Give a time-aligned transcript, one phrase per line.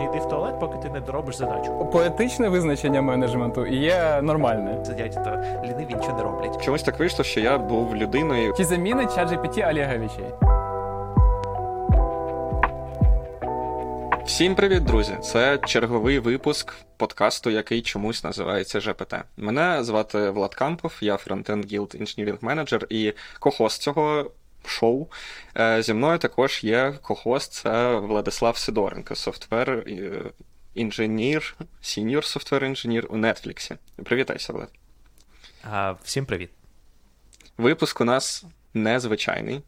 [0.00, 1.88] не йди в туалет, поки ти не доробиш задачу.
[1.92, 4.84] Поетичне визначення менеджменту є нормальне.
[4.84, 5.30] Сидять то
[5.64, 6.64] ліниві нічого не роблять.
[6.64, 8.54] Чомусь так вийшло, що я був людиною.
[8.56, 10.24] Чи замінить чат GPT Олеговичей?
[14.26, 15.16] Всім привіт, друзі!
[15.22, 19.14] Це черговий випуск подкасту, який чомусь називається ЖПТ.
[19.36, 24.30] Мене звати Влад Кампов, я фронтенд Guild Engineering Manager і кохост цього
[24.66, 25.06] шоу.
[25.56, 29.84] Е, Зі мною також є co-host, це Владислав Сидоренко, software
[30.74, 33.76] engineer, senior software engineer у Нетфліксі.
[34.04, 34.70] Привітайся, Влад.
[35.70, 36.50] А, Всім привіт.
[37.58, 38.44] Випуск у нас
[38.74, 39.62] незвичайний.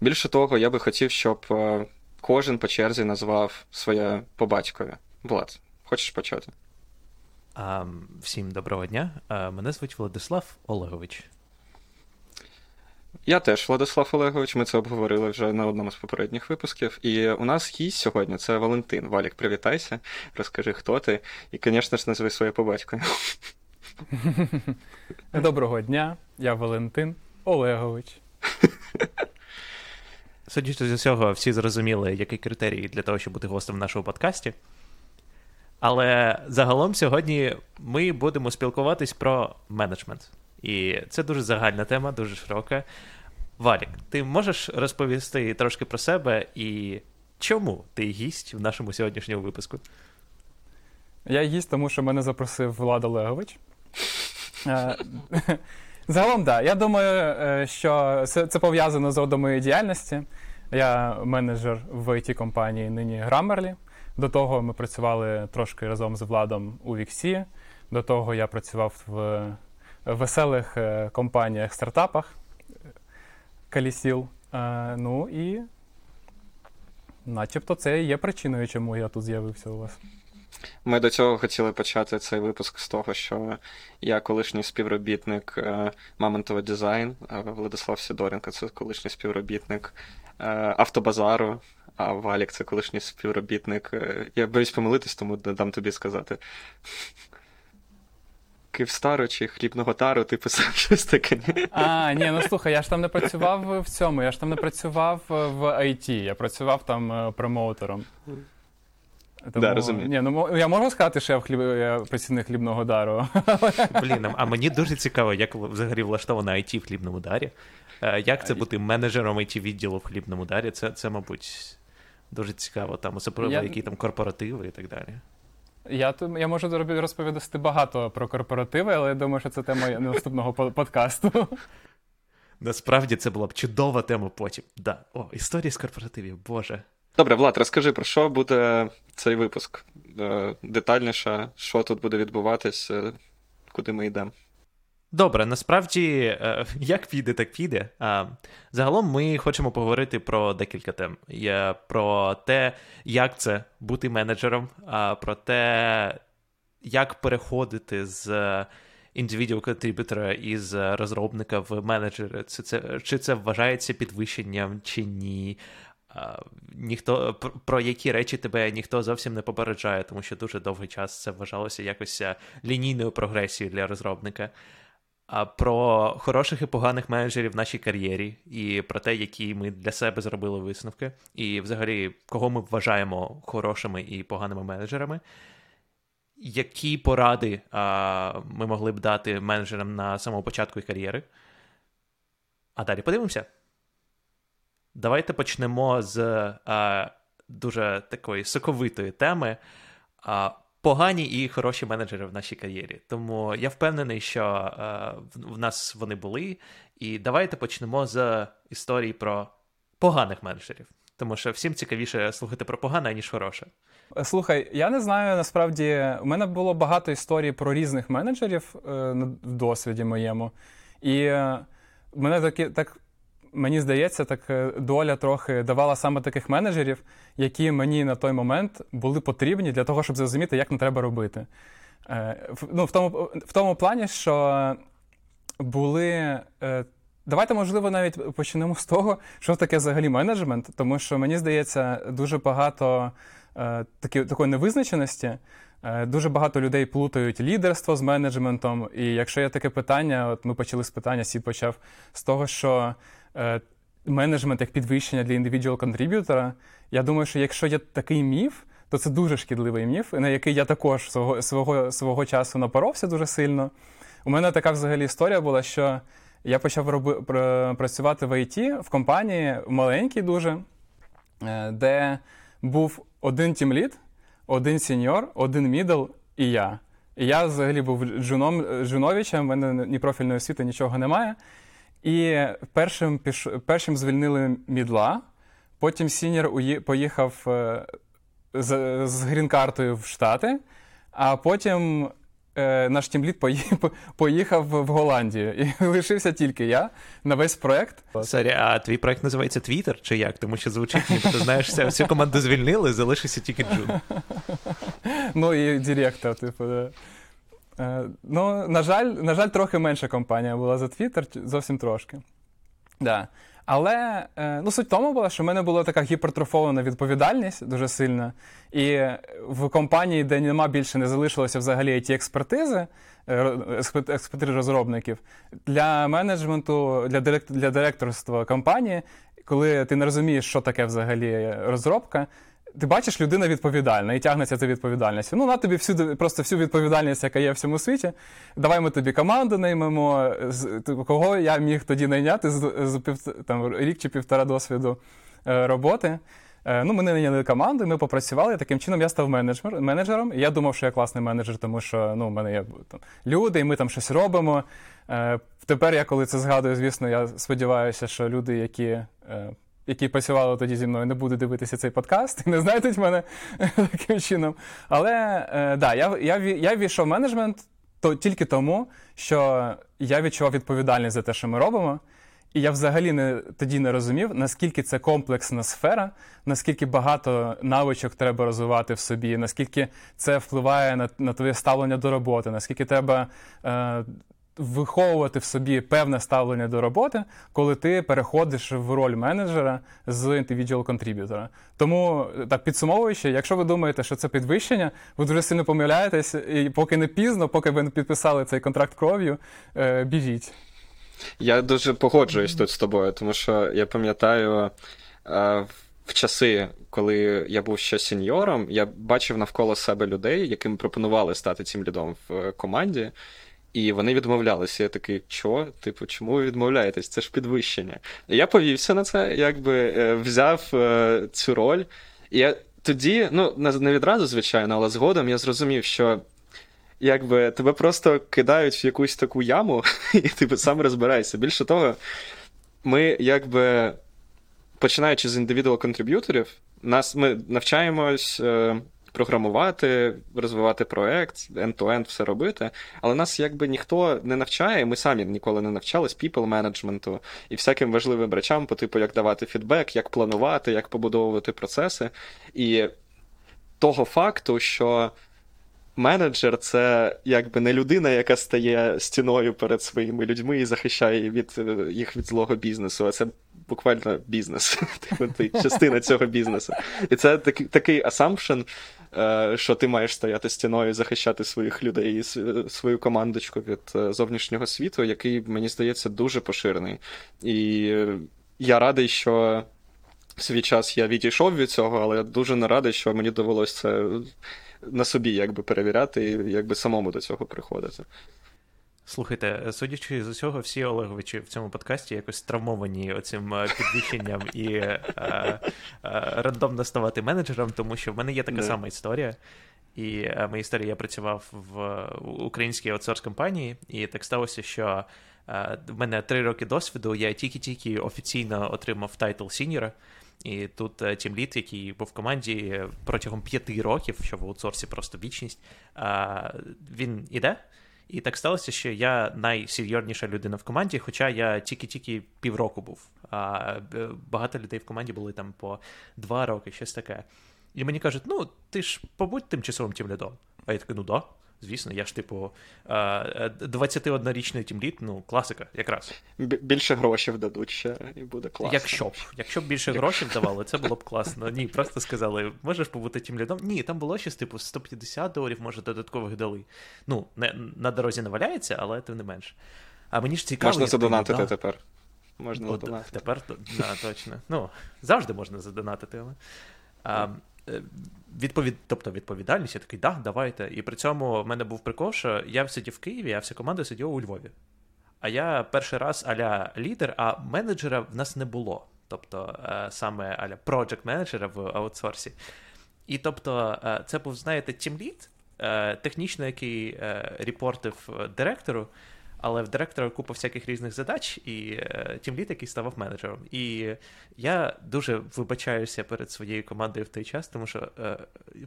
[0.00, 1.86] Більше того, я би хотів, щоб е,
[2.20, 4.92] кожен по черзі назвав своє по батькові.
[5.22, 6.52] Влад, хочеш почати?
[7.54, 7.84] А,
[8.22, 9.10] Всім доброго дня.
[9.28, 11.24] А, Мене звуть Владислав Олегович.
[13.26, 16.98] Я теж Владислав Олегович, ми це обговорили вже на одному з попередніх випусків.
[17.02, 19.08] І у нас гість сьогодні це Валентин.
[19.08, 20.00] Валік, привітайся,
[20.36, 21.20] розкажи, хто ти,
[21.52, 23.00] і, звісно ж, назви своє по батькові.
[25.32, 28.16] Доброго дня, я Валентин Олегович.
[30.48, 34.52] Судячи з усього, всі зрозуміли, який критерій для того, щоб бути гостем в нашому подкасті.
[35.80, 40.30] Але загалом сьогодні ми будемо спілкуватись про менеджмент.
[40.62, 42.84] І це дуже загальна тема, дуже широка.
[43.58, 47.00] Валік, ти можеш розповісти трошки про себе і
[47.38, 49.78] чому ти гість в нашому сьогоднішньому випуску?
[51.26, 53.56] Я гість, тому що мене запросив Влад Олегович.
[54.66, 54.96] Е,
[56.08, 56.64] загалом, так.
[56.64, 60.22] Я думаю, е, що це, пов'язано з родом моєї діяльності.
[60.72, 63.74] Я менеджер в it компанії нині Grammarly.
[64.16, 67.44] До того ми працювали трошки разом з Владом у Віксі.
[67.90, 69.42] До того я працював в
[70.04, 72.34] веселих е, компаніях, стартапах
[73.68, 74.28] Калісіл.
[74.96, 75.60] Ну і
[77.26, 79.98] начебто це є причиною, чому я тут з'явився у вас.
[80.84, 83.58] Ми до цього хотіли почати цей випуск з того, що
[84.00, 85.58] я колишній співробітник
[86.18, 89.94] Мамонтова Дизайн, Владислав Сідоренко це колишній співробітник
[90.76, 91.60] Автобазару,
[91.96, 93.94] а Валік це колишній співробітник.
[94.36, 96.38] Я боюсь помилитись, тому дам тобі сказати.
[98.70, 101.38] Київстару чи хлібного тару, ти писав щось таке.
[101.70, 104.56] А, ні, ну слухай, я ж там не працював в цьому, я ж там не
[104.56, 108.04] працював в IT, я працював там промоутером.
[109.52, 110.08] Тому, да, розумію.
[110.08, 111.60] Ні, ну я можу сказати, що я в хліб...
[111.60, 113.28] я працівник хлібного дару.
[114.02, 117.50] Блін, а мені дуже цікаво, як взагалі влаштовано IT в хлібному дарі.
[118.24, 120.70] Як це бути менеджером it відділу в хлібному дарі?
[120.70, 121.76] Це, це мабуть,
[122.30, 123.62] дуже цікаво, там, особливо я...
[123.62, 125.08] які там корпоративи і так далі.
[125.90, 131.48] Я я можу розповідати багато про корпоративи, але я думаю, що це тема наступного подкасту.
[132.60, 134.64] Насправді це була б чудова тема потім.
[134.76, 135.04] Да.
[135.14, 136.82] О, історії з корпоративів, Боже.
[137.16, 139.84] Добре, Влад, розкажи, про що буде цей випуск?
[140.62, 142.90] Детальніше, що тут буде відбуватись,
[143.72, 144.30] куди ми йдемо.
[145.12, 146.38] Добре, насправді,
[146.80, 147.88] як піде, так піде.
[148.72, 151.16] Загалом ми хочемо поговорити про декілька тем.
[151.88, 152.72] Про те,
[153.04, 154.68] як це бути менеджером,
[155.20, 156.18] про те,
[156.82, 158.28] як переходити з
[159.16, 162.42] individual contributor із розробника в менеджера.
[162.42, 165.58] Чи це, чи це вважається підвищенням, чи ні.
[166.74, 167.34] Ніхто
[167.64, 171.82] про які речі тебе ніхто зовсім не попереджає, тому що дуже довгий час це вважалося
[171.82, 172.22] якось
[172.64, 174.50] лінійною прогресією для розробника
[175.58, 180.22] про хороших і поганих менеджерів в нашій кар'єрі, і про те, які ми для себе
[180.22, 185.20] зробили висновки, і взагалі, кого ми вважаємо хорошими і поганими менеджерами.
[186.36, 191.22] Які поради а, ми могли б дати менеджерам на самому початку їх кар'єри?
[192.74, 193.44] А далі подивимося.
[194.94, 196.18] Давайте почнемо з
[196.64, 197.10] а,
[197.48, 199.56] дуже такої соковитої теми.
[200.22, 203.00] А, погані і хороші менеджери в нашій кар'єрі.
[203.08, 206.56] Тому я впевнений, що е, в нас вони були.
[206.98, 209.48] І давайте почнемо з історії про
[209.98, 210.86] поганих менеджерів.
[211.16, 213.66] Тому що всім цікавіше слухати про погане, ніж хороше.
[214.22, 216.16] Слухай, я не знаю насправді.
[216.22, 219.12] У мене було багато історій про різних менеджерів е,
[219.42, 220.50] в досвіді моєму.
[221.02, 221.58] І е,
[222.14, 222.96] мене такі так
[223.52, 227.02] мені здається, так е, доля трохи давала саме таких менеджерів,
[227.36, 231.46] які мені на той момент були потрібні для того, щоб зрозуміти, як не треба робити.
[232.10, 234.76] Е, ну, В тому в тому плані, що
[235.58, 236.40] були.
[236.62, 236.84] Е,
[237.26, 242.38] давайте, можливо, навіть почнемо з того, що таке взагалі менеджмент, тому що мені здається, дуже
[242.38, 243.12] багато
[244.00, 245.38] такі, такої невизначеності.
[246.06, 248.88] Дуже багато людей плутають лідерство з менеджментом.
[248.94, 251.76] І якщо є таке питання, от ми почали з питання, Сі почав
[252.12, 252.94] з того, що
[254.06, 256.52] менеджмент як підвищення для individual contributor а.
[256.90, 260.64] Я думаю, що якщо є такий міф, то це дуже шкідливий міф, на який я
[260.64, 263.70] також свого свого, свого часу напоровся дуже сильно.
[264.24, 266.00] У мене така взагалі історія була, що
[266.44, 267.14] я почав роби,
[267.74, 270.58] працювати в ІТ в компанії маленькій дуже,
[271.42, 272.18] е, де
[272.62, 273.98] був один тімлід,
[274.46, 276.04] один сеньор, один мідл
[276.36, 276.78] і я.
[277.16, 281.34] І я взагалі був джуном, джуновичем, в мене ні профільної освіти, нічого немає.
[282.02, 283.46] І першим піш...
[283.66, 285.20] першим звільнили мідла,
[285.78, 286.50] потім сіньор
[286.84, 287.86] поїхав е,
[288.54, 290.58] з, з грін-картою в Штати,
[291.10, 292.08] а потім
[292.56, 293.40] е, наш тімлід
[294.16, 295.52] поїхав в Голландію.
[295.52, 296.90] І лишився тільки я
[297.24, 298.04] на весь проект.
[298.22, 300.38] Sorry, а твій проект називається Твіттер чи як?
[300.38, 303.90] Тому що звучить, ніби ти знаєш, всю команду звільнили, залишився тільки Джун.
[305.34, 306.64] Ну і директор, типу.
[306.64, 306.90] Е,
[308.22, 312.18] ну, на жаль, на жаль, трохи менша компанія була за Twitter, зовсім трошки.
[313.00, 313.28] Да.
[313.66, 318.32] Але е, ну, суть тому була, що в мене була така гіпертрофована відповідальність дуже сильна.
[318.72, 319.00] І
[319.48, 322.86] в компанії, де нема більше не залишилося взагалі it експертизи,
[323.28, 323.56] е,
[324.08, 325.18] експертизи розробників,
[325.66, 329.02] для менеджменту, для директ, для директорства компанії,
[329.44, 332.26] коли ти не розумієш, що таке взагалі розробка,
[332.80, 335.36] ти бачиш, людина відповідальна і тягнеться за відповідальністю.
[335.36, 338.12] Ну, на тобі всюди просто всю відповідальність, яка є в цьому світі.
[338.56, 340.34] Давай ми тобі команду наймемо.
[341.06, 343.00] Кого я міг тоді найняти з, з
[343.46, 344.96] там, рік чи півтора досвіду
[345.46, 346.18] е, роботи.
[346.64, 348.56] Е, ну, Ми не найняли команду, ми попрацювали.
[348.56, 350.32] Таким чином я став менеджер, менеджером.
[350.32, 353.60] І я думав, що я класний менеджер, тому що ну, в мене є там, люди,
[353.60, 354.64] і ми там щось робимо.
[355.10, 358.98] Е, тепер я, коли це згадую, звісно, я сподіваюся, що люди, які
[359.86, 363.22] які працювали тоді зі мною, не будуть дивитися цей подкаст і не знайдуть мене
[363.76, 364.54] таким чином.
[364.88, 367.64] Але е, да, я я, я війшов в менеджмент
[368.00, 372.00] то, тільки тому, що я відчував відповідальність за те, що ми робимо.
[372.54, 376.10] І я взагалі не тоді не розумів, наскільки це комплексна сфера,
[376.46, 382.10] наскільки багато навичок треба розвивати в собі, наскільки це впливає на на твоє ставлення до
[382.10, 383.26] роботи, наскільки треба
[383.64, 384.04] е,
[384.56, 390.84] виховувати в собі певне ставлення до роботи, коли ти переходиш в роль менеджера з individual
[390.84, 391.48] contributor.
[391.76, 396.96] Тому так підсумовуючи, якщо ви думаєте, що це підвищення, ви дуже сильно помиляєтесь, і поки
[396.96, 399.38] не пізно, поки ви не підписали цей контракт кров'ю,
[399.76, 400.52] е, біжіть.
[401.38, 404.70] Я дуже погоджуюсь тут з тобою, тому що я пам'ятаю.
[405.26, 405.66] Е,
[406.10, 411.64] в часи, коли я був ще сеньором, я бачив навколо себе людей, яким пропонували стати
[411.64, 413.10] цим лідом в е, команді.
[413.72, 414.82] І вони відмовлялися.
[414.82, 415.66] Я такий, що?
[415.80, 417.08] Типу, чому ви відмовляєтесь?
[417.08, 417.98] Це ж підвищення.
[418.28, 421.84] Я повівся на це, якби е, взяв е, цю роль.
[422.30, 426.20] І я тоді, ну, не відразу, звичайно, але згодом я зрозумів, що
[427.00, 429.84] якби тебе просто кидають в якусь таку яму,
[430.14, 431.38] і ти сам розбираєшся.
[431.38, 431.94] Більше того,
[432.84, 433.92] ми якби.
[434.78, 436.46] Починаючи з індивідуал контриб'юторів,
[436.82, 438.76] нас ми навчаємось е,
[439.12, 442.70] програмувати, розвивати проект, end-to-end все робити.
[443.00, 447.92] Але нас якби ніхто не навчає, ми самі ніколи не навчались people менеджменту і всяким
[447.92, 452.10] важливим речам, по типу, як давати фідбек, як планувати, як побудовувати процеси.
[452.54, 452.88] І
[453.78, 455.12] того факту, що.
[455.96, 461.60] Менеджер це якби не людина, яка стає стіною перед своїми людьми і захищає від
[461.90, 463.26] їх від злого бізнесу, а це
[463.68, 466.72] буквально бізнес, типу, частина цього бізнесу.
[467.10, 468.99] І це такий такий Е,
[469.56, 472.22] що ти маєш стояти стіною і захищати своїх людей і
[472.68, 476.98] свою командочку від е, зовнішнього світу, який, мені здається, дуже поширений.
[477.42, 477.94] І
[478.58, 479.64] я радий, що
[480.36, 483.80] в свій час я відійшов від цього, але я дуже не радий, що мені довелося
[483.82, 484.04] це
[484.82, 488.04] на собі якби перевіряти і якби самому до цього приходити.
[489.10, 494.74] Слухайте, судячи з усього, всі Олеговичі в цьому подкасті якось травмовані оцим е, підвищенням і
[494.74, 495.60] е, е,
[496.36, 498.66] рандомно ставати менеджером, тому що в мене є така yeah.
[498.66, 499.36] сама історія.
[499.96, 502.04] І е, моя історія я працював в
[502.44, 505.04] українській аутсорс компанії, і так сталося, що
[505.48, 509.92] е, в мене три роки досвіду, я тільки-тільки офіційно отримав title сіньора.
[510.44, 515.18] І тут е, тімлід, який був в команді протягом п'яти років, що в аутсорсі просто
[515.18, 515.58] вічність,
[516.96, 517.56] він іде.
[518.12, 523.08] І так сталося, що я найсерйозніша людина в команді, хоча я тільки-тільки півроку був.
[523.30, 525.78] А е, багато людей в команді були там по
[526.16, 527.24] два роки, щось таке.
[527.74, 530.32] І мені кажуть, ну, ти ж побудь тимчасовим тімлідом.
[530.66, 531.22] А я такий, ну да.
[531.62, 532.50] Звісно, я ж, типу,
[532.88, 536.22] 21-річний тімлід, ну, класика, якраз.
[536.38, 538.74] Більше грошей дадуть ще, і буде класно.
[538.74, 541.48] Якщо б якщо б більше грошей давали, це було б класно.
[541.48, 543.58] Ні, просто сказали, можеш побути тімлідом?
[543.62, 546.64] Ні, там було щось, типу, 150 доларів, може, додаткових дали.
[547.06, 549.54] Ну, не, на дорозі не валяється, але тим не менш.
[550.10, 550.72] А мені ж цікаво.
[550.72, 551.46] Можна задонатити да.
[551.46, 551.78] тепер.
[552.38, 553.18] Можна От, задонатити.
[553.18, 553.42] Тепер,
[553.78, 554.36] да, точно.
[554.48, 554.70] Ну,
[555.02, 556.34] завжди можна задонатити, але.
[557.02, 557.28] А,
[558.42, 558.76] відповід...
[558.86, 560.68] тобто відповідальність, я такий, да, давайте.
[560.72, 563.84] І при цьому в мене був прикол, що я сидів в Києві, а вся команда
[563.84, 564.50] сиділа у Львові.
[565.20, 568.86] А я перший раз аля лідер, а менеджера в нас не було.
[569.08, 569.58] Тобто
[569.90, 572.32] саме аля project менеджера в аутсорсі.
[573.06, 575.30] І тобто, це був, знаєте, тімлід,
[576.02, 576.98] технічно, який
[577.38, 578.88] репортив директору
[579.42, 583.38] але в директора купа всяких різних задач, і е, тімліт, який ставав менеджером.
[583.50, 583.94] І
[584.36, 588.18] я дуже вибачаюся перед своєю командою в той час, тому що е,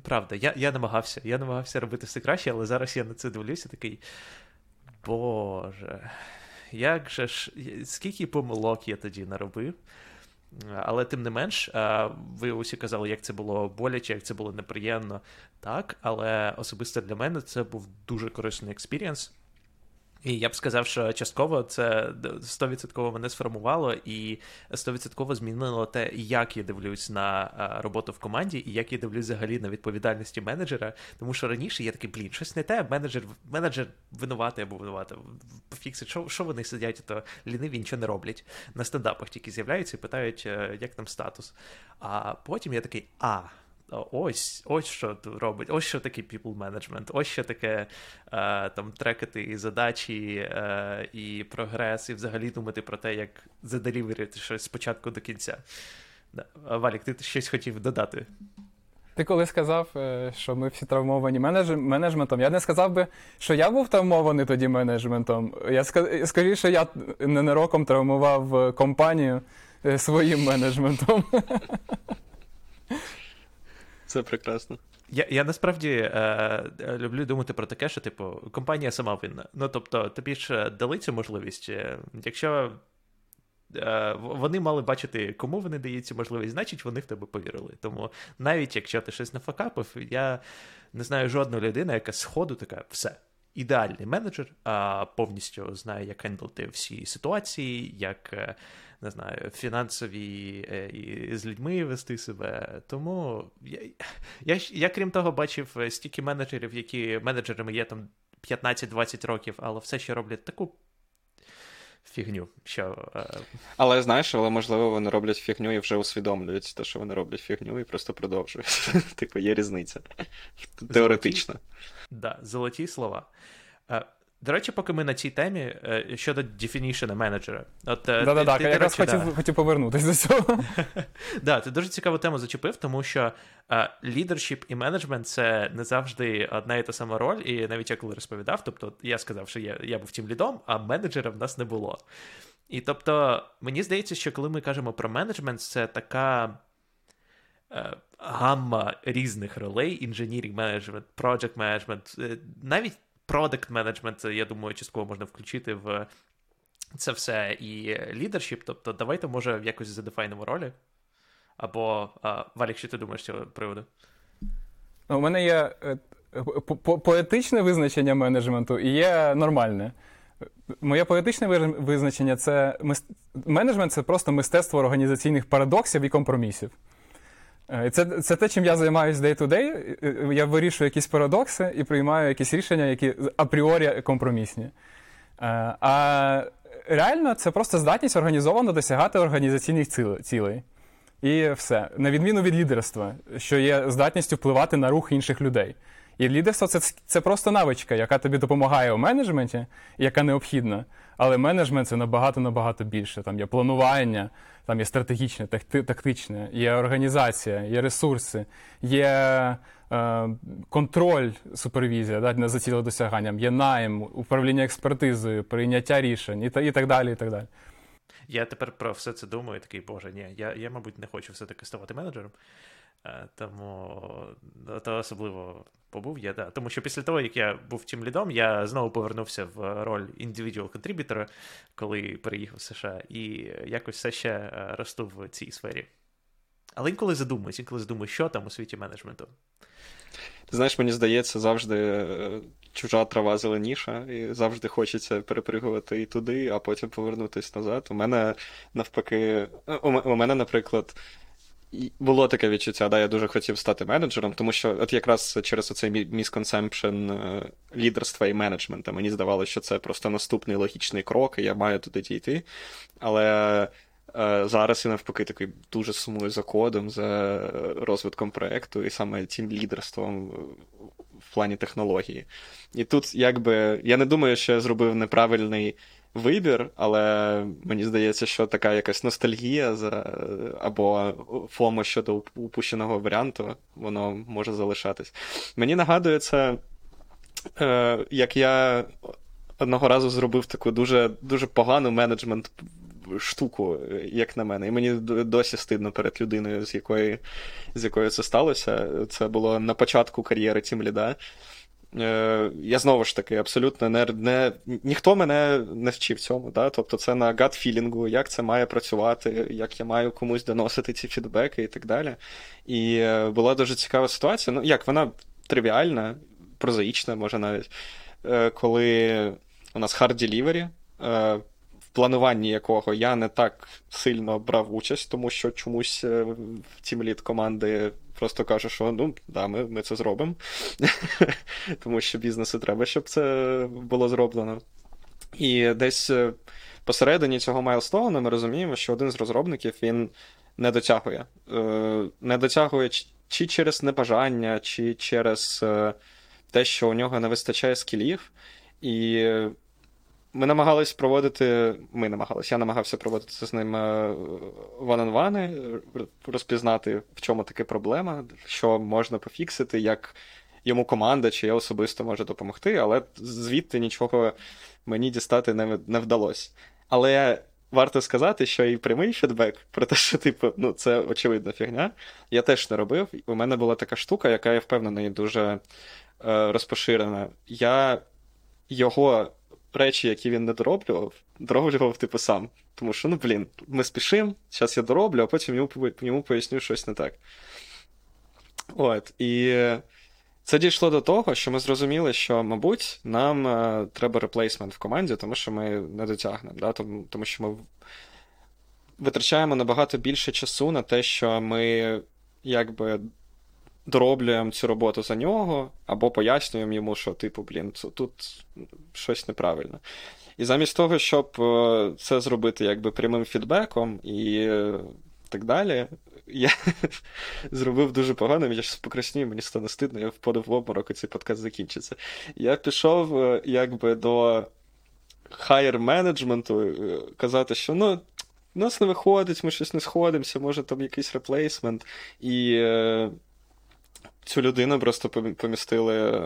[0.01, 3.69] правда, я я намагався, я намагався робити все краще, але зараз я на це дивлюся,
[3.69, 3.99] такий.
[5.05, 6.11] Боже,
[6.71, 7.51] як же ж,
[7.83, 9.73] скільки помилок я тоді наробив.
[10.75, 11.69] Але тим не менш,
[12.15, 15.21] ви усі казали, як це було боляче, як це було неприємно.
[15.59, 19.33] Так, але особисто для мене це був дуже корисний experience.
[20.23, 24.39] І я б сказав, що частково це 100% мене сформувало і
[24.71, 27.49] 100% змінило те, як я дивлюсь на
[27.83, 30.93] роботу в команді, і як я дивлюсь взагалі на відповідальності менеджера.
[31.19, 35.17] Тому що раніше я такий, блін, щось не те, менеджер менеджер винуватий або винуватий.
[35.69, 38.45] Пофіксить, що що вони сидять, то ліниві нічого не роблять.
[38.75, 41.53] На стендапах тільки з'являються і питають, е, як там статус.
[41.99, 43.41] А потім я такий, а
[43.89, 47.87] ось ось що робить, ось що таке people management, ось що таке
[48.33, 53.29] е, там трекати задачі е, і прогрес, і взагалі думати про те, як
[53.63, 55.57] заделіверити щось спочатку до кінця.
[56.33, 56.45] Да.
[56.77, 58.25] Валік, ти щось хотів додати?
[59.15, 61.69] Ти коли сказав, е, що ми всі травмовані менедж...
[61.69, 63.07] менеджментом, я не сказав би,
[63.39, 65.53] що я був травмований тоді менеджментом.
[65.71, 65.83] Я
[66.25, 66.87] скоріше, я
[67.19, 69.41] ненароком травмував е, компанію
[69.85, 71.23] е, своїм менеджментом.
[74.13, 74.77] Це прекрасно.
[75.09, 79.45] Я я насправді е, люблю думати про таке, що, типу, компанія сама винна.
[79.53, 81.69] Ну, тобто, тобі ж дали цю можливість.
[81.69, 82.71] Е, якщо
[83.75, 87.73] е, вони мали бачити, кому вони дають цю можливість, значить вони в тебе повірили.
[87.81, 90.39] Тому навіть якщо ти щось нафакапив, я
[90.93, 93.15] не знаю жодної людини, яка з ходу така, все.
[93.55, 98.55] Ідеальний менеджер, а повністю знає, як хендлити всі ситуації, як е,
[99.01, 102.81] не знаю, фінансові е, і з людьми вести себе.
[102.87, 103.79] Тому я,
[104.41, 108.07] я, я крім того, бачив е, стільки менеджерів, які менеджерами є там
[108.49, 110.75] 15-20 років, але все ще роблять таку.
[112.11, 113.11] Фігню, що.
[113.77, 117.79] Але знаєш, але можливо вони роблять фігню і вже усвідомлюють те, що вони роблять фігню,
[117.79, 118.91] і просто продовжують.
[119.15, 119.99] Типу, є різниця.
[120.93, 121.55] Теоретично.
[122.13, 123.25] Да, золоті слова.
[123.91, 124.05] Е,
[124.41, 127.65] до речі, поки ми на цій темі е, щодо definition менеджера.
[127.85, 129.31] От, е, да, ти, ти, я якраз хотів, да.
[129.31, 130.63] хотів повернутися до цього.
[131.41, 133.31] Да, ти дуже цікаву тему зачепив, тому що
[134.03, 137.41] лідершіп і менеджмент це не завжди одна і та сама роль.
[137.45, 140.77] І навіть я коли розповідав, тобто я сказав, що я я був тим лідом, а
[140.77, 141.97] менеджера в нас не було.
[142.69, 146.57] І тобто, мені здається, що коли ми кажемо про менеджмент, це така.
[148.25, 152.15] Гамма різних ролей: інженірінг менеджмент, project менеджмент,
[152.63, 156.07] навіть продакт менеджмент, я думаю, частково можна включити в
[156.97, 158.63] це все і лідершіп.
[158.65, 160.71] Тобто, давайте, може, якось задефайнимо ролі.
[161.57, 162.09] Або
[162.55, 163.85] Валік, що ти думаєш з цього приводу?
[165.09, 165.97] У мене є е,
[166.83, 169.91] поетичне визначення менеджменту і є нормальне.
[170.81, 172.77] Моє поетичне визначення це
[173.45, 176.71] менеджмент це просто мистецтво організаційних парадоксів і компромісів.
[177.71, 180.33] Е, це це те, чим я займаюся day-to-day.
[180.33, 184.63] Я вирішую якісь парадокси і приймаю якісь рішення, які апріорі компромісні.
[184.63, 184.71] Е,
[185.81, 186.43] а
[186.87, 189.87] реально це просто здатність організовано досягати організаційних
[190.23, 190.63] цілей.
[191.21, 191.89] І все.
[191.97, 195.75] На відміну від лідерства, що є здатністю впливати на рух інших людей.
[196.17, 199.65] І лідерство це це просто навичка, яка тобі допомагає у менеджменті,
[199.97, 200.85] яка необхідна.
[201.17, 203.23] Але менеджмент це набагато-набагато більше.
[203.23, 204.29] Там є планування,
[204.65, 208.45] там є стратегічне, тактичне, є організація, є ресурси,
[208.81, 209.05] є
[209.91, 210.29] е,
[210.69, 216.87] контроль, супервізія да, за цілим досяганням, є найм, управління експертизою, прийняття рішень і, і так
[216.87, 217.11] далі.
[217.11, 217.47] і так далі.
[218.27, 221.65] Я тепер про все це думаю, такий, боже, ні, я, я мабуть, не хочу все-таки
[221.65, 222.31] ставати менеджером.
[223.05, 224.01] Е, тому
[224.83, 226.49] то особливо побув я, да.
[226.49, 230.71] Тому що після того, як я був тим лідом, я знову повернувся в роль індивідуал
[230.71, 231.27] контриб'ютора,
[231.75, 233.21] коли переїхав в США, і
[233.65, 235.85] якось все ще е, росту в цій сфері.
[236.75, 239.27] Але інколи задумуюсь, інколи задумуюсь, що там у світі менеджменту.
[240.49, 242.39] Ти знаєш, мені здається, завжди е,
[242.73, 247.87] чужа трава зеленіша, і завжди хочеться перепригувати і туди, а потім повернутися назад.
[247.91, 248.35] У мене
[248.73, 249.47] навпаки,
[249.83, 250.95] у мене, наприклад
[251.99, 255.91] було таке відчуття, да, я дуже хотів стати менеджером, тому що от якраз через оцей
[256.11, 257.11] місконсемпшн
[257.75, 262.01] лідерства і менеджмента мені здавалося, що це просто наступний логічний крок, і я маю туди
[262.01, 262.43] дійти.
[262.99, 263.67] Але
[264.15, 267.39] Е, зараз я навпаки такий дуже сумую за кодом, за
[267.75, 270.27] розвитком проєкту і саме тим лідерством
[271.19, 272.25] в плані технології.
[272.75, 275.75] І тут, якби, я не думаю, що я зробив неправильний
[276.13, 279.89] вибір, але мені здається, що така якась ностальгія за
[280.61, 281.13] або
[281.49, 285.13] фомо щодо упущеного варіанту, воно може залишатись.
[285.55, 286.55] Мені нагадує це,
[287.61, 288.85] е, як я
[289.59, 292.51] одного разу зробив таку дуже дуже погану менеджмент
[293.19, 294.67] штуку, як на мене.
[294.67, 294.91] І мені
[295.23, 297.19] досі стидно перед людиною, з якої
[297.75, 298.89] з якою це сталося.
[299.09, 301.15] Це було на початку кар'єри Тімліда.
[301.99, 304.51] Е, я знову ж таки абсолютно не, не
[304.83, 306.51] ніхто мене не вчив цьому.
[306.51, 306.69] Да?
[306.69, 311.63] Тобто це на гат-філінгу, як це має працювати, як я маю комусь доносити ці фідбеки
[311.63, 312.15] і так далі.
[312.65, 314.55] І е, була дуже цікава ситуація.
[314.55, 315.11] Ну, як вона
[315.47, 316.15] тривіальна,
[316.57, 317.71] прозаїчна, може навіть,
[318.25, 319.33] е, коли
[319.73, 320.67] у нас hard delivery,
[321.79, 327.91] в плануванні якого я не так сильно брав участь, тому що чомусь в тімліт команди
[328.23, 330.35] просто каже, що ну да, ми ми це зробимо.
[331.79, 334.61] Тому що бізнесу треба, щоб це було зроблено.
[335.33, 336.33] І десь е,
[336.83, 340.09] посередині цього майлстоуна ми розуміємо, що один з розробників він
[340.57, 341.25] не дотягує.
[341.53, 342.89] Е, не дотягує
[343.27, 345.93] чи через небажання, чи через е,
[346.51, 348.31] те, що у нього не вистачає скілів.
[348.81, 349.27] І
[350.33, 351.75] ми намагались проводити.
[351.93, 353.71] Ми намагались, я намагався проводити з ним
[354.79, 355.61] ван-он-вани,
[356.27, 360.15] розпізнати, в чому таке проблема, що можна пофіксити, як
[360.65, 364.33] йому команда чи я особисто може допомогти, але звідти нічого
[364.85, 366.51] мені дістати не, не вдалося.
[366.89, 371.91] Але варто сказати, що і прямий фідбек про те, що типу, ну, це очевидна фігня,
[372.31, 373.07] я теж не робив.
[373.25, 375.59] У мене була така штука, яка я впевнений дуже
[376.25, 377.27] е, розпоширена.
[377.47, 378.01] Я
[378.69, 379.31] його
[379.79, 382.49] речі, які він не дороблював, дороблював типу сам.
[382.75, 385.69] Тому що, ну, блін, ми спішимо, зараз я дороблю, а потім йому
[386.01, 387.13] йому поясню щось не так.
[388.75, 389.13] От.
[389.19, 389.65] І
[390.43, 395.15] це дійшло до того, що ми зрозуміли, що, мабуть, нам е, треба replacement в команді,
[395.15, 396.59] тому що ми не дотягнемо.
[396.59, 396.71] Да?
[396.71, 397.57] Тому, тому що ми
[398.97, 402.01] витрачаємо набагато більше часу на те, що ми
[402.43, 402.99] якби
[403.85, 408.45] дороблюємо цю роботу за нього, або пояснюємо йому, що, типу, блін, тут
[408.93, 409.79] щось неправильно.
[410.37, 414.79] І замість того, щоб е, це зробити якби прямим фідбеком і е,
[415.29, 415.87] так далі,
[416.27, 416.49] я
[417.51, 421.09] зробив дуже погано, я зараз покраснію, мені стане стидно, я впадав в обморок, і цей
[421.09, 421.95] подкаст закінчиться.
[422.35, 424.45] Я пішов е, якби до
[425.29, 426.73] higher management у
[427.17, 427.99] казати, що ну.
[428.55, 431.85] У нас не виходить, ми щось не сходимося, може там якийсь replacement.
[432.19, 432.55] І
[434.23, 436.23] цю людину просто помістили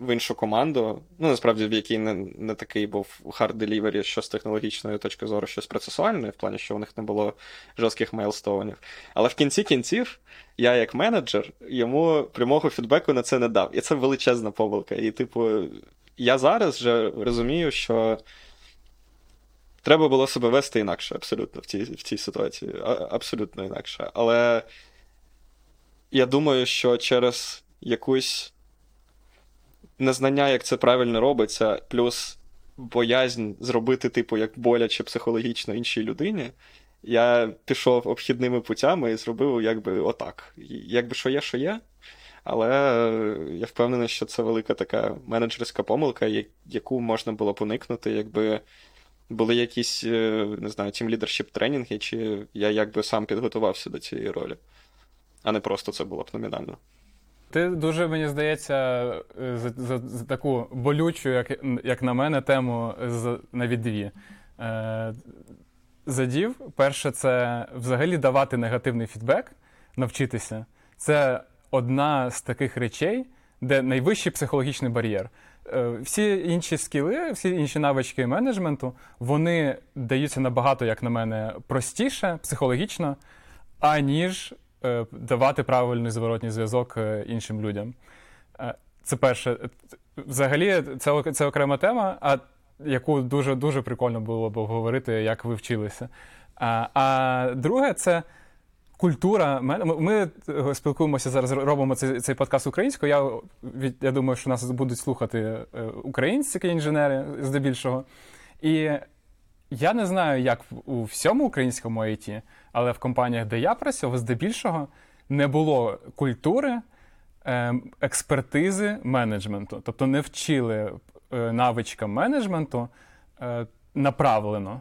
[0.00, 1.02] в іншу команду.
[1.18, 5.46] Ну, насправді, в якій не не такий був hard delivery, що з технологічної точки зору,
[5.46, 7.34] що з процесуальної, в плані, що у них не було
[7.78, 8.76] жорстких майлстоунів.
[9.14, 10.18] Але в кінці кінців,
[10.56, 13.76] я, як менеджер, йому прямого фідбеку на це не дав.
[13.76, 14.94] І це величезна помилка.
[14.94, 15.62] І, типу,
[16.16, 18.18] я зараз вже розумію, що.
[19.82, 22.74] Треба було себе вести інакше, абсолютно в цій в цій ситуації.
[22.84, 24.10] А, абсолютно інакше.
[24.14, 24.62] Але
[26.10, 28.52] я думаю, що через якусь
[29.98, 32.38] незнання, як це правильно робиться, плюс
[32.76, 36.50] боязнь зробити, типу, як боляче психологічно іншій людині,
[37.02, 40.54] я пішов обхідними путями і зробив якби отак.
[40.86, 41.80] Якби що є, що є.
[42.44, 42.68] Але
[43.52, 48.60] я впевнений, що це велика така менеджерська помилка, яку можна було б уникнути, якби
[49.28, 54.30] були якісь, е, не знаю, тім лідершіп тренінги, чи я якби сам підготувався до цієї
[54.30, 54.56] ролі
[55.42, 56.76] а не просто це було б номінально.
[57.50, 58.74] Ти дуже, мені здається,
[59.42, 64.10] е, за, за, за таку болючу, як як на мене, тему з, навіть дві.
[64.60, 65.14] Е,
[66.06, 66.54] задів.
[66.76, 69.52] Перше, це взагалі давати негативний фідбек,
[69.96, 70.66] навчитися.
[70.96, 73.26] Це одна з таких речей,
[73.60, 75.30] де найвищий психологічний бар'єр.
[75.72, 82.38] Е, всі інші скіли, всі інші навички менеджменту, вони даються набагато, як на мене, простіше
[82.42, 83.16] психологічно,
[83.80, 84.54] аніж
[85.12, 87.94] давати правильний зворотній зв'язок е, іншим людям.
[88.60, 89.56] Е, це перше.
[90.16, 92.36] Взагалі, це це окрема тема, а
[92.84, 96.08] яку дуже дуже прикольно було б обговорити, як ви вчилися.
[96.54, 98.22] А а друге, це
[98.96, 99.60] культура.
[99.60, 100.30] Ми
[100.74, 103.10] спілкуємося зараз, робимо цей цей подкаст українською.
[103.10, 105.58] Я я думаю, що нас будуть слухати
[106.02, 108.04] українські інженери здебільшого.
[108.62, 108.90] І
[109.70, 114.88] я не знаю, як у всьому українському IT, але в компаніях, де я працював, здебільшого
[115.28, 116.80] не було культури
[117.44, 119.82] ем, експертизи менеджменту.
[119.84, 120.92] Тобто не вчили
[121.32, 122.88] е, навичкам менеджменту
[123.40, 124.80] е, направлено.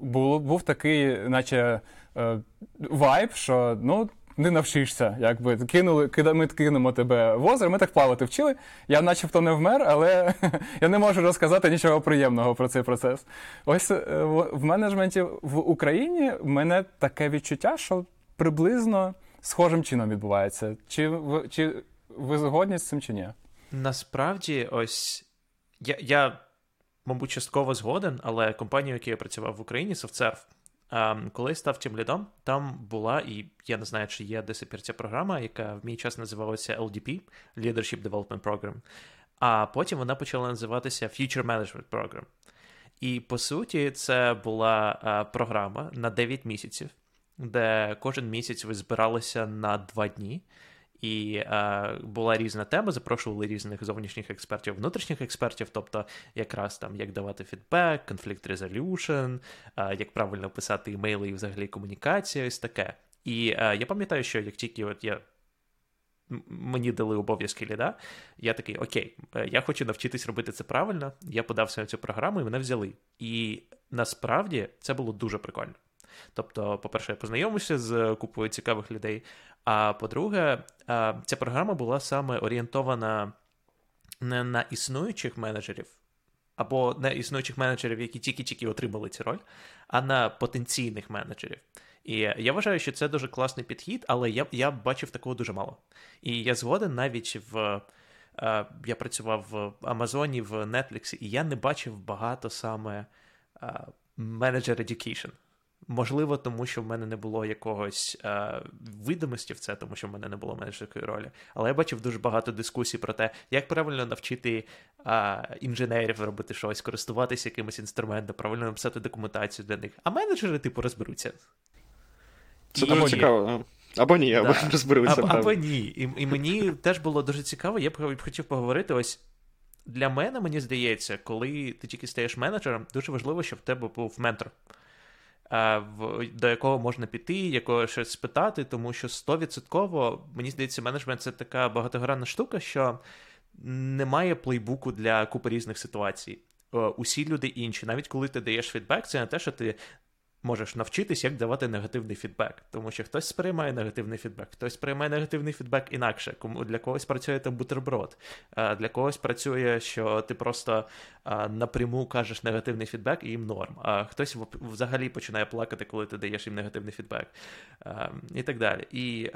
[0.00, 1.80] був, був такий, наче
[2.16, 2.38] е,
[2.78, 4.08] вайб, що ну.
[4.40, 8.54] Не навчишся, якби кинули, ми кинемо тебе в озеро, ми так плавати вчили.
[8.88, 10.34] Я начебто не вмер, але
[10.80, 13.26] я не можу розказати нічого приємного про цей процес.
[13.64, 18.04] Ось е, в менеджменті в Україні в мене таке відчуття, що
[18.36, 20.76] приблизно схожим чином відбувається.
[20.88, 21.18] Чи
[21.50, 21.74] чи
[22.08, 23.28] ви згодні з цим чи ні?
[23.72, 25.24] Насправді, ось
[25.80, 26.38] я, я
[27.06, 30.46] мабуть, частково згоден, але компанія, в якій я працював в Україні, SoftServe,
[31.32, 34.92] коли я став тим лідом, там була, і я не знаю, чи є десь ця
[34.92, 37.20] програма, яка в мій час називалася LDP
[37.56, 38.74] Leadership Development Program,
[39.38, 42.22] а потім вона почала називатися Future Management Program.
[43.00, 44.92] І по суті, це була
[45.32, 46.90] програма на 9 місяців,
[47.38, 50.42] де кожен місяць ви збиралися на 2 дні.
[51.00, 57.12] І е, була різна тема, запрошували різних зовнішніх експертів, внутрішніх експертів, тобто якраз там як
[57.12, 59.36] давати фідбек, конфлікт резолюшн,
[59.76, 62.94] як правильно писати імейли і взагалі комунікація, ось таке.
[63.24, 65.20] І е, я пам'ятаю, що як тільки от я.
[66.46, 67.94] Мені дали обов'язки ліда,
[68.38, 71.12] я такий, окей, е, я хочу навчитись робити це правильно.
[71.22, 72.92] Я подався на цю програму і мене взяли.
[73.18, 75.74] І насправді це було дуже прикольно.
[76.34, 79.22] Тобто, по-перше, я познайомився з купою цікавих людей.
[79.72, 80.64] А по-друге,
[81.24, 83.32] ця програма була саме орієнтована
[84.20, 85.86] не на існуючих менеджерів,
[86.56, 89.38] або на існуючих менеджерів, які тільки-тільки отримали цю роль,
[89.88, 91.58] а на потенційних менеджерів.
[92.04, 95.76] І я вважаю, що це дуже класний підхід, але я я бачив такого дуже мало.
[96.22, 97.80] І я згоден навіть в.
[98.86, 103.06] Я працював в Амазоні, в Netflix, і я не бачив багато саме
[104.16, 105.30] менеджер education.
[105.92, 108.62] Можливо, тому що в мене не було якогось е,
[109.04, 111.30] видимості в це, тому що в мене не було менеджерської ролі.
[111.54, 114.64] Але я бачив дуже багато дискусій про те, як правильно навчити
[115.06, 119.92] е, інженерів робити щось, користуватися якимось інструментом, правильно написати документацію для них.
[120.04, 121.32] А менеджери, типу, розберуться.
[122.72, 123.64] Це дуже цікаво.
[123.96, 124.68] Або ні, або да.
[124.72, 125.22] розберуться.
[125.22, 125.80] Або, або ні.
[125.80, 129.20] І, і мені теж було дуже цікаво, я б хотів поговорити ось.
[129.86, 134.14] Для мене, мені здається, коли ти тільки стаєш менеджером, дуже важливо, щоб в тебе був
[134.18, 134.50] ментор
[136.32, 141.68] до якого можна піти, якого щось спитати, тому що 100% мені здається, менеджмент це така
[141.68, 142.98] багатогранна штука, що
[143.64, 146.38] немає плейбуку для купи різних ситуацій.
[146.96, 149.74] Усі люди інші, навіть коли ти даєш фідбек, це не те, що ти
[150.42, 152.54] можеш навчитись, як давати негативний фідбек.
[152.70, 156.34] Тому що хтось сприймає негативний фідбек, хтось сприймає негативний фідбек інакше.
[156.38, 158.18] Кому для когось працює там бутерброд,
[158.56, 160.88] для когось працює, що ти просто
[161.50, 163.76] напряму кажеш негативний фідбек і їм норм.
[163.82, 167.26] А хтось взагалі починає плакати, коли ти даєш їм негативний фідбек.
[168.34, 168.86] І так далі.
[168.90, 169.30] І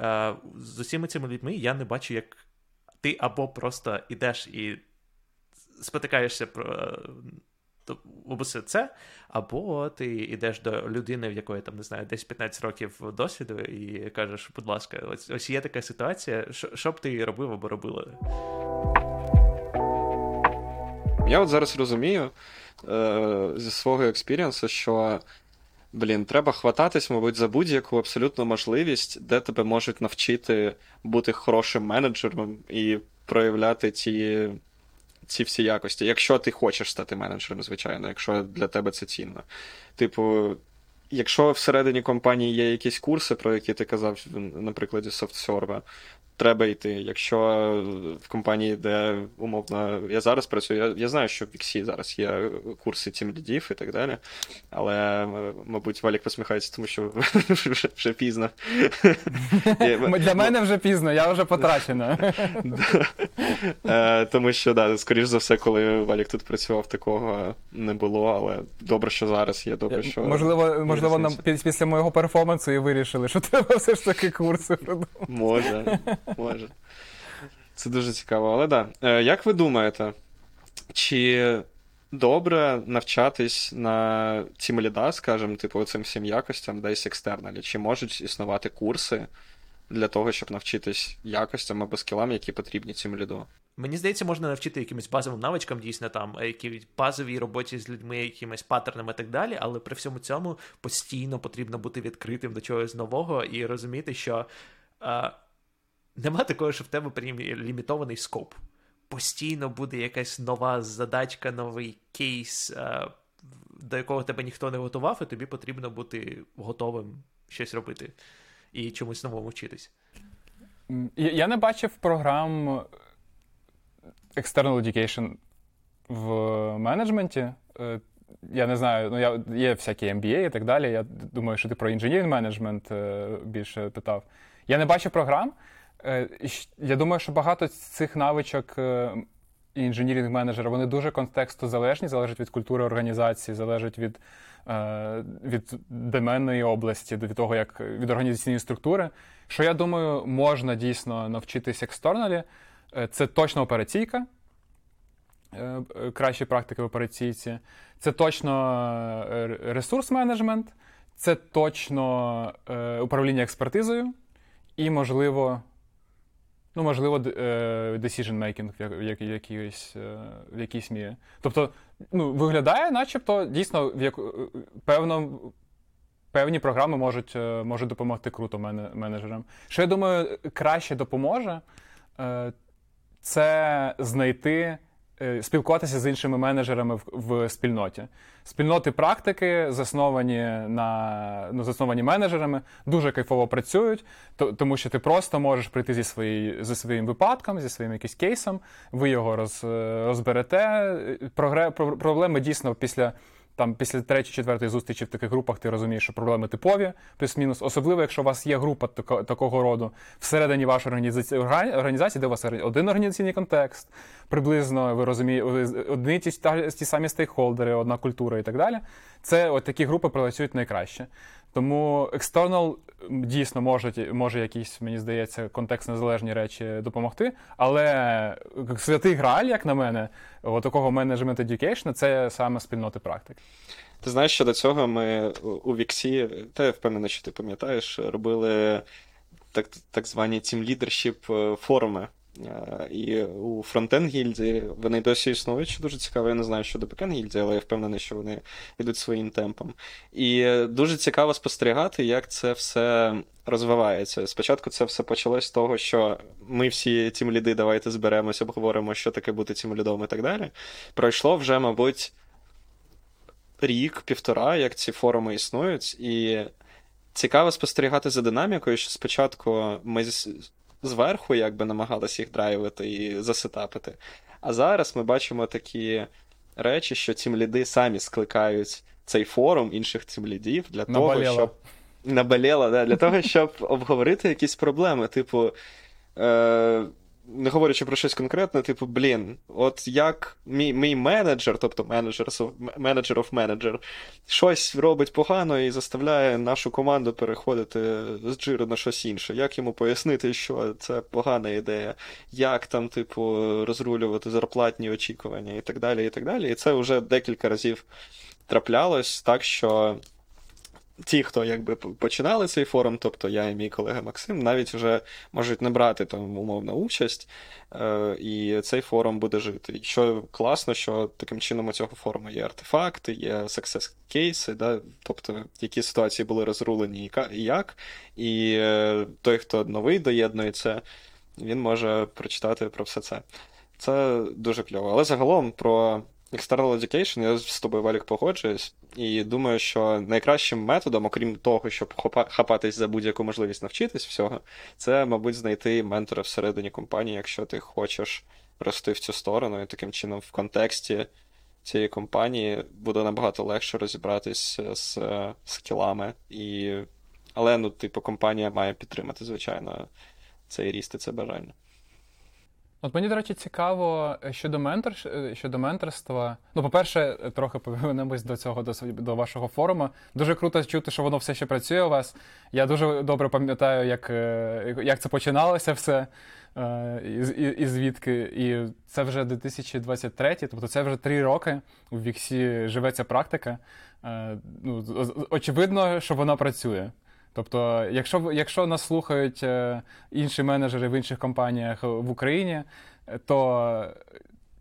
[0.57, 2.37] з усіма цими людьми я не бачу, як
[3.01, 4.79] ти або просто ідеш і
[5.83, 6.99] спотикаєшся про
[8.25, 8.95] усе це,
[9.29, 14.11] або ти йдеш до людини, в якої там не знаю, десь 15 років досвіду, і
[14.11, 18.07] кажеш, будь ласка, ось ось є така ситуація, що, б ти робив або робила?
[21.29, 22.31] Я от зараз розумію
[22.89, 25.21] е, зі свого експірієнсу, що.
[25.97, 32.59] Блін, треба хвататись, мабуть, за будь-яку абсолютну можливість, де тебе можуть навчити бути хорошим менеджером
[32.69, 34.49] і проявляти ті
[35.27, 39.43] ці всі якості, якщо ти хочеш стати менеджером, звичайно, якщо для тебе це цінно.
[39.97, 40.57] Типу,
[41.11, 45.83] якщо всередині компанії є якісь курси, про які ти казав, на прикладі SoftServe,
[46.37, 46.91] треба йти.
[46.91, 47.39] Якщо
[48.23, 52.51] в компанії, де умовно я зараз працюю, я я знаю, що в Віксі зараз є
[52.85, 54.17] курси тімлідів і так далі.
[54.71, 55.27] Але,
[55.67, 57.13] мабуть, Валік посміхається, тому що
[57.97, 58.51] вже, пізно.
[60.19, 62.33] Для мене вже пізно, я вже потрачена.
[63.87, 68.59] Е, тому що, да, скоріш за все, коли Валік тут працював, такого не було, але
[68.81, 69.77] добре, що зараз є.
[69.77, 71.33] Добре, що можливо, можливо, нам
[71.65, 75.11] після моєго перформансу і вирішили, що треба все ж таки курси придумати.
[75.29, 75.99] Може.
[76.37, 76.69] Може.
[77.75, 78.53] Це дуже цікаво.
[78.53, 78.89] Але так.
[79.01, 79.09] Да.
[79.09, 80.13] Е, як ви думаєте,
[80.93, 81.63] чи
[82.13, 87.61] добре навчатись на цим ліда, скажімо, типу, цим всім якостям десь екстерналі?
[87.61, 89.27] Чи можуть існувати курси
[89.91, 93.47] для того, щоб навчитись якостям або скілам, які потрібні цим ліду?
[93.77, 98.19] Мені здається, можна навчити якимось базовим навичкам, дійсно там, е, якій базовій роботі з людьми,
[98.19, 102.95] якимись паттернами і так далі, але при всьому цьому постійно потрібно бути відкритим до чогось
[102.95, 104.47] нового і розуміти, що.
[106.17, 108.55] Нема такого, що в тебе прям лімітований скоп.
[109.09, 113.09] Постійно буде якась нова задачка, новий кейс, е,
[113.81, 118.13] до якого тебе ніхто не готував, і тобі потрібно бути готовим щось робити
[118.73, 119.91] і чомусь новому вчитись.
[121.17, 122.69] Я не бачив програм
[124.37, 125.33] External Education
[126.09, 126.29] в
[126.79, 127.53] менеджменті.
[127.81, 128.01] Е,
[128.43, 130.91] я не знаю, ну я є всякі MBA і так далі.
[130.93, 132.93] Я думаю, що ти про інженерний менеджмент
[133.45, 134.25] більше питав.
[134.69, 135.53] Я не бачу програм.
[136.79, 138.79] Я думаю, що багато цих навичок
[139.75, 144.19] інженірінг менеджера вони дуже контексту залежні, залежать від культури організації, залежать від
[144.69, 149.11] Е, від доменної області, від того, як від організаційної структури.
[149.49, 152.43] Що я думаю, можна дійсно навчитись екстерналі,
[152.97, 154.27] е, це точно операційка.
[155.55, 157.59] Е, кращі практики в операційці,
[157.99, 159.27] це точно
[159.63, 160.73] ресурс менеджмент,
[161.17, 162.53] це точно
[163.03, 164.15] управління експертизою
[164.77, 165.63] і, можливо,
[166.75, 167.21] Ну, можливо, е,
[168.03, 170.19] decision making в якійсь, е,
[170.53, 171.17] в якійсь мірі.
[171.41, 171.71] Тобто,
[172.13, 174.19] ну, виглядає, начебто, дійсно, в як,
[174.85, 175.41] певно,
[176.33, 178.59] певні програми можуть е, можуть допомогти круто
[178.95, 179.45] менеджерам.
[179.69, 181.61] Що я думаю, краще допоможе,
[183.21, 184.79] це знайти Е,
[185.43, 188.03] спілкуватися з іншими менеджерами в, в спільноті.
[188.45, 194.05] Спільноти практики, засновані на ну, засновані менеджерами, дуже кайфово працюють,
[194.37, 198.15] то, тому що ти просто можеш прийти зі свої, зі своїм випадком, зі своїм якимось
[198.15, 198.61] кейсом,
[198.93, 199.61] ви його роз,
[200.07, 200.97] розберете.
[201.35, 203.13] Прогре, проблеми дійсно після
[203.57, 207.63] там після третьої, четвертої зустрічі в таких групах ти розумієш, що проблеми типові, плюс-мінус.
[207.63, 208.87] Особливо, якщо у вас є група
[209.25, 210.93] такого роду всередині вашої
[211.75, 213.89] організації, де у вас один організаційний контекст,
[214.29, 215.47] приблизно ви розумієте,
[215.89, 216.31] одні ті,
[216.79, 218.79] ті самі стейкхолдери, одна культура і так далі.
[219.23, 221.07] Це от такі групи працюють найкраще.
[221.53, 222.75] Тому external
[223.11, 227.33] дійсно може, може якісь, мені здається, контекст незалежні речі допомогти.
[227.57, 228.37] Але
[228.79, 230.09] святий граль, як на мене,
[230.43, 233.37] такого менеджмент education це саме спільноти практик.
[234.01, 238.83] Ти знаєш, що до цього ми у Віксі, та я впевнений, що ти пам'ятаєш, робили
[239.53, 242.09] так так звані Team Leadership форуми.
[242.41, 246.29] Е, і у фронтен гільдії вони досі існують, що дуже цікаво.
[246.29, 248.41] Я не знаю, що до бекен гільдії, але я впевнений, що вони
[248.79, 249.75] йдуть своїм темпом.
[250.13, 253.15] І дуже цікаво спостерігати, як це все
[253.47, 254.27] розвивається.
[254.27, 256.19] Спочатку це все почалось з того, що
[256.49, 260.51] ми всі тім ліди, давайте зберемось, обговоримо, що таке бути тім лідом і так далі.
[260.95, 262.13] Пройшло вже, мабуть,
[263.61, 266.45] рік, півтора, як ці форуми існують, і
[267.13, 270.05] цікаво спостерігати за динамікою, що спочатку ми
[270.87, 273.95] зверху якби намагалися їх драйвити і засетапити.
[274.41, 276.07] А зараз ми бачимо такі
[276.57, 281.55] речі, що ці ліди самі скликають цей форум інших цим лідів для того, щоб.
[282.05, 285.09] Наболіло, да, для того, щоб обговорити якісь проблеми.
[285.09, 285.53] Типу,
[286.19, 286.85] е,
[287.27, 292.29] не говорячи про щось конкретне, типу, блін, от як мій мій менеджер, тобто менеджер
[292.77, 293.81] менеджер of менеджер,
[294.27, 299.35] щось робить погано і заставляє нашу команду переходити з джиру на щось інше.
[299.35, 301.95] Як йому пояснити, що це погана ідея,
[302.33, 303.23] як там, типу,
[303.65, 306.07] розрулювати зарплатні очікування і так далі.
[306.07, 306.51] І так далі.
[306.51, 307.85] І це вже декілька разів
[308.47, 309.97] траплялось так, що
[311.05, 315.01] ті, хто якби починали цей форум, тобто я і мій колега Максим, навіть вже
[315.33, 317.29] можуть не брати там умовно участь,
[317.73, 319.73] е, і цей форум буде жити.
[319.73, 324.81] І що класно, що таким чином у цього форуму є артефакти, є success кейси, да?
[325.03, 327.77] тобто які ситуації були розрулені і як.
[328.17, 330.83] І е, той, хто новий доєднується,
[331.39, 333.23] він може прочитати про все це.
[333.79, 334.91] Це дуже кльово.
[334.91, 336.03] Але загалом про
[336.35, 341.95] External Education, я з тобою Валік погоджуюсь, і думаю, що найкращим методом, окрім того, щоб
[342.29, 344.41] хапатись за будь-яку можливість навчитись всього,
[344.77, 348.25] це, мабуть, знайти ментора всередині компанії, якщо ти хочеш
[348.61, 351.07] рости в цю сторону, і таким чином в контексті
[351.63, 354.99] цієї компанії буде набагато легше розібратись з
[355.45, 356.15] скілами.
[356.31, 356.75] І...
[357.35, 359.89] Але, ну, типу, компанія має підтримати, звичайно,
[360.49, 361.53] цей ріст і це бажання.
[362.85, 366.37] От мені, до речі, цікаво е, щодо ментор, е, щодо менторства.
[366.55, 369.89] Ну, по-перше, трохи повернемось до цього, до до вашого форуму.
[370.15, 372.17] Дуже круто чути, що воно все ще працює у вас.
[372.53, 376.07] Я дуже добре пам'ятаю, як е, як це починалося все,
[377.05, 378.21] і, і, і звідки.
[378.37, 383.59] І це вже 2023, тобто це вже три роки у Віксі живе ця практика.
[384.63, 384.85] Ну,
[385.31, 386.91] Очевидно, що вона працює.
[387.35, 392.63] Тобто, якщо якщо нас слухають е, інші менеджери в інших компаніях в Україні,
[393.27, 393.89] то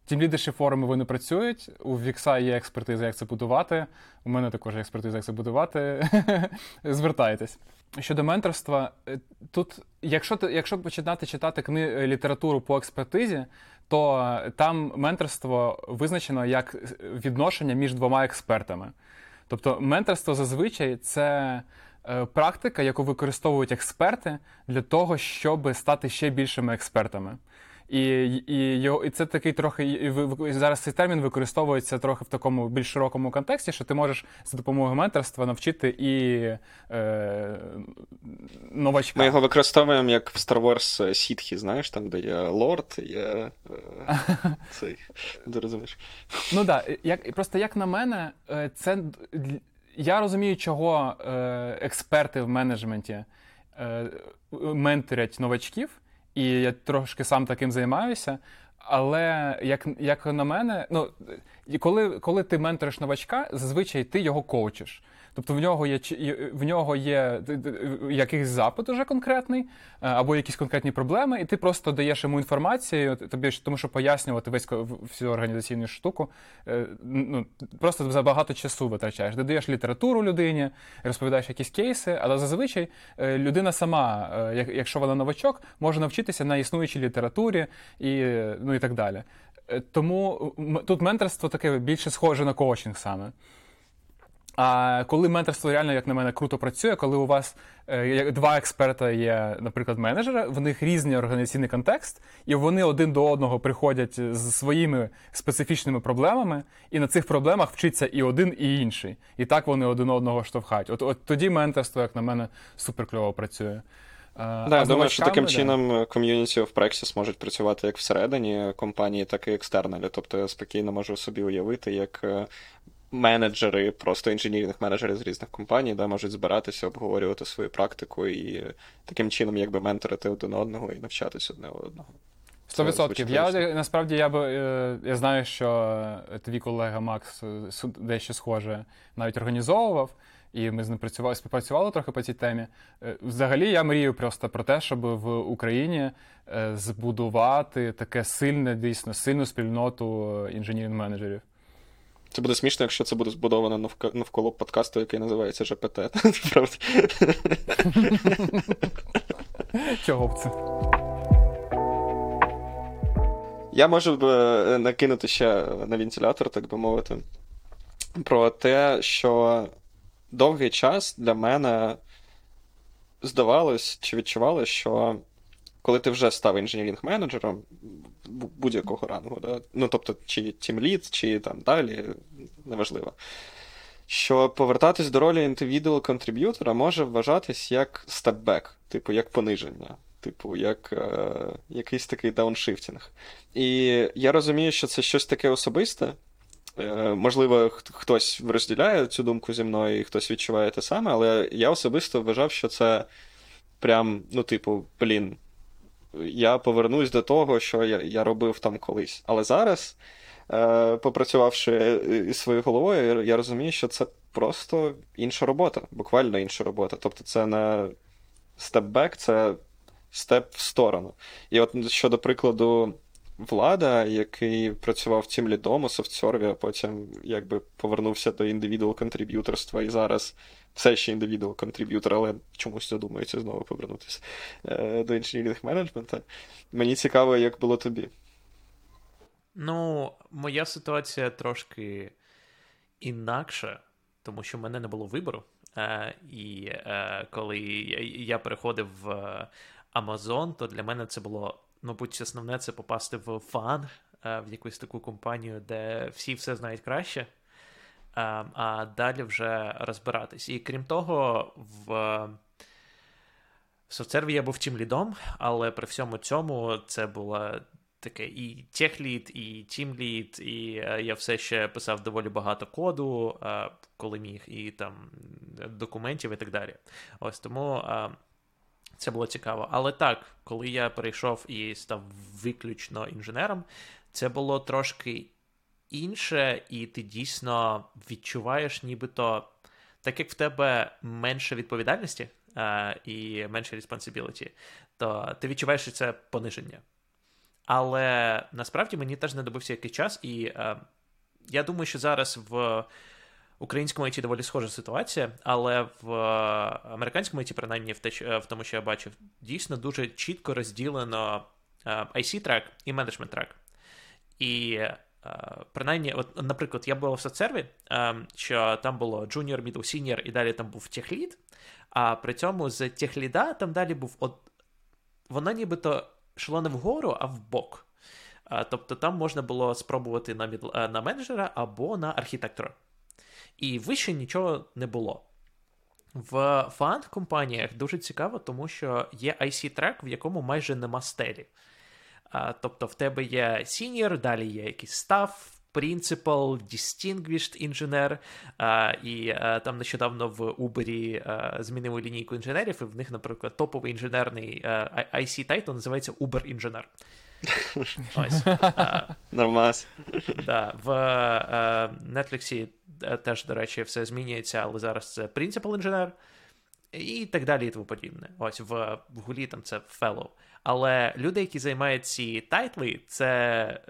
[0.06, 1.70] тім лідерші форуми вони працюють.
[1.80, 3.86] У Вікса є експертиза, як це будувати.
[4.24, 6.10] У мене також є експертиза, як це будувати.
[6.84, 7.60] Звертайтесь.
[8.00, 9.20] Щодо менторства, е,
[9.52, 12.08] тут, якщо якщо починати читати кни...
[12.08, 13.46] літературу по експертизі,
[13.88, 18.92] то там менторство визначено як відношення між двома експертами.
[19.48, 21.62] Тобто, менторство зазвичай це.
[22.10, 27.38] Е, практика, яку використовують експерти для того, щоб стати ще більшими експертами.
[27.90, 29.86] І і, його, і це такий трохи
[30.48, 34.58] і зараз цей термін використовується трохи в такому більш широкому контексті, що ти можеш за
[34.58, 36.42] допомогою менторства навчити і
[36.96, 37.60] е,
[38.72, 39.20] новачка.
[39.20, 43.52] Ми його використовуємо як в Star Wars Сітхі, знаєш, там, де є лорд, є е,
[44.72, 44.98] цей.
[45.54, 45.98] Ти розумієш?
[46.54, 48.98] Ну так, як просто як на мене, е, це
[49.96, 51.32] я розумію, чого е,
[51.82, 53.26] експерти в менеджменті
[53.80, 54.06] е,
[54.52, 55.90] менторять новачків,
[56.36, 58.38] і я трошки сам таким займаюся.
[58.78, 61.08] Але як як на мене, ну
[61.80, 65.04] коли коли ти менториш новачка, зазвичай ти його коучиш.
[65.34, 66.00] Тобто в нього є
[66.54, 67.42] в нього є
[68.10, 69.68] якийсь запит уже конкретний, е,
[70.02, 74.68] або якісь конкретні проблеми, і ти просто даєш йому інформацію, тобі тому що пояснювати весь
[75.02, 76.30] всю організаційну штуку.
[76.68, 77.46] Е, ну
[77.80, 79.36] просто забагато часу витрачаєш.
[79.36, 80.70] Ти даєш літературу людині,
[81.04, 84.30] розповідаєш якісь кейси, але зазвичай е, людина сама,
[84.74, 87.66] якщо вона новачок, може навчитися на існуючій літературі
[88.00, 88.24] і
[88.60, 89.24] ну і так далі.
[89.92, 90.54] Тому
[90.86, 93.32] тут менторство таке більше схоже на коучинг саме.
[94.56, 97.56] А коли менторство реально, як на мене, круто працює, коли у вас
[97.88, 103.32] е, два експерта є, наприклад, менеджери, в них різний організаційний контекст, і вони один до
[103.32, 109.16] одного приходять з своїми специфічними проблемами, і на цих проблемах вчиться і один, і інший.
[109.38, 110.90] І так вони один одного штовхають.
[110.90, 113.82] От от тоді менторство, як на мене, супер кльово працює.
[114.36, 115.50] Да, я думаю, що таким да.
[115.50, 120.10] чином ком'юніті of Praxis можуть працювати як всередині компанії, так і екстерналі.
[120.12, 122.48] Тобто я спокійно можу собі уявити, як е,
[123.14, 128.74] менеджери, просто інженерних менеджери з різних компаній, де можуть збиратися, обговорювати свою практику і
[129.06, 132.10] таким чином якби менторити один одного і навчатися одне одного.
[132.68, 133.30] Сто відсотків.
[133.30, 137.62] Я насправді я би е, я знаю, що твій колега Макс е,
[137.98, 140.10] дещо схоже навіть організовував,
[140.54, 142.68] і ми з ним працювали, співпрацювали трохи по цій темі.
[143.04, 146.12] Е, взагалі, я мрію просто про те, щоб в Україні
[146.74, 151.42] збудувати таке сильне, дійсно сильну спільноту інженерних менеджерів.
[152.34, 156.00] Це буде смішно, якщо це буде збудовано навколо подкасту, який називається ЖПТ.
[160.06, 160.52] Чого б це?
[163.74, 167.18] Я можу б е, накинути ще на вентилятор, так би мовити,
[168.24, 169.68] про те, що
[170.32, 171.96] довгий час для мене
[173.22, 175.16] здавалось чи відчувалось, що
[175.84, 177.58] коли ти вже став engineering-менеджером
[178.58, 179.62] будь-якого рангу, да?
[179.74, 182.04] ну тобто, чи тімлід, чи там далі,
[182.66, 183.14] неважливо,
[184.08, 189.96] що повертатись до ролі individual contributor а може вважатись як step back, типу, як пониження.
[190.20, 191.36] Типу, як е,
[191.70, 193.12] якийсь такий дауншифтінг.
[193.54, 193.68] І
[194.16, 196.14] я розумію, що це щось таке особисте.
[196.80, 201.70] Е, Можливо, хтось розділяє цю думку зі мною, і хтось відчуває те саме, але я
[201.70, 203.06] особисто вважав, що це
[203.80, 205.38] прям, ну, типу, блін,
[206.22, 209.24] я повернусь до того, що я я робив там колись.
[209.28, 209.98] Але зараз,
[210.54, 216.98] е, попрацювавши із своєю головою, я розумію, що це просто інша робота, буквально інша робота.
[217.00, 217.88] Тобто, це не
[218.58, 219.56] step back, це
[220.12, 221.14] step в сторону.
[221.50, 222.94] І от щодо прикладу.
[223.38, 229.90] Влада, який працював тімлідом у софтсерві, а потім якби повернувся до individual contributor ства і
[229.90, 230.36] зараз
[230.74, 234.22] все ще individual contributor, але чомусь задумується знову повернутися
[234.66, 236.22] е, до engineering менеджмента.
[236.72, 238.10] Мені цікаво, як було тобі.
[239.56, 242.12] Ну, моя ситуація трошки
[243.00, 243.80] інакша,
[244.24, 245.44] тому що в мене не було вибору.
[245.78, 247.60] Е, І е, коли
[248.16, 249.48] я переходив в
[249.96, 253.90] Amazon, то для мене це було, мабуть, основне це попасти в фан,
[254.26, 257.28] е, в якусь таку компанію, де всі все знають краще.
[258.16, 260.50] Ем, а далі вже розбиратись.
[260.50, 262.30] І крім того, в
[263.90, 267.62] соцсерві я був тім лідом, але при всьому цьому це була
[268.00, 273.70] таке і техлід, і тімлід, і е, я все ще писав доволі багато коду, е,
[273.98, 275.12] коли міг, і там
[275.70, 276.76] документів і так далі.
[277.20, 277.84] Ось тому.
[278.94, 279.68] Е, це було цікаво.
[279.72, 282.04] Але так, коли я перейшов і став
[282.34, 283.64] виключно інженером,
[284.12, 285.26] це було трошки
[285.90, 289.48] інше, і ти дійсно відчуваєш, нібито
[290.02, 294.50] так як в тебе менше відповідальності а, і менше responsibility,
[294.98, 296.80] то ти відчуваєш, що це пониження.
[297.66, 300.76] Але насправді мені теж не добився якийсь час, і а,
[301.50, 302.84] я думаю, що зараз в
[303.64, 306.14] українському IT доволі схожа ситуація, але в
[306.94, 311.44] американському IT, принаймні в, те, в тому, що я бачив, дійсно дуже чітко розділено
[312.16, 313.56] IC-трек і менеджмент трек.
[314.40, 314.80] І
[315.26, 320.20] Е, принаймні, от, наприклад, я був в соцсерві, е, що там було junior, middle, senior,
[320.20, 321.38] і далі там був техлід,
[321.90, 324.38] а при цьому з техліда там далі був от.
[325.30, 326.08] Воно нібито
[326.38, 327.86] йшло не вгору, а вбок.
[328.72, 330.48] Тобто там можна було спробувати на
[330.88, 332.74] на менеджера або на архітектора.
[333.58, 335.24] І вище нічого не було.
[336.14, 341.46] В фанд компаніях дуже цікаво, тому що є IC-трек, в якому майже нема стелі.
[342.62, 345.30] Тобто в тебе є senior, далі є якийсь staff,
[345.74, 348.20] Principal, Distinguished інженер,
[349.04, 349.34] і
[349.66, 354.62] там нещодавно в Uber змінили лінійку інженерів, і в них, наприклад, топовий інженерний
[355.14, 356.84] IC title називається Uber-engineer.
[358.16, 358.44] Ось.
[359.32, 359.88] Нормас.
[360.46, 360.90] Да, В
[362.14, 362.68] Netflix
[363.24, 366.12] теж, до речі, все змінюється, але зараз це Principal engineer
[366.92, 368.30] і так далі, і тому подібне.
[368.40, 370.30] Ось в Гуглі там це Fellow.
[370.64, 373.82] Але люди, які займають ці title и, це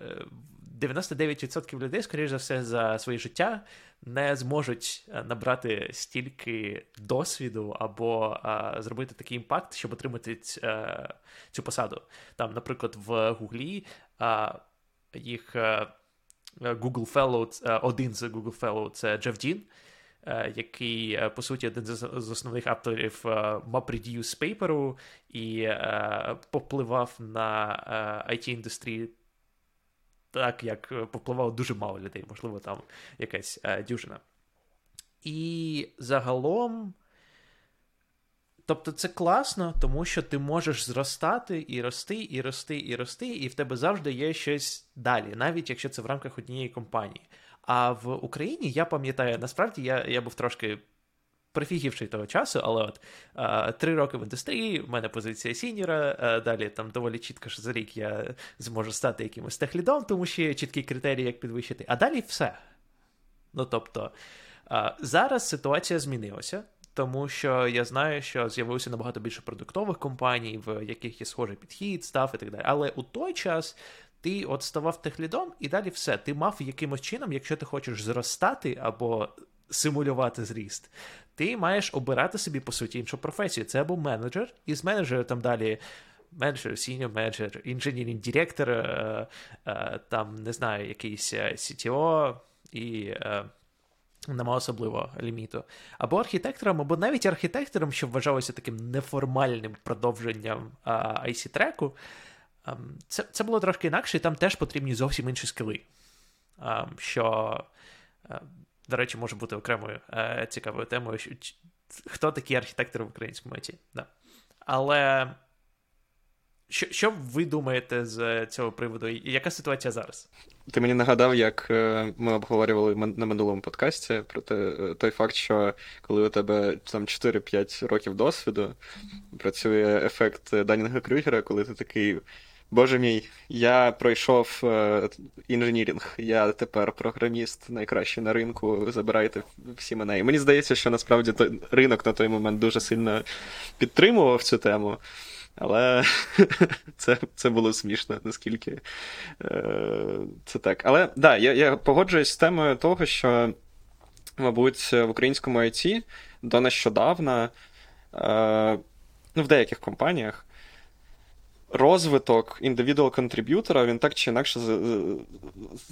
[0.80, 3.62] 99% людей, скоріш за все, за своє життя
[4.06, 10.68] не зможуть е, набрати стільки досвіду або а, зробити такий impact, щоб отримати ць, а,
[10.68, 11.14] е,
[11.52, 12.02] цю посаду.
[12.36, 13.86] Там, наприклад, в Гуглі
[14.20, 14.56] а,
[15.14, 15.88] їх е,
[16.62, 19.64] Google Fellow, один з Google Fellow— це Джеф Дін,
[20.56, 24.96] який, по суті, один з основних авторів MapReduce Paper
[25.30, 25.70] і
[26.52, 29.10] попливав на IT-індустрії
[30.34, 32.82] так як е, попливало дуже мало людей, можливо, там
[33.18, 34.20] якась е, дюжина.
[35.24, 36.94] І загалом.
[38.66, 43.48] Тобто це класно, тому що ти можеш зростати і рости, і рости, і рости, і
[43.48, 47.30] в тебе завжди є щось далі, навіть якщо це в рамках однієї компанії.
[47.62, 50.80] А в Україні я пам'ятаю, насправді я я був трошки
[51.54, 53.02] прифігівши того часу, але от
[53.34, 57.62] а, три роки в індустрії, в мене позиція сіньора, а, далі там доволі чітко, що
[57.62, 61.86] за рік я зможу стати якимось техлідом, тому що є чіткі критерії, як підвищити.
[61.88, 62.58] А далі все.
[63.54, 64.12] Ну тобто,
[64.66, 66.64] а, зараз ситуація змінилася.
[66.96, 72.04] Тому що я знаю, що з'явилося набагато більше продуктових компаній, в яких є схожий підхід,
[72.04, 72.62] Staff і так далі.
[72.66, 73.78] Але у той час
[74.22, 76.18] ти от ставав tech lead ом, і далі все.
[76.18, 79.30] Ти мав якимось чином, якщо ти хочеш зростати або
[79.70, 80.90] симулювати зріст,
[81.36, 83.66] ти маєш обирати собі, по суті, іншу професію.
[83.66, 85.78] Це або менеджер, і з менеджера там далі.
[86.32, 89.28] Менеджер, senior менеджер, engineering director, е,
[89.68, 92.36] е, там, не знаю, якийсь е, CTO
[92.72, 93.14] і
[94.28, 95.64] нема особливого ліміту.
[95.98, 100.72] Або архітектором, або навіть архітектором, що вважалося таким неформальним продовженням
[101.26, 101.92] IC-треку.
[102.68, 105.82] Ем, це це було трошки інакше, і там теж потрібні зовсім інші скили.
[106.62, 107.58] Ем, що
[108.94, 111.20] до речі, може бути окремою е, цікавою темою,
[112.06, 113.70] хто такі архітектори в українському ІТ.
[113.94, 114.06] Да.
[114.60, 115.32] Але
[116.70, 119.08] що що ви думаєте з цього приводу?
[119.08, 120.30] І яка ситуація зараз?
[120.72, 125.36] Ти мені нагадав, як е, ми обговорювали на минулому подкасті про те, е, той факт,
[125.36, 128.76] що коли у тебе там 4-5 років досвіду,
[129.40, 132.20] працює ефект Данінга Крюгера, коли ти такий.
[132.74, 135.10] Боже мій, я пройшов е,
[135.48, 138.92] інженірінг, я тепер програміст найкращий на ринку.
[138.92, 139.44] Забирайте
[139.78, 140.20] всі мене.
[140.20, 143.24] І мені здається, що насправді той ринок на той момент дуже сильно
[143.78, 144.98] підтримував цю тему.
[145.56, 146.04] Але
[146.98, 148.82] це це було смішно, наскільки
[149.42, 149.64] е,
[150.46, 150.82] це так.
[150.86, 153.54] Але да, я я погоджуюсь з темою того, що,
[154.38, 156.04] мабуть, в українському IT
[156.42, 157.50] до нещодавна,
[158.14, 158.80] е,
[159.36, 160.46] ну, в деяких компаніях
[161.74, 164.60] розвиток individual contributor а він так чи інакше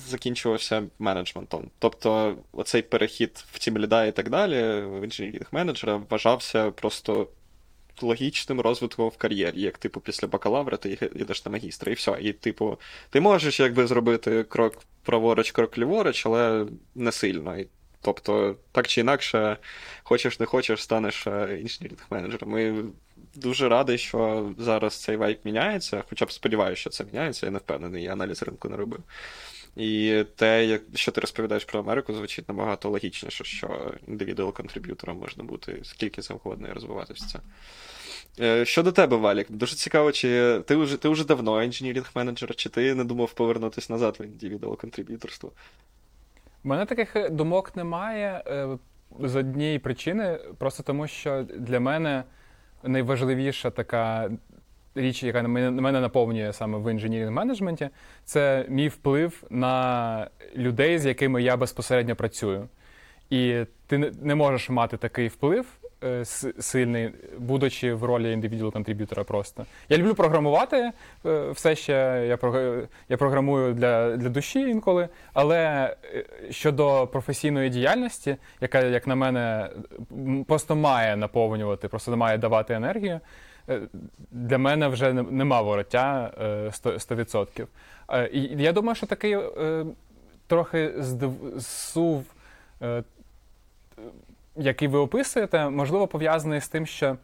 [0.07, 1.69] закінчувався менеджментом.
[1.79, 7.27] Тобто, оцей перехід в team lead а і так далі, в engineering менеджера вважався просто.
[8.03, 12.17] Логічним розвитком в кар'єрі, як, типу, після бакалавра ти йдеш на магістра, і все.
[12.21, 12.77] І, типу,
[13.09, 16.65] ти можеш якби зробити крок праворуч, крок ліворуч, але
[16.95, 17.57] не сильно.
[17.57, 17.67] І,
[18.02, 19.58] Тобто, так чи інакше,
[20.04, 22.60] хочеш не хочеш, станеш е, engineering менеджером.
[22.60, 22.74] І
[23.36, 27.58] дуже радий, що зараз цей vibe міняється, хоча б сподіваюся, що це міняється, я не
[27.58, 29.04] впевнений, я аналіз ринку не робив.
[29.76, 35.43] І те, що ти розповідаєш про Америку, звучить набагато логічніше, що individual contributor ом можна
[35.43, 37.41] бути скільки завгодно і розвиватися.
[38.39, 42.70] Е, щодо тебе, Валік, дуже цікаво, чи ти вже ти вже давно інженірінг менеджер, чи
[42.70, 45.52] ти не думав повернутися назад в індивідуал контриб'юторство?
[46.64, 48.68] У мене таких думок немає е,
[49.20, 52.24] з однієї причини, просто тому що для мене
[52.84, 54.32] найважливіша така
[54.95, 57.89] річ, яка на мене наповнює саме в інженірінг менеджменті,
[58.24, 62.70] це мій вплив на людей, з якими я безпосередньо працюю.
[63.30, 66.26] І ти не можеш мати такий вплив е,
[66.60, 69.66] сильний, будучи в ролі індивідуал контриб'ютора просто.
[69.89, 70.91] Я люблю програмувати
[71.26, 71.93] е, все ще
[72.28, 72.38] я
[73.10, 75.58] я програмую для для душі інколи, але
[76.14, 79.70] е, щодо професійної діяльності, яка, як на мене,
[80.47, 83.20] просто має наповнювати, просто має давати енергію.
[84.32, 86.32] для мене вже нема вороття
[86.72, 87.68] 100%.
[88.32, 89.38] І я думаю, що такий
[90.47, 91.34] трохи здив,
[94.56, 97.18] який ви описуєте, можливо, пов'язаний з тим, що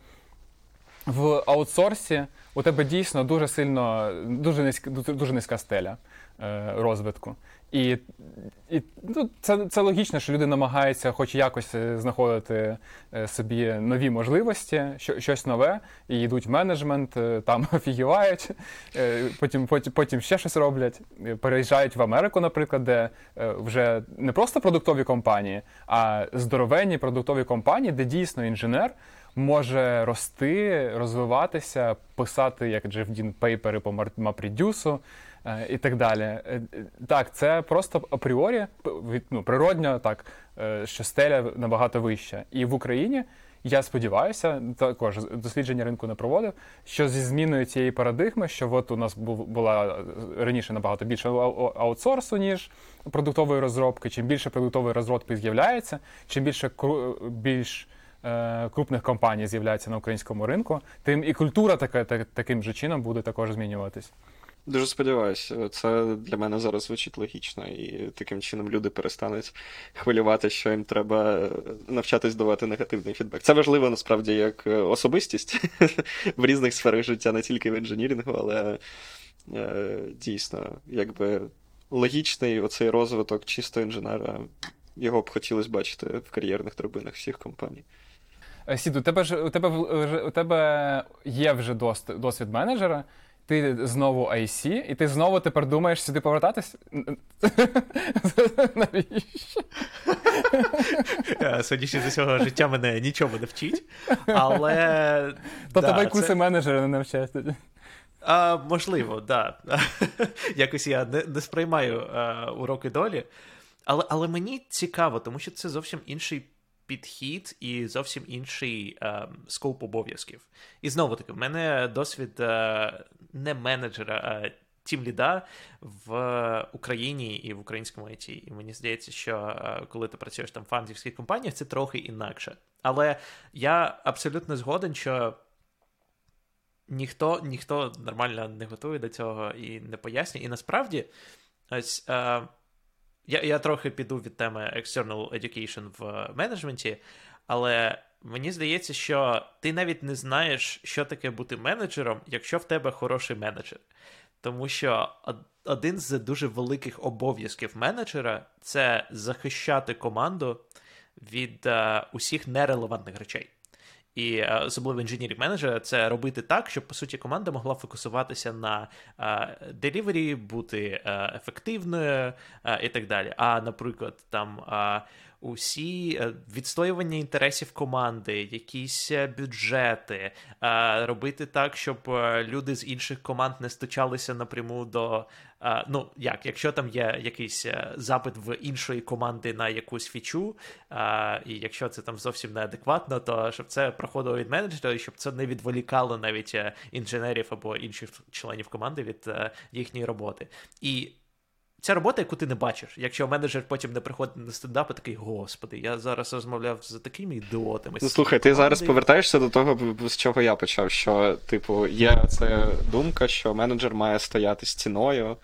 [1.05, 2.25] в аутсорсі
[2.57, 5.97] у тебе дійсно дуже сильно, дуже низька, дуже низька стеля
[6.41, 7.35] е, розвитку.
[7.71, 7.97] І
[8.69, 12.77] і ну, це це логічно, що люди намагаються хоч якось е, знаходити
[13.13, 18.51] е, собі нові можливості, щось нове, і йдуть в менеджмент, там офігівають,
[19.39, 21.01] потім, потім, потім ще щось роблять.
[21.41, 28.05] Переїжджають в Америку, наприклад, де вже не просто продуктові компанії, а здоровенні продуктові компанії, де
[28.05, 28.93] дійсно інженер
[29.37, 34.99] може рости, розвиватися, писати як Джеф Дін пейпери по MapReduce
[35.45, 36.21] е, і так далі.
[36.21, 36.61] Е,
[37.07, 38.65] так, це просто апріорі
[39.31, 40.25] ну, природньо, так,
[40.59, 42.43] е, що стеля набагато вища.
[42.51, 43.23] І в Україні.
[43.63, 46.53] Я сподіваюся, також дослідження ринку не проводив.
[46.85, 49.97] Що зі зміною цієї парадигми, що от у нас була
[50.37, 52.71] раніше набагато більше аутсорсу, ніж
[53.11, 54.09] продуктової розробки.
[54.09, 56.71] Чим більше продуктової розробки з'являється, чим більше
[57.29, 57.96] більш Е,
[58.73, 63.21] крупних компаній з'являється на українському ринку, тим і культура така, так, таким же чином буде
[63.21, 64.11] також змінюватись.
[64.67, 69.53] Дуже сподіваюся, це для мене зараз звучить логічно, і таким чином люди перестануть
[69.93, 71.49] хвилювати, що їм треба
[71.87, 73.41] навчатись давати негативний фідбек.
[73.41, 75.55] Це важливо насправді як особистість
[76.37, 78.77] в різних сферах життя, не тільки в інженірингу, але
[79.53, 81.41] е, дійсно, якби
[81.91, 84.39] логічний оцей розвиток чисто інженера,
[84.95, 87.83] його б хотілося бачити в кар'єрних драбинах всіх компаній.
[88.69, 89.69] Е, Сід, у тебе ж у тебе
[90.19, 91.73] у тебе є вже
[92.09, 93.03] досвід менеджера.
[93.45, 96.75] Ти знову IC, і ти знову тепер думаєш сюди повертатись?
[98.75, 99.61] Навіщо?
[101.41, 103.83] Е, судячи з цього життя мене нічого не вчить.
[104.25, 105.33] Але.
[105.73, 107.55] То тебе курси менеджера не навчають тоді.
[108.21, 109.63] А, Можливо, так.
[110.55, 113.23] Якось я не, сприймаю е, уроки долі.
[113.85, 116.45] Але але мені цікаво, тому що це зовсім інший
[116.87, 120.47] підхід і зовсім інший е, скоп обов'язків.
[120.81, 124.51] І знову таки, в мене досвід е, не менеджера, а
[124.83, 125.47] тім ліда
[125.81, 128.29] в Україні і в українському ІТ.
[128.29, 132.57] І мені здається, що е, коли ти працюєш там в фандівських компаніях, це трохи інакше.
[132.81, 133.19] Але
[133.53, 135.37] я абсолютно згоден, що.
[136.89, 140.43] Ніхто ніхто нормально не готує до цього і не пояснює.
[140.43, 141.05] І насправді,
[141.69, 142.41] ось е,
[143.27, 146.97] я я трохи піду від теми external education в менеджменті,
[147.47, 152.91] але мені здається, що ти навіть не знаєш, що таке бути менеджером, якщо в тебе
[152.91, 153.79] хороший менеджер.
[154.41, 155.09] Тому що
[155.63, 160.61] один з дуже великих обов'язків менеджера це захищати команду
[161.31, 163.49] від uh, усіх нерелевантних речей.
[164.17, 168.87] І е, особливо інженерів менеджера це робити так, щоб по суті команда могла фокусуватися на
[169.73, 173.33] делівері, бути е, ефективною е, і так далі.
[173.37, 174.59] А, наприклад, там
[175.41, 176.21] усі
[176.55, 180.31] відстоювання інтересів команди, якісь бюджети,
[181.05, 181.97] робити так, щоб
[182.43, 185.25] люди з інших команд не стучалися напряму до
[185.87, 190.55] ну, як, якщо там є якийсь е, запит в іншої команди на якусь фічу,
[191.45, 195.31] і якщо це там зовсім неадекватно, то щоб це проходило від менеджера, і щоб це
[195.31, 199.31] не відволікало навіть е, інженерів або інших членів команди від
[199.71, 200.47] їхньої роботи.
[200.81, 201.11] І
[201.81, 205.15] Ця робота, яку ти не бачиш, якщо менеджер потім не приходить на стендап, і такий,
[205.15, 207.99] господи, я зараз розмовляв з такими ідіотами.
[208.01, 210.91] Ну, слухай, ти зараз повертаєшся до того, з чого я почав.
[210.91, 215.37] Що, типу, є ця думка, що менеджер має стояти стіною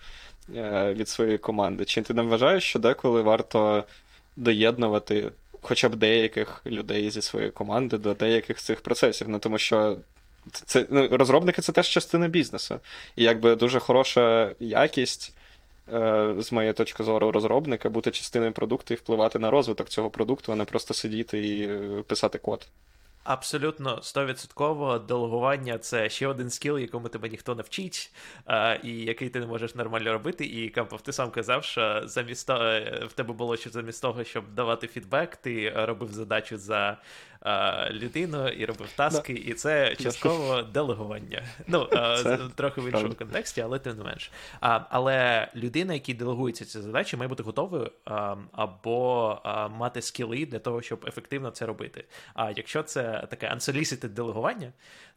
[0.56, 1.84] е, від своєї команди.
[1.84, 3.84] Чи ти не вважаєш, що деколи варто
[4.36, 5.32] доєднувати
[5.62, 9.28] хоча б деяких людей зі своєї команди до деяких цих процесів?
[9.28, 9.96] Ну тому що.
[10.52, 12.80] Це ну, розробники це теж частина бізнесу.
[13.16, 15.34] І якби дуже хороша якість
[16.38, 20.56] з моєї точки зору, розробника, бути частиною продукту і впливати на розвиток цього продукту, а
[20.56, 22.66] не просто сидіти і е, писати код.
[23.24, 28.12] Абсолютно 100% делегування це ще один скіл, якому тебе ніхто не вчить,
[28.46, 30.44] а, і який ти не можеш нормально робити.
[30.46, 32.64] І Кампов, ти сам казав, що замість того,
[33.06, 36.98] в тебе було що замість того, щоб давати фідбек, ти робив задачу за
[37.90, 41.42] людину і робив таски, і це частково делегування.
[41.66, 41.88] Ну,
[42.22, 44.30] це трохи в іншому контексті, але тим не менш.
[44.60, 47.90] Але людина, якій делегується ця задача, має бути готовою
[48.52, 49.38] або
[49.78, 52.04] мати скіли для того, щоб ефективно це робити.
[52.34, 54.72] А якщо це таке unsolicited делегування,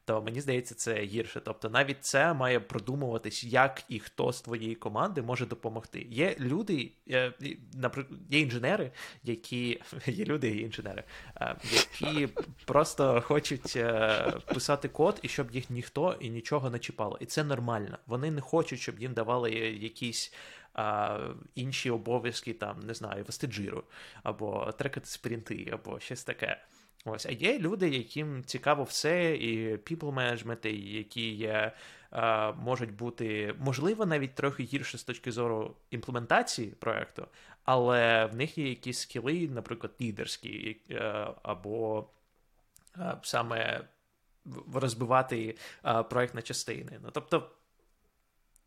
[0.07, 1.41] то мені здається, це гірше.
[1.45, 6.07] Тобто, навіть це має продумуватись, як і хто з твоєї команди може допомогти.
[6.09, 7.33] Є люди, е,
[7.73, 8.91] наприклад, є інженери,
[9.23, 11.03] які є люди, є інженери,
[11.41, 12.27] е, які
[12.65, 17.17] просто хочуть е, писати код і щоб їх ніхто і нічого не чіпало.
[17.21, 17.97] І це нормально.
[18.05, 20.33] Вони не хочуть, щоб їм давали якісь.
[20.73, 21.19] А,
[21.55, 23.83] Інші обов'язки, там, не знаю, вести джиру,
[24.23, 26.61] або трекати спринти, або щось таке.
[27.09, 31.71] Ось, а є люди, яким цікаво все, і people management, які є,
[32.13, 37.27] е, можуть бути, можливо, навіть трохи гірше з точки зору імплементації проекту,
[37.63, 42.09] але в них є якісь скіли, наприклад, лідерські, е, або
[42.97, 43.87] е, саме
[44.73, 46.99] розбивати е, проект на частини.
[47.03, 47.49] Ну, тобто,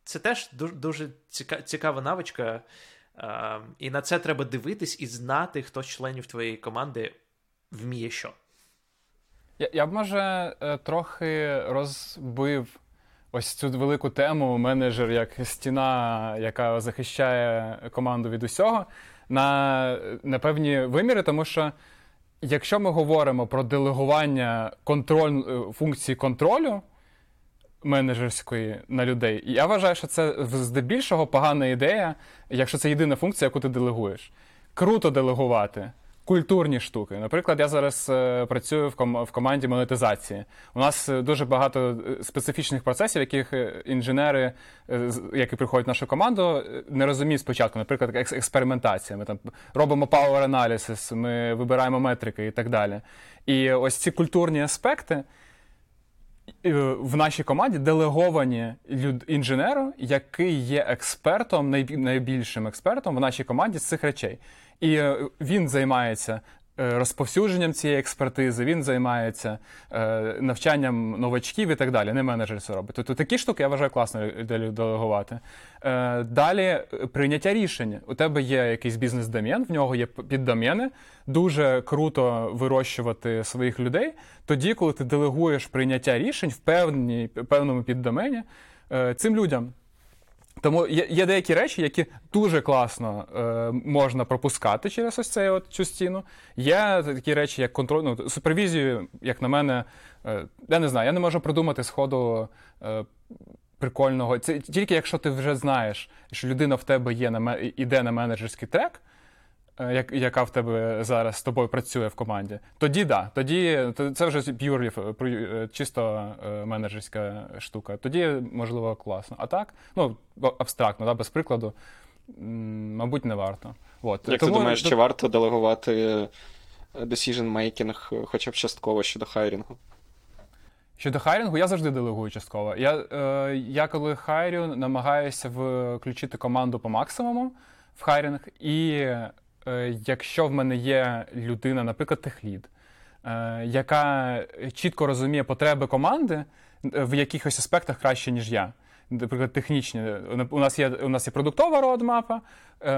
[0.05, 1.11] це теж дуже, дуже
[1.64, 2.62] цікава навичка.
[3.18, 7.14] Uh, і на це треба дивитись і знати, хто з членів твоєї команди
[7.73, 8.33] вміє що.
[9.59, 12.81] Я, я б, може, е, трохи розбив
[13.33, 18.87] ось цю велику тему менеджер як стіна, яка захищає команду від усього,
[19.29, 21.73] на, на певні виміри, тому що.
[22.43, 26.83] Якщо ми говоримо про делегування контроль, е, функції контролю
[27.83, 32.14] менеджерської на людей, я вважаю, що це здебільшого погана ідея,
[32.51, 34.33] якщо це єдина функція, яку ти делегуєш.
[34.75, 35.93] Круто делегувати
[36.25, 37.14] культурні штуки.
[37.18, 40.45] Наприклад, я зараз е, працюю в, ком- в команді монетизації.
[40.75, 43.53] У нас е, дуже багато е, специфічних процесів, яких
[43.85, 44.53] інженери,
[44.91, 47.79] е, які приходять в нашу команду, не розуміють спочатку.
[47.79, 49.16] Наприклад, екс- експериментація.
[49.16, 49.39] Ми там
[49.75, 53.01] робимо power analysis, ми вибираємо метрики і так далі.
[53.47, 55.25] І ось ці культурні аспекти.
[56.99, 63.85] В нашій команді делеговані люд інженеру, який є експертом, найбільшим експертом в нашій команді з
[63.85, 64.39] цих речей.
[64.81, 66.41] І е, він займається
[66.81, 69.59] е, розповсюдженням цієї експертизи, він займається
[69.93, 72.12] е, навчанням новачків і так далі.
[72.12, 72.97] Не менеджер це робить.
[72.97, 74.31] Тобто такі штуки я вважаю класно
[74.70, 75.39] делегувати.
[76.24, 76.81] Далі
[77.12, 78.01] прийняття рішень.
[78.07, 80.91] У тебе є якийсь бізнес-домен, в нього є піддомени.
[81.26, 84.12] Дуже круто вирощувати своїх людей.
[84.47, 88.43] Тоді, коли ти делегуєш прийняття рішень в певній, певному піддомені
[89.16, 89.72] цим людям.
[90.61, 95.67] Тому є є деякі речі, які дуже класно е, можна пропускати через ось цей от
[95.69, 96.23] цю стіну.
[96.57, 99.85] Є такі речі, як контроль, ну, супервізію, як на мене,
[100.27, 102.49] е, я не знаю, я не можу придумати сходу
[102.83, 103.05] е,
[103.79, 104.39] прикольного.
[104.39, 108.69] Це тільки якщо ти вже знаєш, що людина в тебе є на іде на менеджерський
[108.69, 109.01] трек.
[109.81, 114.26] Е, як, яка в тебе зараз з тобою працює в команді, тоді да, тоді це
[114.26, 114.53] вже
[115.22, 117.97] е, чисто е, менеджерська штука.
[117.97, 119.37] Тоді, можливо, класно.
[119.41, 120.16] А так, ну,
[120.59, 121.72] абстрактно, да, без прикладу,
[122.39, 123.74] мабуть, не варто.
[124.03, 124.28] От.
[124.28, 126.28] Як Тому, ти думаєш, чи варто делегувати
[126.95, 129.76] decision making хоча б частково щодо хайрінгу?
[130.97, 132.76] Щодо хайрінгу, я завжди делегую частково.
[132.76, 135.49] Я, е, я коли хайрю, намагаюся
[135.97, 137.53] включити команду по максимуму
[137.97, 139.07] в хайрінг і
[140.07, 142.69] якщо в мене є людина, наприклад, техлід,
[143.25, 144.45] е, яка
[144.75, 146.45] чітко розуміє потреби команди е,
[147.05, 148.73] в якихось аспектах краще, ніж я.
[149.13, 150.13] Наприклад, технічні.
[150.51, 152.41] У нас є у нас є продуктова родмапа.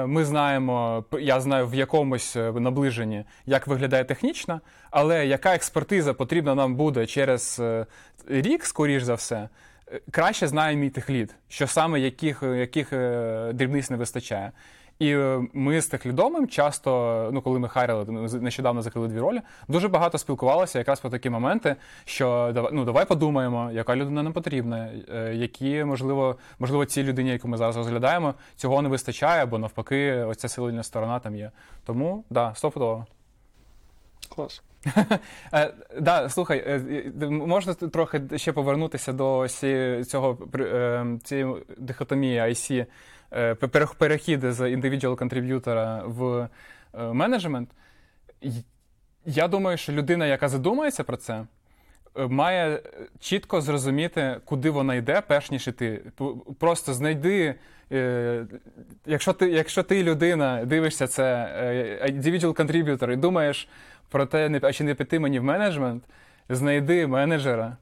[0.07, 4.61] Ми знаємо, я знаю в якомусь наближенні, як виглядає технічна,
[4.91, 7.63] але яка експертиза потрібна нам буде через
[8.29, 9.49] рік, скоріш за все,
[10.11, 12.89] краще знає мій техлід, що саме яких яких
[13.53, 14.53] дрібниць не вистачає.
[15.03, 19.41] І е, ми з техлідомом часто, ну коли ми хайрили, ми нещодавно закрили дві ролі,
[19.69, 24.91] дуже багато спілкувалися якраз про такі моменти, що ну давай подумаємо, яка людина нам потрібна,
[25.15, 30.13] е, які можливо, можливо, цій людині, яку ми зараз розглядаємо, цього не вистачає, або навпаки,
[30.13, 31.51] ось ця сильна сторона там є.
[31.87, 33.07] Тому да, стопудово.
[34.35, 34.63] Клас.
[35.55, 36.81] Е, да, слухай,
[37.31, 39.47] можна трохи ще повернутися до
[40.07, 40.39] цього
[41.25, 42.87] цієї дихотомії IC
[43.99, 46.49] перехід з individual contributor в
[46.95, 47.71] е, менеджмент.
[49.27, 51.45] Я думаю, що людина, яка задумається про це,
[52.17, 52.83] е, має
[53.21, 56.03] чітко зрозуміти, куди вона йде, перш ніж іти.
[56.59, 57.55] Просто знайди,
[59.07, 61.27] якщо ти якщо ти людина, дивишся це
[62.09, 63.69] individual contributor і думаєш
[64.09, 66.05] про те, а чи не піти мені в менеджмент,
[66.49, 67.77] знайди менеджера,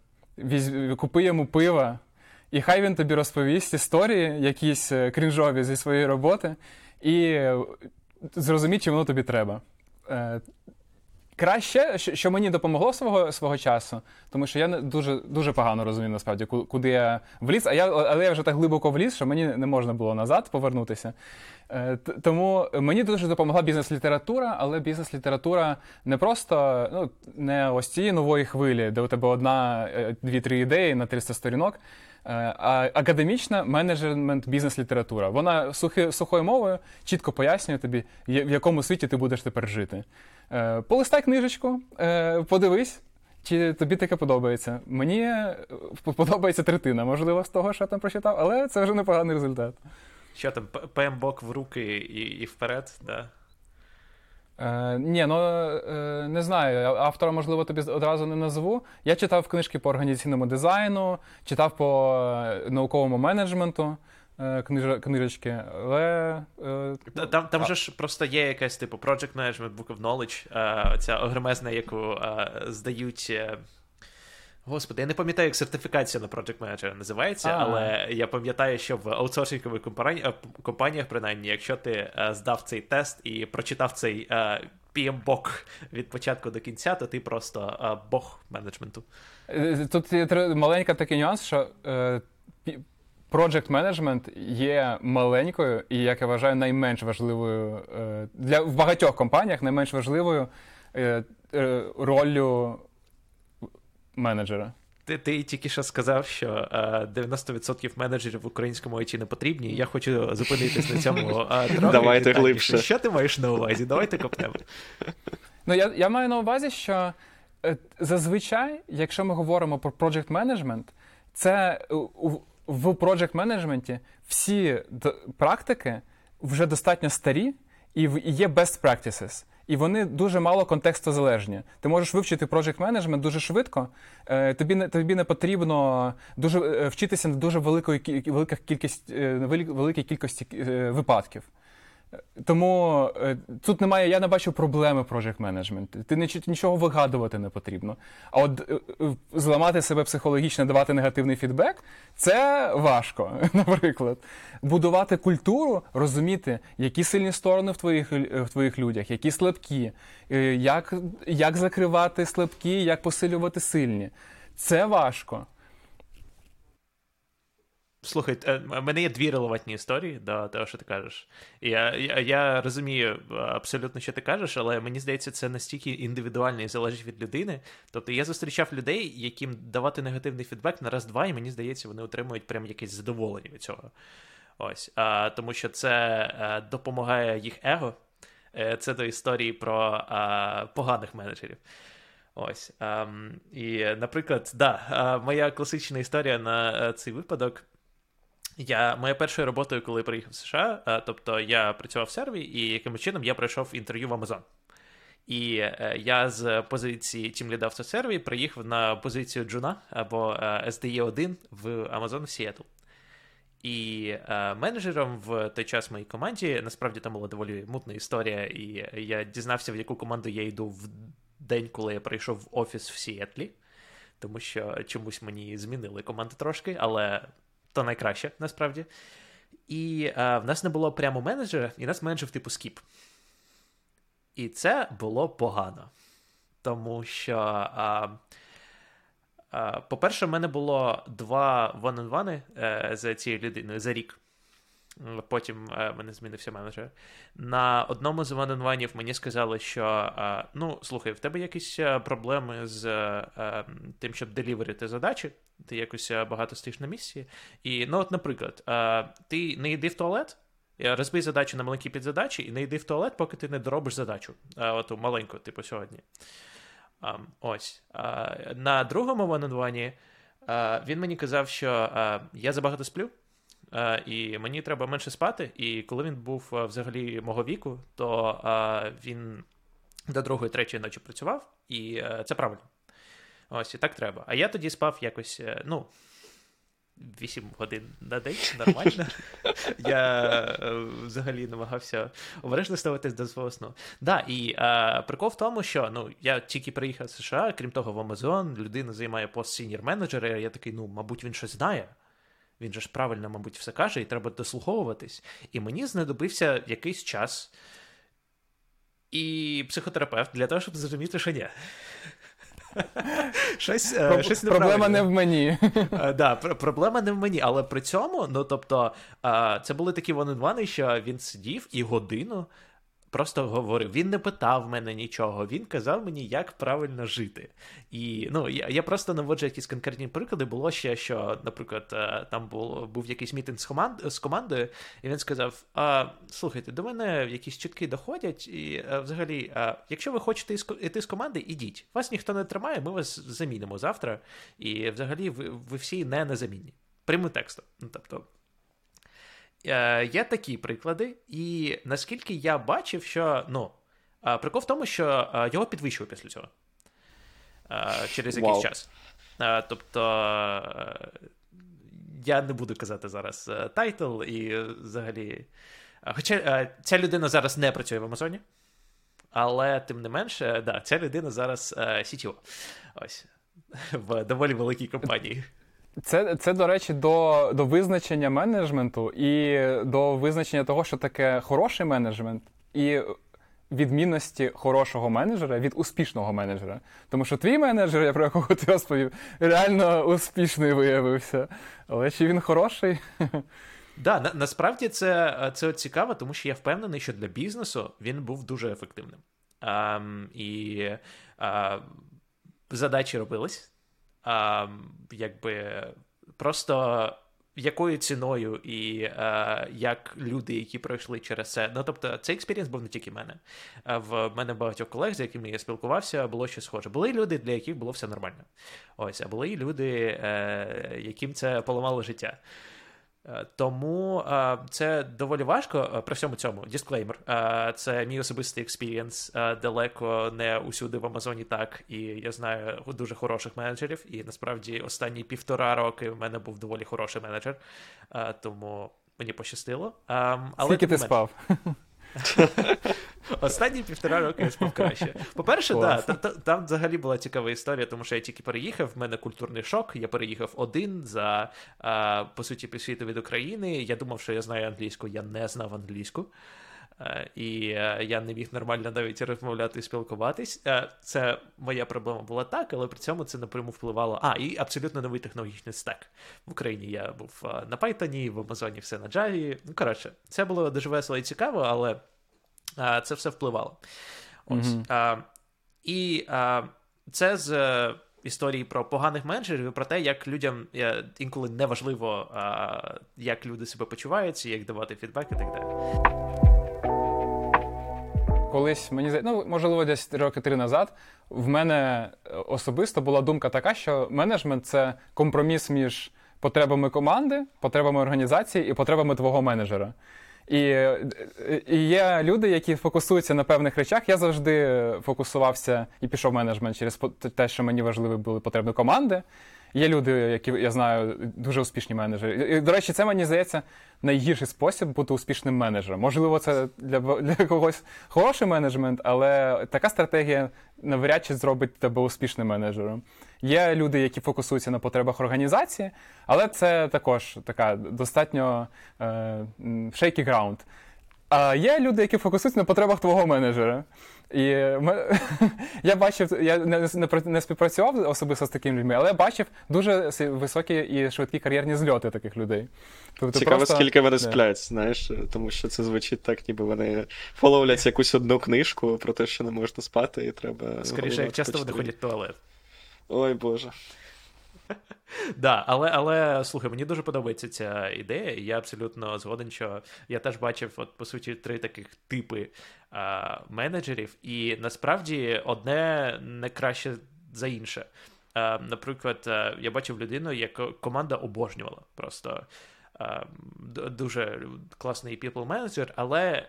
[0.97, 1.99] купи йому пива.
[2.51, 6.57] І хай він тобі розповість історії, якісь е, крінжові зі своєї роботи,
[7.01, 7.59] і е,
[8.35, 9.61] зрозуміть, чи воно тобі треба.
[10.11, 10.41] Е,
[11.37, 16.45] краще, що мені допомогло свого свого часу, тому що я дуже дуже погано розумів насправді,
[16.45, 17.67] куди я вліз.
[17.67, 21.13] А я але я вже так глибоко вліз, що мені не можна було назад повернутися.
[22.23, 28.91] Тому мені дуже допомогла бізнес-література, але бізнес-література не просто ну, не ось цієї нової хвилі,
[28.91, 29.89] де у тебе одна,
[30.23, 31.81] дві-три ідеї на 300 сторінок.
[32.27, 32.55] Е,
[32.95, 35.29] академічна менеджмент бізнес-література.
[35.29, 40.05] Вона сухи, сухою мовою чітко пояснює тобі, в якому світі ти будеш тепер жити.
[40.89, 41.81] Полистай книжечку,
[42.49, 43.03] подивись.
[43.43, 44.81] Чи тобі таке подобається?
[44.87, 45.35] Мені
[46.17, 49.75] подобається третина, можливо, з того, що я там прочитав, але це вже непоганий результат.
[50.37, 53.29] Що там, ПМБОК в руки і і вперед, да?
[54.61, 56.97] Е, Ні, ну е, не знаю.
[56.97, 58.83] Автора, можливо, тобі одразу не назву.
[59.05, 62.15] Я читав книжки по організаційному дизайну, читав по
[62.67, 63.97] е, науковому менеджменту
[64.41, 66.43] е, книж, книжечки, але.
[66.65, 66.97] Е,
[67.31, 70.59] там там же ж просто є якась типу Project Management, Book of Knowledge,
[70.95, 72.15] е, ця огромезна, яку
[72.67, 73.33] здають.
[74.65, 77.65] Господи, я не пам'ятаю, як сертифікація на Project Manager називається, А-а-а.
[77.65, 83.21] але я пам'ятаю, що в аутсорсингових компаніях, компаніях, принаймні, якщо ти е, здав цей тест
[83.25, 84.61] і прочитав цей е,
[84.95, 89.03] PM-бок від початку до кінця, то ти просто е, бог менеджменту.
[89.93, 91.69] Тут є маленький такий нюанс, що
[93.31, 97.81] Project Management є маленькою і, як я вважаю, найменш важливою
[98.35, 100.49] для в багатьох компаніях найменш важливою
[101.99, 102.79] роллю
[104.17, 104.73] менеджера.
[105.05, 106.69] Ти ти тільки що сказав, що
[107.17, 109.75] 90% менеджерів в українському ІТ не потрібні.
[109.75, 111.89] Я хочу зупинитись на цьому трохи.
[111.93, 112.79] Давайте глибше.
[112.79, 113.85] Що ти маєш на увазі?
[113.85, 114.55] Давайте копнемо.
[115.67, 117.13] Ну, я я маю на увазі, що
[117.65, 120.85] е, зазвичай, якщо ми говоримо про project management,
[121.33, 121.81] це
[122.67, 123.99] в project менеджменті
[124.29, 124.83] всі
[125.37, 126.01] практики
[126.43, 127.55] вже достатньо старі
[127.95, 131.61] і є best practices і вони дуже мало контекстозалежні.
[131.81, 133.89] Ти можеш вивчити project менеджмент дуже швидко.
[134.27, 139.35] Е, тобі не тобі не потрібно дуже е, вчитися на дуже великої великих кількість е,
[139.69, 140.47] великій кількості
[140.91, 141.43] випадків.
[142.45, 146.05] Тому е, тут немає, я не бачу проблеми project management.
[146.05, 147.97] Ти нічого вигадувати не потрібно.
[148.31, 151.85] А от е, е, зламати себе психологічно, давати негативний фідбек
[152.17, 154.19] це важко, наприклад.
[154.63, 159.93] Будувати культуру, розуміти, які сильні сторони в твоїх в твоїх людях, які слабкі,
[160.55, 160.95] як,
[161.27, 164.11] як закривати слабкі, як посилювати сильні.
[164.57, 165.47] Це важко.
[168.03, 171.29] Слухай, в е, мене є дві релевантні історії до того, що ти кажеш.
[171.61, 176.69] Я, я я, розумію абсолютно, що ти кажеш, але мені здається, це настільки індивідуально і
[176.69, 177.61] залежить від людини.
[177.91, 182.47] Тобто я зустрічав людей, яким давати негативний фідбек на раз-два, і мені здається, вони отримують
[182.47, 183.91] прям якесь задоволення від цього.
[184.59, 184.93] Ось.
[184.95, 187.95] А, Тому що це е, допомагає їх его.
[188.57, 191.57] Е, це до історії про а, поганих менеджерів.
[192.35, 192.73] Ось.
[192.79, 193.07] А,
[193.53, 197.65] І, наприклад, да, моя класична історія на цей випадок.
[198.69, 202.73] Я моя першою роботою, коли приїхав в США, е, тобто я працював в серві, і
[202.73, 204.41] якимось чином я пройшов інтерв'ю в Amazon.
[205.27, 211.05] І е, я з позиції тімліда в серві приїхав на позицію Джуна або е, SDE
[211.05, 212.63] 1 в Amazon в Сіетл.
[213.63, 218.45] І е, менеджером в той час в моїй команді насправді там була доволі мутна історія,
[218.45, 220.89] і я дізнався, в яку команду я йду в
[221.39, 223.51] день, коли я прийшов в офіс в Сіетлі,
[224.19, 227.29] тому що чомусь мені змінили команду трошки, але
[227.73, 228.85] то найкраще насправді.
[229.69, 232.81] І а, в нас не було прямо менеджера, і нас менеджер типу скіп.
[234.35, 235.91] І це було погано.
[236.63, 238.09] Тому що, а,
[239.51, 244.20] а, по-перше, в мене було два one-on-one е, за цією людиною за рік.
[245.29, 246.91] Потім е, мене змінився менеджер.
[247.35, 252.67] На одному з ванонванів мені сказали, що е, ну, слухай, в тебе якісь е, проблеми
[252.67, 252.85] з
[253.99, 255.33] тим, щоб деліверити задачі,
[255.67, 257.27] ти якось багато стоїш на місці.
[257.63, 258.63] І, ну, от, наприклад,
[259.29, 260.37] ти не йди в туалет,
[260.79, 264.35] розбий задачу на маленькі підзадачі, і не йди в туалет, поки ти не доробиш задачу.
[264.57, 265.99] Оту маленьку, типу, сьогодні.
[267.41, 267.83] Ось.
[268.55, 269.93] На другому ванонвані
[270.87, 271.91] він мені казав, що
[272.33, 273.11] я забагато сплю.
[273.75, 275.51] Е, і мені треба менше спати.
[275.57, 279.45] І коли він був е, взагалі мого віку, то е, він
[280.09, 282.63] до другої, третьої ночі працював, і це правильно.
[283.51, 284.25] Ось і так треба.
[284.27, 285.87] А я тоді спав якось, ну.
[287.21, 289.07] 8 годин на день, нормально.
[289.79, 290.59] Я
[291.05, 292.11] взагалі намагався
[292.43, 293.75] обережно ставитись до свого сну.
[294.01, 297.93] Да, і а, прикол в тому, що ну, я тільки приїхав з США, крім того,
[297.93, 300.29] в Амазон, людина займає пост сінір менеджера.
[300.29, 301.89] Я такий, ну, мабуть, він щось знає.
[302.61, 305.23] Він же ж правильно, мабуть, все каже, і треба дослуховуватись.
[305.53, 307.53] І мені знадобився якийсь час.
[309.11, 311.47] і психотерапевт для того, щоб зрозуміти, що ні.
[313.59, 315.59] Щось, Про, щось Проблема не в мені.
[316.17, 318.95] Да, Проблема не в мені, але при цьому, ну тобто,
[319.63, 320.35] це були такі вони
[320.67, 322.47] що він сидів і годину
[323.11, 323.93] просто говорив.
[323.93, 327.51] Він не питав мене нічого, він казав мені, як правильно жити.
[327.91, 330.45] І ну, я я просто наводжу якісь конкретні приклади.
[330.45, 334.69] Було ще, що, наприклад, е, там був був якийсь мітинг з команд, з командою,
[335.03, 339.77] і він сказав: а, слухайте, до мене якісь чутки доходять, і а, е, взагалі, а,
[339.89, 341.87] якщо ви хочете йти з команди, ідіть.
[341.95, 344.21] Вас ніхто не тримає, ми вас замінимо завтра.
[344.59, 346.75] І взагалі ви, ви всі не незамінні.
[347.05, 347.65] Прямим текстом.
[347.81, 348.25] Ну, тобто,
[349.67, 353.71] Е, Є такі приклади, і наскільки я бачив, що ну,
[354.27, 356.49] е, прикол в тому, що е, його підвищили після цього
[357.71, 358.63] е, через якийсь wow.
[358.63, 358.89] час.
[359.41, 360.01] Е, тобто.
[362.25, 365.47] Я не буду казати зараз title і взагалі.
[366.15, 368.41] Хоча ця людина зараз не працює в Амазоні,
[369.31, 372.35] але тим не менше, да, ця людина зараз CTO.
[372.95, 373.27] Ось
[373.93, 375.45] в доволі великій компанії.
[376.03, 381.87] Це, це, до речі, до до визначення менеджменту і до визначення того, що таке хороший
[381.87, 382.43] менеджмент,
[382.75, 383.01] і
[383.73, 386.81] відмінності хорошого менеджера від успішного менеджера.
[387.09, 391.49] Тому що твій менеджер, про якого ти розповів, реально успішний виявився.
[391.87, 392.99] Але чи він хороший?
[393.97, 398.45] Да, на, насправді це це цікаво, тому що я впевнений, що для бізнесу він був
[398.45, 399.19] дуже ефективним.
[399.61, 400.01] А,
[400.35, 400.91] І
[401.39, 401.79] а,
[402.71, 403.73] задачі робились
[404.23, 404.69] а,
[405.11, 405.87] якби
[406.37, 407.17] просто
[407.57, 411.73] якою ціною і а, як люди, які пройшли через це.
[411.75, 413.35] Ну тобто, цей experience був не тільки в мене.
[413.85, 416.91] А в мене багатьох колег, з якими я спілкувався, було щось схоже.
[416.91, 418.45] Були люди, для яких було все нормально.
[418.97, 422.39] Ось, а були люди, е, яким це поламало життя.
[423.31, 426.65] Е, тому е, це доволі важко е, при всьому цьому.
[426.67, 427.19] Дисклеймер.
[427.75, 429.33] Це мій особистий experience.
[429.63, 431.83] Далеко не усюди в Амазоні так.
[431.89, 434.05] І я знаю дуже хороших менеджерів.
[434.09, 437.57] І насправді останні півтора роки в мене був доволі хороший менеджер,
[438.43, 439.93] тому мені пощастило.
[440.09, 441.31] Ем, але Скільки ти спав?
[443.41, 445.15] Останні півтора роки я спав краще.
[445.35, 445.97] По-перше, да,
[446.45, 449.93] там взагалі була цікава історія, тому що я тільки переїхав, в мене культурний шок.
[449.95, 451.53] Я переїхав один за,
[452.35, 453.83] по суті, півсвіту від України.
[453.83, 456.27] Я думав, що я знаю англійську, я не знав англійську.
[457.35, 457.61] І
[458.01, 460.63] я не міг нормально навіть розмовляти і спілкуватись.
[461.03, 464.19] Це моя проблема була так, але при цьому це напряму впливало.
[464.23, 465.97] А, і абсолютно новий технологічний стек.
[466.47, 469.59] В Україні я був на Python, в Амазоні все на Java.
[469.65, 471.97] Ну, коротше, це було дуже весело і цікаво, але
[472.77, 473.77] це все впливало.
[474.47, 474.67] Ось.
[474.67, 475.23] Mm-hmm.
[475.85, 476.27] І
[477.13, 477.51] це з.
[477.51, 482.29] Е, історії про поганих менеджерів і про те, як людям е, інколи неважливо,
[483.17, 485.65] як люди себе почуваються, як давати фідбек і так далі
[488.51, 490.93] колись мені ну, можливо, десь роки три назад
[491.31, 492.11] в мене
[492.47, 496.11] особисто була думка така, що менеджмент це компроміс між
[496.41, 499.95] потребами команди, потребами організації і потребами твого менеджера.
[500.51, 500.59] І
[501.67, 504.09] і є люди, які фокусуються на певних речах.
[504.09, 507.01] Я завжди фокусувався і пішов в менеджмент через
[507.37, 509.23] те, що мені важливі були потреби команди.
[509.75, 512.57] Є люди, які я знаю, дуже успішні менеджери.
[512.57, 513.63] І, До речі, це мені здається
[514.03, 516.01] найгірший спосіб бути успішним менеджером.
[516.01, 520.51] Можливо, це для для когось хороший менеджмент, але така стратегія
[520.83, 523.03] навряд чи зробить тебе успішним менеджером.
[523.43, 525.91] Є люди, які фокусуються на потребах організації,
[526.27, 528.69] але це також така достатньо
[529.01, 529.05] е,
[529.69, 530.57] shaky ground.
[531.29, 533.85] А є люди, які фокусуються на потребах твого менеджера.
[534.31, 535.19] І ми,
[535.83, 540.11] я бачив, я не, не не, співпрацював особисто з такими людьми, але я бачив дуже
[540.21, 542.69] високі і швидкі кар'єрні зльоти таких людей.
[543.21, 543.75] Тобто Цікаво, просто...
[543.75, 548.99] скільки вони сплять, знаєш, тому що це звучить так, ніби вони фоловлять якусь одну книжку
[548.99, 550.85] про те, що не можна спати, і треба.
[550.85, 552.35] Скоріше, як часто вони ходять в туалет.
[553.11, 553.73] Ой Боже.
[555.37, 560.19] Да, але але слухай, мені дуже подобається ця ідея, і я абсолютно згоден, що я
[560.19, 562.51] теж бачив, от по суті, три таких типи
[562.91, 566.97] а, менеджерів, і насправді одне не краще
[567.33, 567.87] за інше.
[568.35, 569.23] А, Наприклад,
[569.61, 571.83] я бачив людину, яку команда обожнювала.
[571.95, 572.47] Просто
[572.95, 573.25] а,
[573.91, 574.49] дуже
[574.79, 576.49] класний people менеджер, але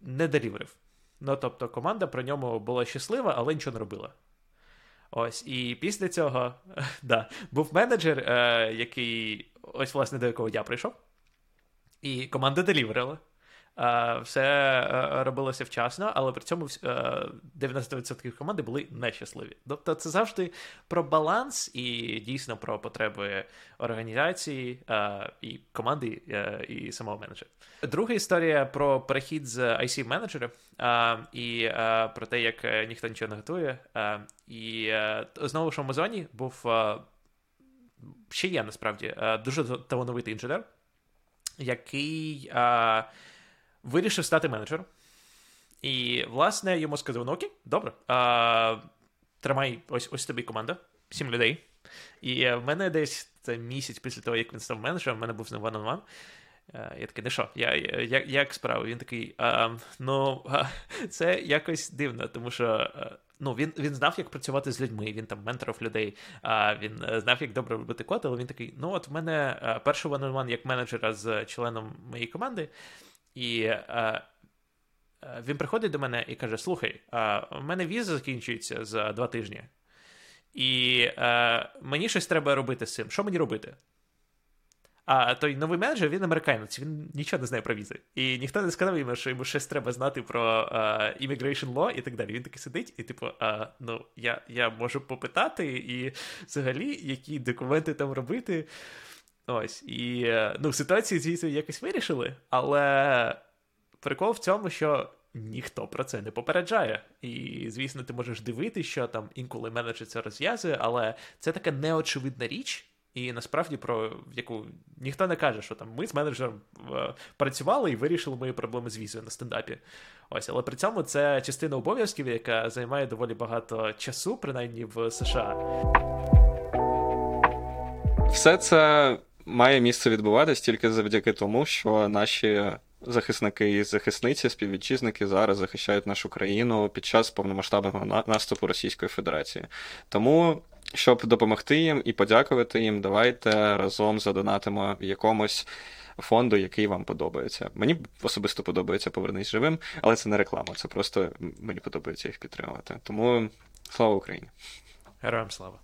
[0.00, 0.76] не деліверив.
[1.20, 4.12] Ну тобто, команда про ньому була щаслива, але нічого не робила.
[5.16, 6.54] Ось, і після цього
[7.02, 10.92] да, був менеджер, е, який, ось, власне, до якого я прийшов,
[12.02, 13.18] і команда деліверила.
[14.22, 19.56] Все робилося вчасно, але при цьому 90% команди були нещасливі.
[19.68, 20.52] Тобто це завжди
[20.88, 23.44] про баланс і дійсно про потреби
[23.78, 24.78] організації
[25.40, 26.22] і команди,
[26.68, 27.50] і самого менеджера.
[27.82, 30.50] Друга історія про перехід з ic менеджера
[31.32, 31.70] і
[32.14, 33.78] про те, як ніхто нічого не готує.
[34.48, 34.92] І
[35.36, 36.66] знову ж в Амазоні був
[38.28, 39.14] ще є насправді
[39.44, 40.64] дуже талановитий інженер,
[41.58, 42.52] який
[43.84, 44.86] вирішив стати менеджером.
[45.82, 48.76] І, власне, йому сказав: ну окей, добре, а,
[49.40, 50.76] тримай ось ось тобі команда,
[51.10, 51.64] сім людей.
[52.20, 55.48] І в мене десь це місяць після того, як він став менеджером, в мене був
[55.48, 55.98] з ним one-on-one.
[56.74, 58.84] Я такий, не що, я, як як справа?
[58.84, 60.44] Він такий, а, ну,
[61.10, 62.90] це якось дивно, тому що
[63.40, 67.20] ну, він він знав, як працювати з людьми, він там менторив людей, а він е,
[67.20, 70.50] знав, як добре робити код, але він такий: ну, от в мене е, перший one-on-one
[70.50, 72.68] як менеджера з членом моєї команди.
[73.34, 74.22] І е,
[75.22, 79.26] е, він приходить до мене і каже: Слухай, а, у мене віза закінчується за два
[79.26, 79.62] тижні,
[80.52, 83.10] і е, мені щось треба робити з цим.
[83.10, 83.74] Що мені робити?
[85.06, 87.98] А той новий менеджер, він американець, він нічого не знає про візи.
[88.14, 92.00] І ніхто не сказав йому, що йому щось треба знати про uh, immigration law і
[92.00, 92.32] так далі.
[92.32, 96.12] Він такий сидить, і типу, uh, ну, я я можу попитати, і
[96.46, 98.64] взагалі, які документи там робити.
[99.46, 103.36] Ось, і е, ну, ситуацію, звісно, якось вирішили, але
[104.00, 107.02] прикол в цьому, що ніхто про це не попереджає.
[107.22, 112.46] І, звісно, ти можеш дивитися, що там інколи менеджер це розв'язує, але це така неочевидна
[112.46, 112.86] річ.
[113.14, 114.66] І насправді про яку
[114.96, 116.60] ніхто не каже, що там ми з менеджером
[116.92, 119.78] е, працювали і вирішили мої проблеми з візою на стендапі.
[120.30, 125.56] Ось, але при цьому це частина обов'язків, яка займає доволі багато часу, принаймні в США.
[128.30, 135.56] Все це має місце відбуватись тільки завдяки тому, що наші захисники і захисниці, співвітчизники зараз
[135.58, 139.64] захищають нашу країну під час повномасштабного наступу Російської Федерації.
[140.08, 140.62] Тому.
[140.94, 145.66] Щоб допомогти їм і подякувати їм, давайте разом задонатимо якомусь
[146.18, 147.70] фонду, який вам подобається.
[147.74, 151.30] Мені особисто подобається повернись живим, але це не реклама, це просто
[151.60, 152.96] мені подобається їх підтримувати.
[153.02, 153.48] Тому
[153.90, 154.48] слава Україні!
[155.22, 155.78] Героям слава!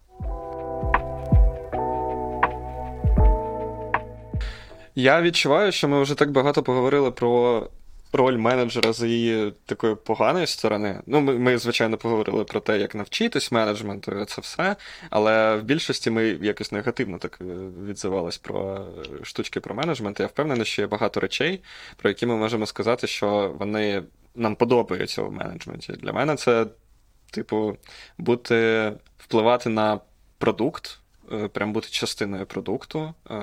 [5.00, 7.66] Я відчуваю, що ми вже так багато поговорили про
[8.12, 11.00] роль менеджера з її такої поганої сторони.
[11.06, 14.76] Ну, ми, ми, звичайно, поговорили про те, як навчитись менеджменту, це все.
[15.10, 17.44] Але в більшості ми якось негативно так е,
[17.86, 18.86] відзивались про
[19.22, 20.20] штучки про менеджмент.
[20.20, 21.60] Я впевнений, що є багато речей,
[21.96, 24.02] про які ми можемо сказати, що вони
[24.34, 25.92] нам подобаються в менеджменті.
[25.92, 26.66] Для мене це,
[27.30, 27.76] типу,
[28.18, 30.00] бути впливати на
[30.38, 31.00] продукт.
[31.32, 33.14] Е, прям бути частиною продукту.
[33.30, 33.34] Е,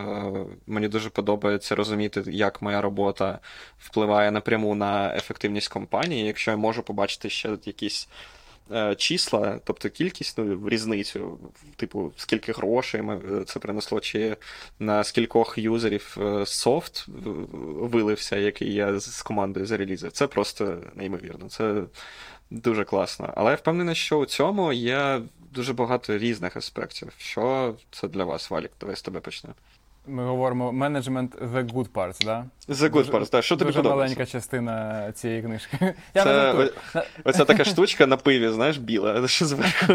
[0.67, 3.39] мені дуже подобається розуміти, як моя робота
[3.79, 6.25] впливає напряму на ефективність компанії.
[6.25, 8.07] Якщо я можу побачити ще якісь.
[8.71, 11.39] Е, числа, тобто кількість, ну, різницю,
[11.75, 13.01] типу, скільки грошей
[13.45, 14.37] це принесло, чи
[14.79, 17.05] на скількох юзерів софт
[17.63, 20.11] вилився, який я з командою зарелізив.
[20.11, 21.49] Це просто неймовірно.
[21.49, 21.83] Це
[22.49, 23.33] дуже класно.
[23.35, 25.21] Але я впевнений, що у цьому є
[25.51, 27.13] дуже багато різних аспектів.
[27.17, 28.71] Що це для вас, Валік?
[28.79, 29.55] Давай з тебе почнемо.
[30.07, 32.45] Ми говоримо менеджмент the good parts, да?
[32.69, 33.43] The good parts, так.
[33.43, 34.15] Що тобі Дуже подобається?
[34.15, 35.77] маленька частина цієї книжки.
[36.13, 39.93] Я це, не о, Оця така штучка на пиві, знаєш, біла, що зверху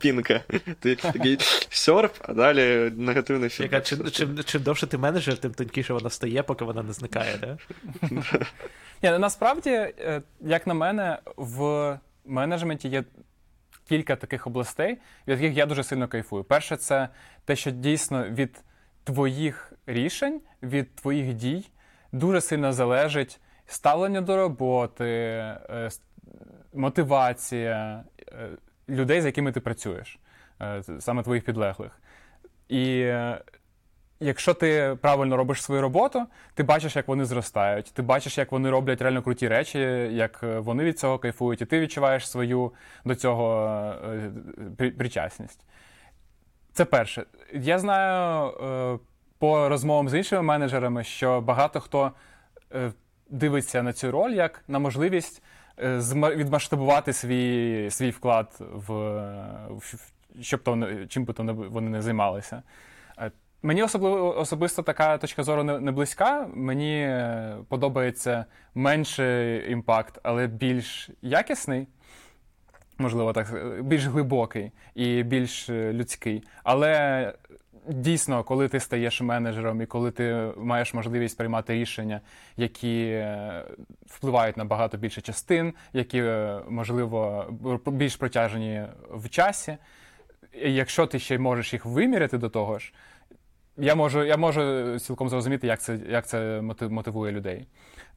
[0.00, 0.40] пінка.
[0.80, 1.38] Ти такий
[1.70, 3.64] сьорб, а далі негативний фільм.
[3.72, 7.36] Яка, чим, чим, чим довше ти менеджер, тим тонкіше вона стає, поки вона не зникає,
[7.40, 7.58] да?
[9.02, 13.04] Ні, ну, Насправді, е, як на мене, в менеджменті є
[13.88, 16.44] кілька таких областей, від яких я дуже сильно кайфую.
[16.44, 17.08] Перше, це
[17.44, 18.60] те, що дійсно від
[19.06, 21.70] твоїх рішень, від твоїх дій
[22.12, 25.90] дуже сильно залежить ставлення до роботи, е,
[26.74, 28.48] мотивація е,
[28.88, 30.18] людей, з якими ти працюєш,
[30.62, 32.00] е, саме твоїх підлеглих.
[32.68, 33.12] І
[34.20, 38.70] Якщо ти правильно робиш свою роботу, ти бачиш, як вони зростають, ти бачиш, як вони
[38.70, 39.78] роблять реально круті речі,
[40.12, 42.72] як вони від цього кайфують, і ти відчуваєш свою
[43.04, 43.94] до цього
[44.76, 45.60] причасність.
[46.76, 47.24] Це перше.
[47.52, 48.98] Я знаю е,
[49.38, 52.12] по розмовам з іншими менеджерами, що багато хто
[52.74, 52.92] е,
[53.30, 55.42] дивиться на цю роль як на можливість
[56.12, 59.30] відмасштабувати свій свій вклад в
[60.40, 62.62] щоб то чим би то вони не займалися.
[63.62, 66.48] Мені особливо особисто така точка зору не, не близька.
[66.54, 71.86] Мені е, подобається менший імпакт, але більш якісний,
[72.98, 76.42] можливо, так, більш глибокий і більш е, людський.
[76.64, 77.32] Але
[77.88, 82.20] Дійсно, коли ти стаєш менеджером і коли ти маєш можливість приймати рішення,
[82.56, 83.64] які е,
[84.06, 87.46] впливають на багато більше частин, які, е, можливо,
[87.86, 89.76] більш протяжені в часі,
[90.52, 92.92] якщо ти ще можеш їх виміряти до того ж,
[93.78, 97.66] я можу я можу цілком зрозуміти, як це як це мотивує людей.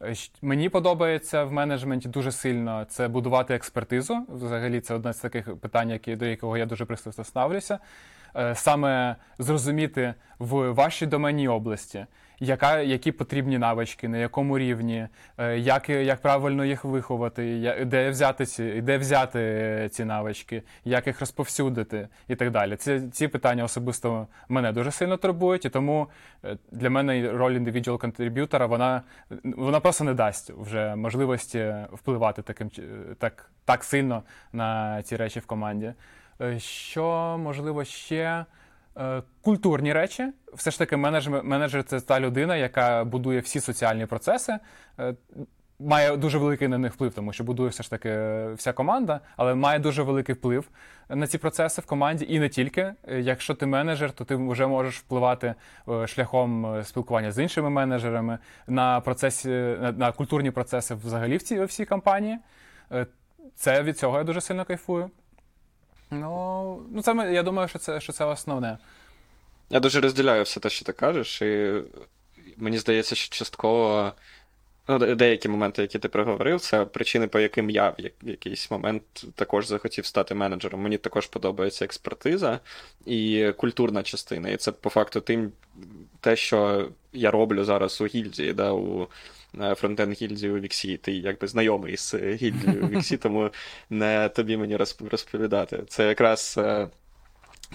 [0.02, 4.26] Е, мені подобається в менеджменті дуже сильно це будувати експертизу.
[4.30, 7.80] Взагалі, це одне з таких питань, які, до якого я дуже пристрасно ставлюся.
[8.36, 12.06] Е, саме зрозуміти в вашій доменній області,
[12.40, 18.46] яка, які потрібні навички, на якому рівні, е, як як правильно їх виховати, де взяти
[18.46, 22.76] ці де взяти ці навички, як їх розповсюдити і так далі.
[22.76, 26.08] Ці ці питання особисто мене дуже сильно турбують, і тому
[26.46, 29.02] е, для мене роль індивідуал контриб'ютора вона
[29.44, 32.72] вона просто не дасть вже можливості впливати таким
[33.18, 34.24] так, так сильно
[34.54, 35.94] на ці речі в команді.
[36.42, 38.46] Е, що можливо ще е,
[39.42, 40.34] культурні речі.
[40.54, 44.58] Все ж таки, менеджер, менеджер це та людина, яка будує всі соціальні процеси.
[45.00, 45.16] Е,
[45.80, 48.10] має дуже великий на них вплив, тому що будує все ж таки
[48.56, 50.70] вся команда, але має дуже великий вплив
[51.10, 52.26] на ці процеси в команді.
[52.30, 52.94] І не тільки.
[53.08, 55.56] Якщо ти менеджер, то ти вже можеш впливати
[56.06, 58.38] шляхом спілкування з іншими менеджерами
[58.68, 59.50] на процесі,
[59.98, 62.38] на, культурні процеси взагалі в цій всій компанії.
[63.56, 65.12] Це від цього я дуже сильно кайфую.
[66.12, 68.78] Ну, ну це я думаю, що це що це основне.
[69.70, 71.82] Я дуже розділяю все те, що ти кажеш, і
[72.58, 74.14] мені здається, що частково
[74.88, 79.04] ну, деякі моменти, які ти проговорив, це причини, по яким я в якийсь момент
[79.36, 80.82] також захотів стати менеджером.
[80.82, 82.60] Мені також подобається експертиза
[83.06, 84.50] і культурна частина.
[84.50, 85.52] І це по факту тим,
[86.20, 89.08] те, що я роблю зараз у гільдії, да, у
[89.76, 90.98] frontend гільдії у Віксі.
[90.98, 93.50] Ти якби знайомий з гільдією у Віксі, тому
[93.90, 94.78] не тобі мені
[95.12, 95.84] розповідати.
[95.88, 96.88] Це якраз е,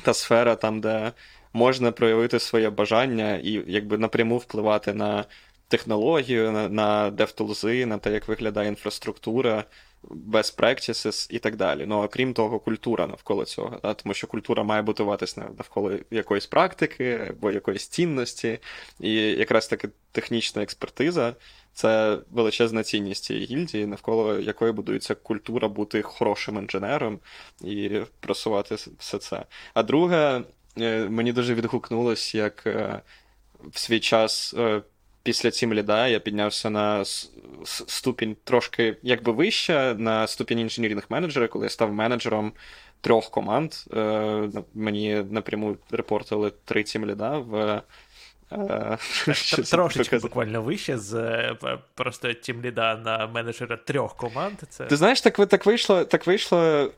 [0.02, 1.12] та сфера там, де
[1.52, 5.24] можна проявити своє бажання і якби напряму впливати на
[5.68, 9.64] технологію, на на DevTools, на те, як виглядає інфраструктура,
[10.10, 11.84] best practices і так далі.
[11.86, 13.78] Ну, окрім того, культура навколо цього.
[13.82, 13.94] Да?
[13.94, 18.58] Тому що культура має будуватися навколо якоїсь практики або якоїсь цінності,
[19.00, 21.34] і якраз таки технічна експертиза.
[21.74, 27.20] Це величезна цінність цієї гільдії, навколо якої будується культура бути хорошим інженером
[27.60, 29.44] і просувати все це.
[29.74, 30.42] А друге,
[30.78, 33.00] е, мені дуже відгукнулось, як е,
[33.64, 34.82] в свій час е,
[35.24, 37.04] після цім ліда я піднявся на
[37.64, 42.52] ступінь трошки якби вище, на ступінь інженерних менеджера, коли я став менеджером
[43.00, 43.74] трьох команд.
[44.74, 47.82] Мені напряму репортили три цім ліда в.
[49.70, 51.56] Трошечки буквально вище з е,
[51.94, 54.54] просто тімліда на менеджера трьох команд.
[54.68, 54.84] Це...
[54.84, 56.90] Ти знаєш, так так вийшло так вийшло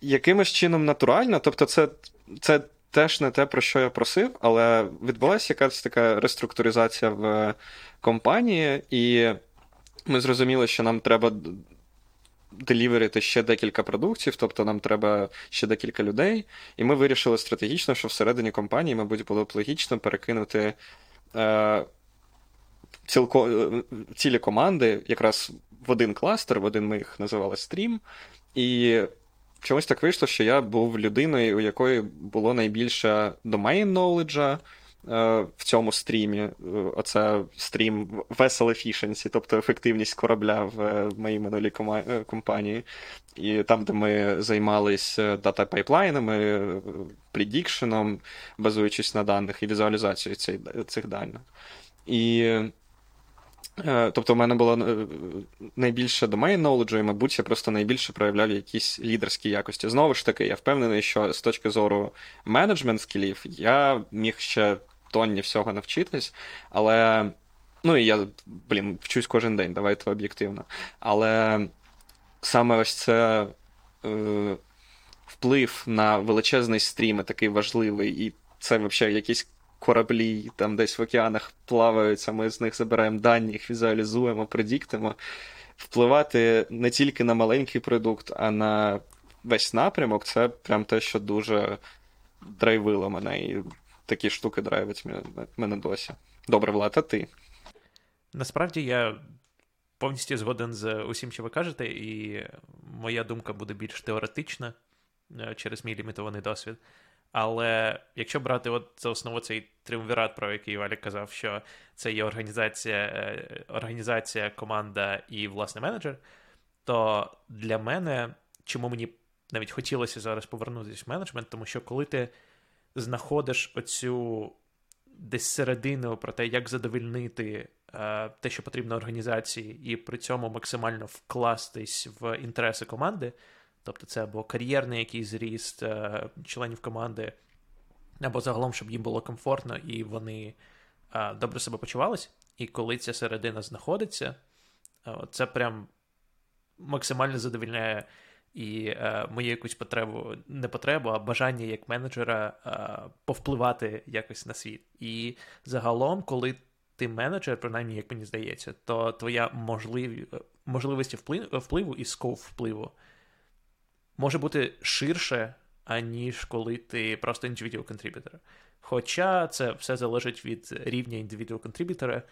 [0.00, 1.38] якимось чином натурально.
[1.38, 1.88] Тобто, це
[2.40, 2.60] це
[2.94, 7.54] теж не те, про що я просив, але відбулася якась така реструктуризація в
[8.00, 9.30] компанії, і
[10.06, 11.32] ми зрозуміли, що нам треба.
[12.58, 16.44] Деліверити ще декілька продуктів, тобто нам треба ще декілька людей,
[16.76, 20.72] і ми вирішили стратегічно, що всередині компанії, мабуть, було б логічно перекинути
[21.36, 21.84] е,
[23.06, 23.82] цілко, е,
[24.14, 25.52] цілі команди якраз
[25.86, 28.00] в один кластер, в один ми їх називали стрім.
[28.54, 29.00] І
[29.64, 34.58] чомусь так вийшло, що я був людиною, у якої було найбільше domain knowledge,
[35.08, 36.38] Е, в цьому стрімі.
[36.38, 36.52] Е,
[36.96, 41.70] оце стрім Vessel Efficiency, тобто ефективність корабля в е, моїй минулій
[42.26, 42.84] компанії.
[43.36, 46.66] І там, де ми займалися дата пайплайнами,
[47.32, 48.20] предікшеном,
[48.58, 50.36] базуючись на даних і візуалізацією
[50.86, 51.40] цих даних.
[52.06, 52.58] І
[54.12, 54.98] Тобто, в мене було
[55.76, 59.88] найбільше domain knowledge, і, мабуть, я просто найбільше проявляв якісь лідерські якості.
[59.88, 62.12] Знову ж таки, я впевнений, що з точки зору
[62.44, 64.76] менеджмент скілів я міг ще
[65.10, 66.34] тонні всього навчитись,
[66.70, 67.30] але.
[67.86, 70.64] Ну і я, блін, вчусь кожен день, давайте об'єктивно.
[71.00, 71.60] Але
[72.40, 73.46] саме ось це
[74.04, 74.56] е,
[75.26, 79.48] вплив на величезний стрім такий важливий, і це взагалі якісь
[79.84, 85.14] кораблі там десь в океанах плаваються, ми з них забираємо дані, їх візуалізуємо, предіктимо.
[85.76, 89.00] Впливати не тільки на маленький продукт, а на
[89.44, 91.78] весь напрямок це прям те, що дуже
[92.60, 93.38] драйвило мене.
[93.38, 93.64] І
[94.06, 95.04] такі штуки драйвить
[95.56, 96.12] мене досі.
[96.48, 97.28] Добре, Влад, а ти?
[98.32, 99.16] Насправді я
[99.98, 102.42] повністю згоден з усім, що ви кажете, і
[103.00, 104.72] моя думка буде більш теоретична
[105.40, 106.76] е, через мій лімітований досвід.
[107.34, 111.62] Але якщо брати от за основу цей триумвірат, про який Валік казав, що
[111.94, 116.18] це є організація, е, організація, команда і власне менеджер,
[116.84, 118.34] то для мене,
[118.64, 119.08] чому мені
[119.52, 122.28] навіть хотілося зараз повернутися в менеджмент, тому що коли ти
[122.94, 124.52] знаходиш оцю
[125.06, 131.06] десь середину про те, як задовольнити е, те, що потрібно організації, і при цьому максимально
[131.06, 133.32] вкластись в інтереси команди.
[133.84, 137.32] Тобто, це або кар'єрний якийсь зріст е, членів команди,
[138.20, 140.54] або загалом, щоб їм було комфортно і вони
[141.14, 142.28] е, добре себе почувалися.
[142.56, 144.34] І коли ця середина знаходиться,
[145.06, 145.88] е, це прям
[146.78, 148.04] максимально задовільняє
[148.54, 148.94] і
[149.30, 152.52] мою якусь потребу, не потребу, а бажання як менеджера
[153.24, 154.82] повпливати якось на світ.
[155.00, 156.54] І загалом, коли
[156.96, 160.26] ти менеджер, принаймні, як мені здається, то твоя можлив...
[160.66, 161.16] можливості
[161.52, 162.90] впливу і скоп впливу
[164.16, 165.54] може бути ширше,
[165.84, 168.38] аніж коли ти просто individual contributor.
[168.80, 172.22] Хоча це все залежить від рівня individual contributor,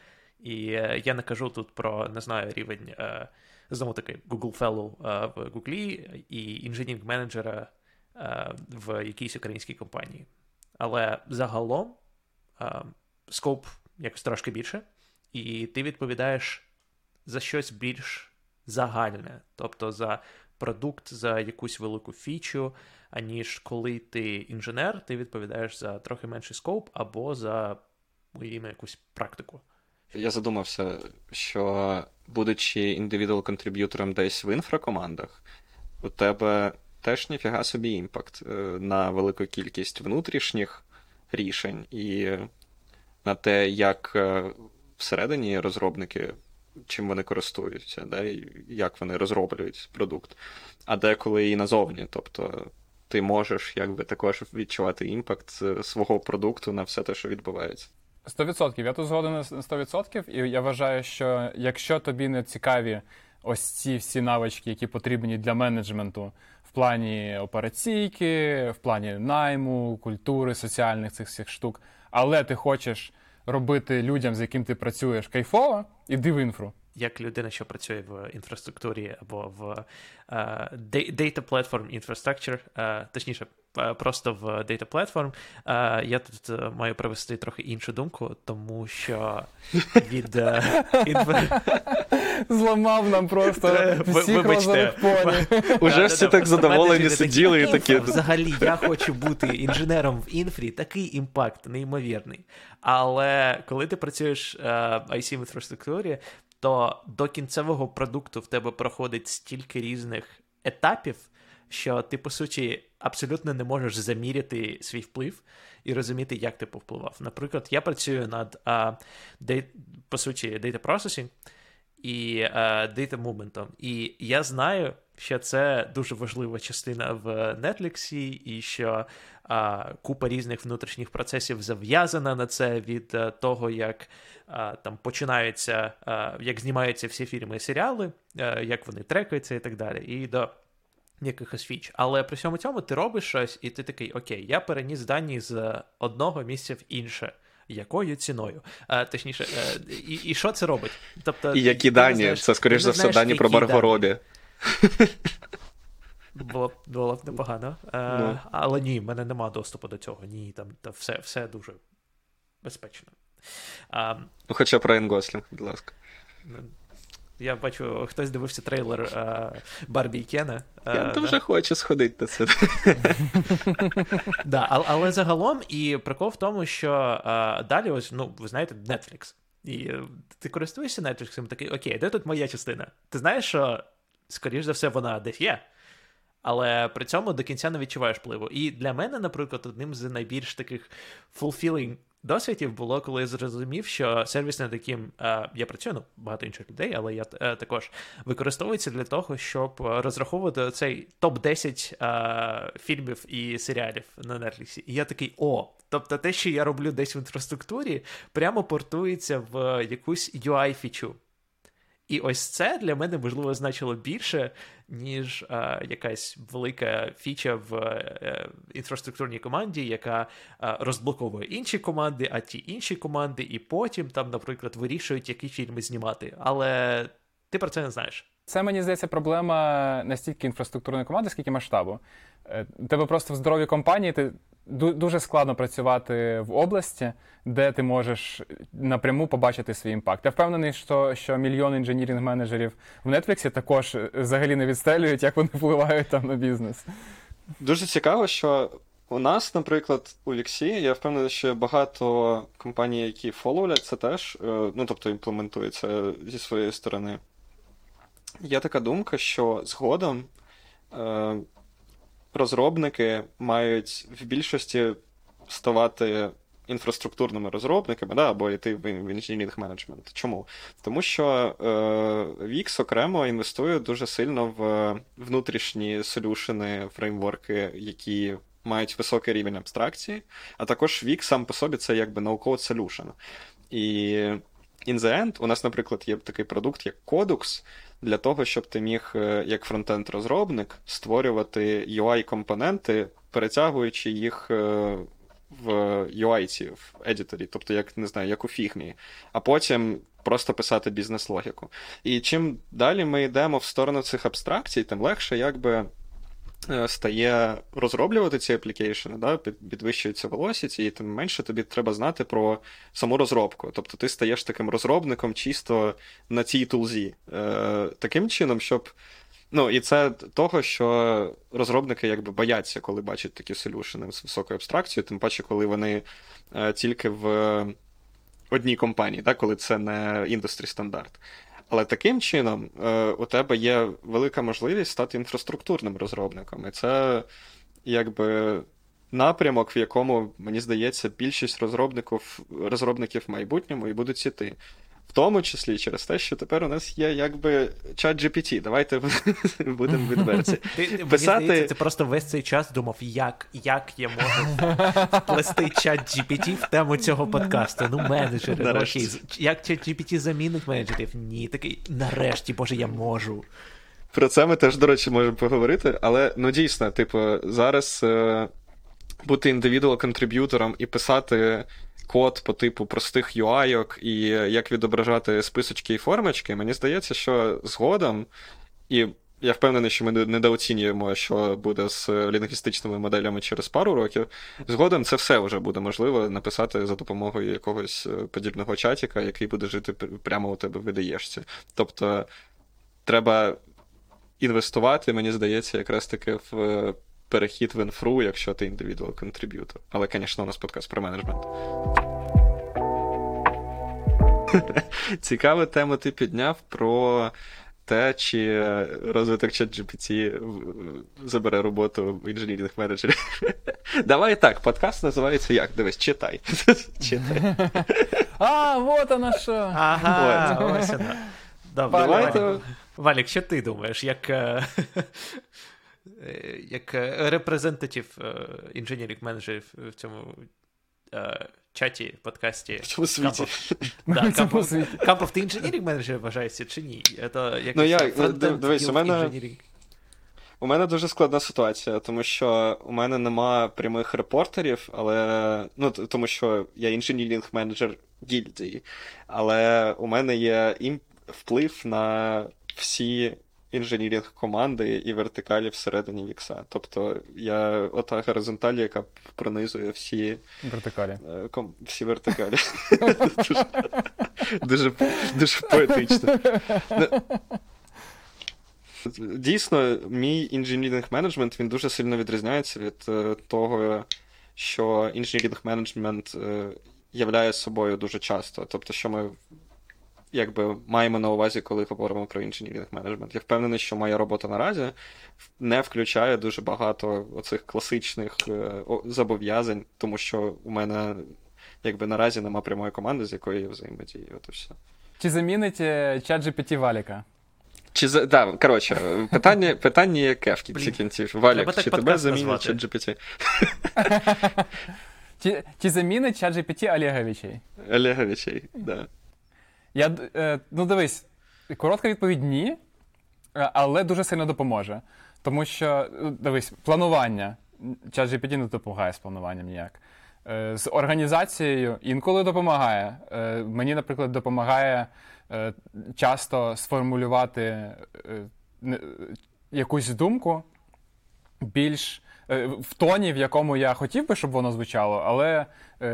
[0.40, 2.94] і е, я не кажу тут про не знаю рівень.
[2.98, 3.28] Е,
[3.70, 4.90] знову таки Google Fellow
[5.34, 7.66] в Google і інженірінг менеджера
[8.68, 10.26] в якійсь українській компанії.
[10.78, 11.94] Але загалом
[13.28, 13.66] скоп
[13.98, 14.82] якось трошки більше,
[15.32, 16.62] і ти відповідаєш
[17.26, 18.32] за щось більш
[18.66, 20.22] загальне, тобто за
[20.62, 22.72] продукт, за якусь велику фічу,
[23.10, 27.76] аніж коли ти інженер, ти відповідаєш за трохи менший скоп або за
[28.34, 29.60] уявімо, якусь практику.
[30.14, 30.98] Я задумався,
[31.32, 35.44] що, будучи індивідуал контриб'ютором десь в інфракомандах,
[36.02, 40.84] у тебе теж ніфіга собі impact е, на велику кількість внутрішніх
[41.32, 42.30] рішень і
[43.24, 44.51] на те, як е,
[44.97, 46.34] всередині розробники.
[46.86, 50.36] Чим вони користуються, да, і як вони розроблюють продукт.
[50.84, 52.06] А деколи і назовні.
[52.10, 52.66] Тобто
[53.08, 55.50] ти можеш якби також відчувати impact
[55.82, 57.88] свого продукту на все те, що відбувається.
[58.24, 58.84] 100%.
[58.84, 63.00] Я тут згоден на 100%, і я вважаю, що якщо тобі не цікаві
[63.42, 66.32] ось ці всі навички, які потрібні для менеджменту
[66.62, 71.80] в плані операційки, в плані найму, культури, соціальних цих всіх штук,
[72.10, 73.12] але ти хочеш
[73.47, 76.73] робити людям, з яким ти працюєш, кайфово, іди в інфру.
[76.94, 79.85] Як людина, що працює в інфраструктурі або в
[80.32, 83.47] uh, Data Platform Infrastructure, uh, точніше,
[83.78, 85.32] Е, просто в Data Platform.
[85.66, 89.43] uh, я тут маю привести трохи іншу думку, тому що
[89.97, 90.36] від
[92.48, 95.62] зламав нам просто всіх розових поні.
[95.81, 97.97] Уже всі так задоволені сиділи і такі.
[97.97, 102.44] Взагалі, я хочу бути інженером в інфрі, такий імпакт неймовірний.
[102.81, 106.19] Але коли ти працюєш в IC інфраструктурі,
[106.60, 110.24] то до кінцевого продукту в тебе проходить стільки різних
[110.64, 111.16] етапів
[111.73, 115.43] що ти, по суті, абсолютно не можеш заміряти свій вплив
[115.85, 117.16] і розуміти, як ти повпливав.
[117.20, 118.93] Наприклад, я працюю над а,
[119.40, 119.64] дей,
[120.09, 121.28] по суті data processing
[122.02, 123.66] і а, data movement.
[123.78, 128.14] І я знаю, що це дуже важлива частина в Netflix,
[128.44, 129.06] і що
[129.42, 134.08] а, купа різних внутрішніх процесів зав'язана на це від а, того, як
[134.46, 135.92] а, там починаються,
[136.40, 138.12] як знімаються всі фільми і серіали,
[138.62, 140.04] як вони трекаються і так далі.
[140.04, 140.48] І до
[141.20, 141.90] якихось фіч.
[141.94, 145.82] Але при всьому цьому ти робиш щось, і ти такий, окей, я переніс дані з
[145.98, 147.32] одного місця в інше.
[147.72, 148.62] Якою ціною?
[148.86, 150.92] А, Точніше, е, і і що це робить?
[151.22, 152.16] Тобто, І які дані?
[152.16, 154.16] Знаєш, це, скоріш за все, дані про Маргоробі.
[156.34, 157.76] Було б було б непогано.
[157.92, 158.38] А, е, ну.
[158.52, 160.24] Але ні, в мене нема доступу до цього.
[160.24, 161.72] Ні, там та все все дуже
[162.62, 163.08] безпечно.
[163.90, 164.14] А,
[164.48, 165.92] Ну, Хоча про Енгослінг, будь ласка.
[167.43, 169.52] Я бачу, хтось дивився трейлер а,
[169.89, 170.62] Барбі і Кена.
[170.86, 171.39] Я дуже да?
[171.39, 172.47] хочу сходити на це.
[174.44, 176.93] да, але, але загалом, і прикол в тому, що
[177.24, 179.35] а, далі, ось, ну, ви знаєте, Netflix.
[179.64, 179.90] І
[180.39, 182.86] ти користуєшся Netflix, і такий, окей, де тут моя частина?
[183.09, 183.85] Ти знаєш, що,
[184.28, 185.62] скоріш за все, вона десь є.
[186.43, 188.48] Але при цьому до кінця не відчуваєш впливу.
[188.48, 190.90] І для мене, наприклад, одним з найбільш таких
[191.40, 196.46] fulfilling досвідів було, коли я зрозумів, що сервіс, над яким е, я працюю, ну багато
[196.46, 197.90] інших людей, але я е, також
[198.24, 204.82] використовується для того, щоб розраховувати цей топ-10 е, фільмів і серіалів на Netflix.
[204.86, 209.86] І я такий, о, тобто те, що я роблю десь в інфраструктурі, прямо портується в
[209.90, 211.14] якусь UI-фічу.
[212.08, 214.50] І ось це для мене можливо значило більше,
[214.88, 220.26] ніж а, якась велика фіча в е, інфраструктурній команді, яка
[220.58, 225.82] а, розблоковує інші команди, а ті інші команди, і потім там, наприклад, вирішують, які фільми
[225.82, 226.36] знімати.
[226.38, 227.08] Але
[227.50, 228.32] ти про це не знаєш.
[228.44, 231.98] Це мені здається проблема не стільки інфраструктурної команди, скільки масштабу.
[232.46, 234.32] Е, тебе просто в здоровій компанії ти
[234.66, 237.12] дуже складно працювати в області,
[237.44, 240.24] де ти можеш напряму побачити свій impact.
[240.24, 242.72] Я впевнений, що що мільйон engineering-менеджерів
[243.05, 246.86] в Нетфліксі також е, взагалі не відстежують, як вони впливають там на бізнес.
[247.60, 248.70] Дуже цікаво, що
[249.09, 254.39] У нас, наприклад, у Віксі, я впевнений, що багато компаній, які follow лять це теж,
[254.44, 257.18] е, ну тобто імплементується зі своєї сторони.
[258.40, 260.24] Є така думка, що згодом
[260.98, 261.36] е,
[262.34, 264.92] розробники мають в більшості
[265.48, 266.30] ставати
[266.66, 270.10] інфраструктурними розробниками, да, або йти в інженірінг менеджмент.
[270.12, 270.46] Чому?
[270.82, 271.64] Тому що е,
[272.44, 280.22] Wix окремо інвестує дуже сильно в внутрішні солюшени, фреймворки, які мають високий рівень абстракції,
[280.59, 283.06] а також Wix сам по собі це якби науковий solution.
[283.70, 284.16] І
[284.86, 287.64] in the end, у нас, наприклад, є такий продукт, як Codux,
[288.02, 294.98] для того, щоб ти міг, е, як фронтенд-розробник, створювати UI-компоненти, перетягуючи їх е,
[295.64, 295.72] в
[296.04, 298.94] UI, в едіторі, тобто, як не знаю, як у фігмі,
[299.32, 301.68] а потім просто писати бізнес-логіку.
[302.04, 305.84] І чим далі ми йдемо в сторону цих абстракцій, тим легше якби.
[306.70, 312.59] Е, стає розроблювати ці аплікейшени, да, підвищується velocity, і тим менше тобі треба знати про
[312.93, 313.70] саму розробку.
[313.74, 315.94] Тобто ти стаєш таким розробником чисто
[316.28, 317.14] на цій тулзі.
[317.32, 318.90] Е, Таким чином, щоб.
[319.55, 325.09] Ну, і це того, що розробники якби бояться, коли бачать такі солюшени з високою абстракцією,
[325.09, 326.02] тим паче, коли вони
[326.55, 327.66] е, тільки в
[328.51, 331.10] одній компанії, да, коли це не індустрі стандарт.
[331.72, 336.66] Але таким чином е, у тебе є велика можливість стати інфраструктурним розробником.
[336.68, 337.22] І це
[337.84, 338.60] якби
[339.12, 344.56] напрямок, в якому, мені здається, більшість розробників розробників в майбутньому і будуть іти.
[345.08, 348.62] В тому числі через те, що тепер у нас є якби чат GPT.
[348.62, 349.00] Давайте
[349.66, 350.58] будемо відверті.
[350.76, 351.62] Ти, Писати...
[351.62, 354.68] Ти просто весь цей час думав, як як я можу
[355.12, 357.84] вплести чат GPT в тему цього подкасту.
[357.90, 359.08] Ну, менеджери, окей.
[359.38, 361.08] Як чат GPT замінить менеджерів?
[361.14, 363.44] Ні, такий нарешті, боже, я можу.
[364.12, 368.48] Про це ми теж, до речі, можемо поговорити, але ну дійсно, типу, зараз е,
[369.24, 371.64] бути індивідуал контриб'ютором і писати
[372.06, 374.20] код по типу простих UI і
[374.52, 378.26] як відображати списочки і формочки, мені здається, що згодом,
[378.88, 379.06] і
[379.42, 384.26] я впевнений, що ми недооцінюємо, що буде з лінгвістичними моделями через пару років.
[384.68, 389.66] Згодом це все вже буде можливо написати за допомогою якогось е, подібного чатіка, який буде
[389.66, 391.40] жити прямо у тебе в видаєшці.
[391.74, 392.26] Тобто
[393.04, 393.56] треба
[394.40, 396.94] інвестувати, мені здається, якраз таки в
[397.32, 399.82] перехід в інфру, якщо ти individual contributor.
[399.90, 401.44] Але, звісно, у нас подкаст про менеджмент.
[405.20, 407.30] Цікаву тему ти підняв про
[407.84, 408.62] те, чи
[409.06, 410.40] розвиток ChatGPT
[411.24, 413.42] забере роботу в інженерних менеджерів.
[414.04, 415.70] Давай так, подкаст називається як?
[415.76, 416.40] Дивись, читай.
[417.00, 417.54] читай.
[418.38, 419.52] А, вот вона що.
[419.74, 421.16] Ага, ось вона.
[421.74, 422.60] Добре,
[422.96, 424.62] Валік, що ти думаєш, як Е,
[426.68, 428.18] як е, representative
[428.74, 430.34] інженерів менеджерів в цьому
[431.14, 432.76] е, чаті, подкасті.
[432.76, 433.46] В цьому світі.
[434.98, 437.02] Камон, ти engineering manager вважаєшся чи ні?
[437.74, 439.30] Ну, я, ну, дивись, у мене...
[440.60, 446.26] У мене дуже складна ситуація, тому що у мене нема прямих report'ерів, але ну тому
[446.26, 447.96] що я engineering manager
[448.30, 448.82] гільдії,
[449.26, 450.76] але у мене є
[451.26, 452.46] вплив на
[452.76, 453.36] всі
[453.72, 456.64] інженірінг команди і вертикалі всередині Вікса.
[456.68, 459.04] Тобто я ота горизонталь, яка
[459.34, 460.36] пронизує всі
[460.70, 461.18] вертикалі.
[461.28, 462.56] Е, ком, всі вертикалі.
[464.62, 464.92] Дуже
[465.34, 466.38] дуже поетично.
[469.18, 474.04] Дійсно, мій інженірінг менеджмент він дуже сильно відрізняється від е, того,
[474.54, 476.68] що інженірінг менеджмент е,
[477.12, 478.64] являє собою дуже часто.
[478.64, 479.30] Тобто, що ми
[480.32, 483.34] якби маємо на увазі, коли говоримо про інженірінг менеджмент.
[483.34, 484.86] Я впевнений, що моя робота наразі
[485.60, 488.70] не включає дуже багато оцих класичних е,
[489.04, 491.14] зобов'язань, тому що у мене
[491.84, 494.26] якби наразі нема прямої команди, з якою я взаємодію.
[494.36, 494.70] От і все.
[495.18, 497.24] Чи замінить е, чат GPT Валіка?
[497.92, 498.96] Чи за да, коротше,
[499.30, 501.30] питання питання яке в кінці кінців.
[501.34, 503.16] Валік, чи тебе замінить чат GPT?
[505.42, 507.60] Чи, чи замінить чат GPT Олеговичей?
[507.90, 509.09] Олеговичей, так.
[509.94, 511.27] Я, е, Ну, дивись,
[511.77, 512.77] коротка відповідь ні,
[513.56, 515.01] е, але дуже сильно допоможе.
[515.43, 517.56] Тому що, е, дивись, планування.
[518.12, 520.01] Час GPT не допомагає з плануванням ніяк.
[520.74, 523.16] З організацією інколи допомагає.
[523.66, 525.06] Мені, наприклад, допомагає
[526.14, 527.90] часто сформулювати
[529.70, 530.62] якусь думку
[531.60, 532.23] більш
[532.81, 535.66] в тоні, в якому я хотів би, щоб воно звучало, але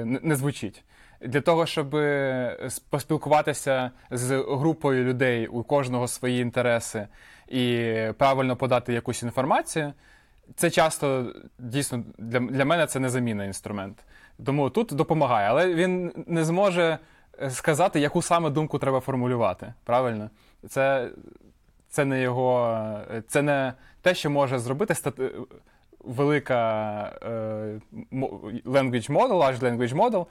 [0.05, 0.85] не звучить
[1.21, 7.09] для того, щоб е, поспілкуватися з групою людей, у кожного свої інтереси,
[7.49, 9.93] і правильно подати якусь інформацію,
[10.57, 14.05] це часто дійсно для, для мене це незамінний інструмент.
[14.47, 16.99] Тому тут допомагає, але він не зможе
[17.51, 19.75] сказати, яку саме думку треба формулювати.
[19.85, 20.31] Правильно?
[20.69, 21.11] Це
[21.89, 22.81] це не його,
[23.29, 23.73] це не
[24.03, 25.31] те, що може зробити стати,
[26.09, 27.81] велика е,
[28.67, 30.27] language model, large language model,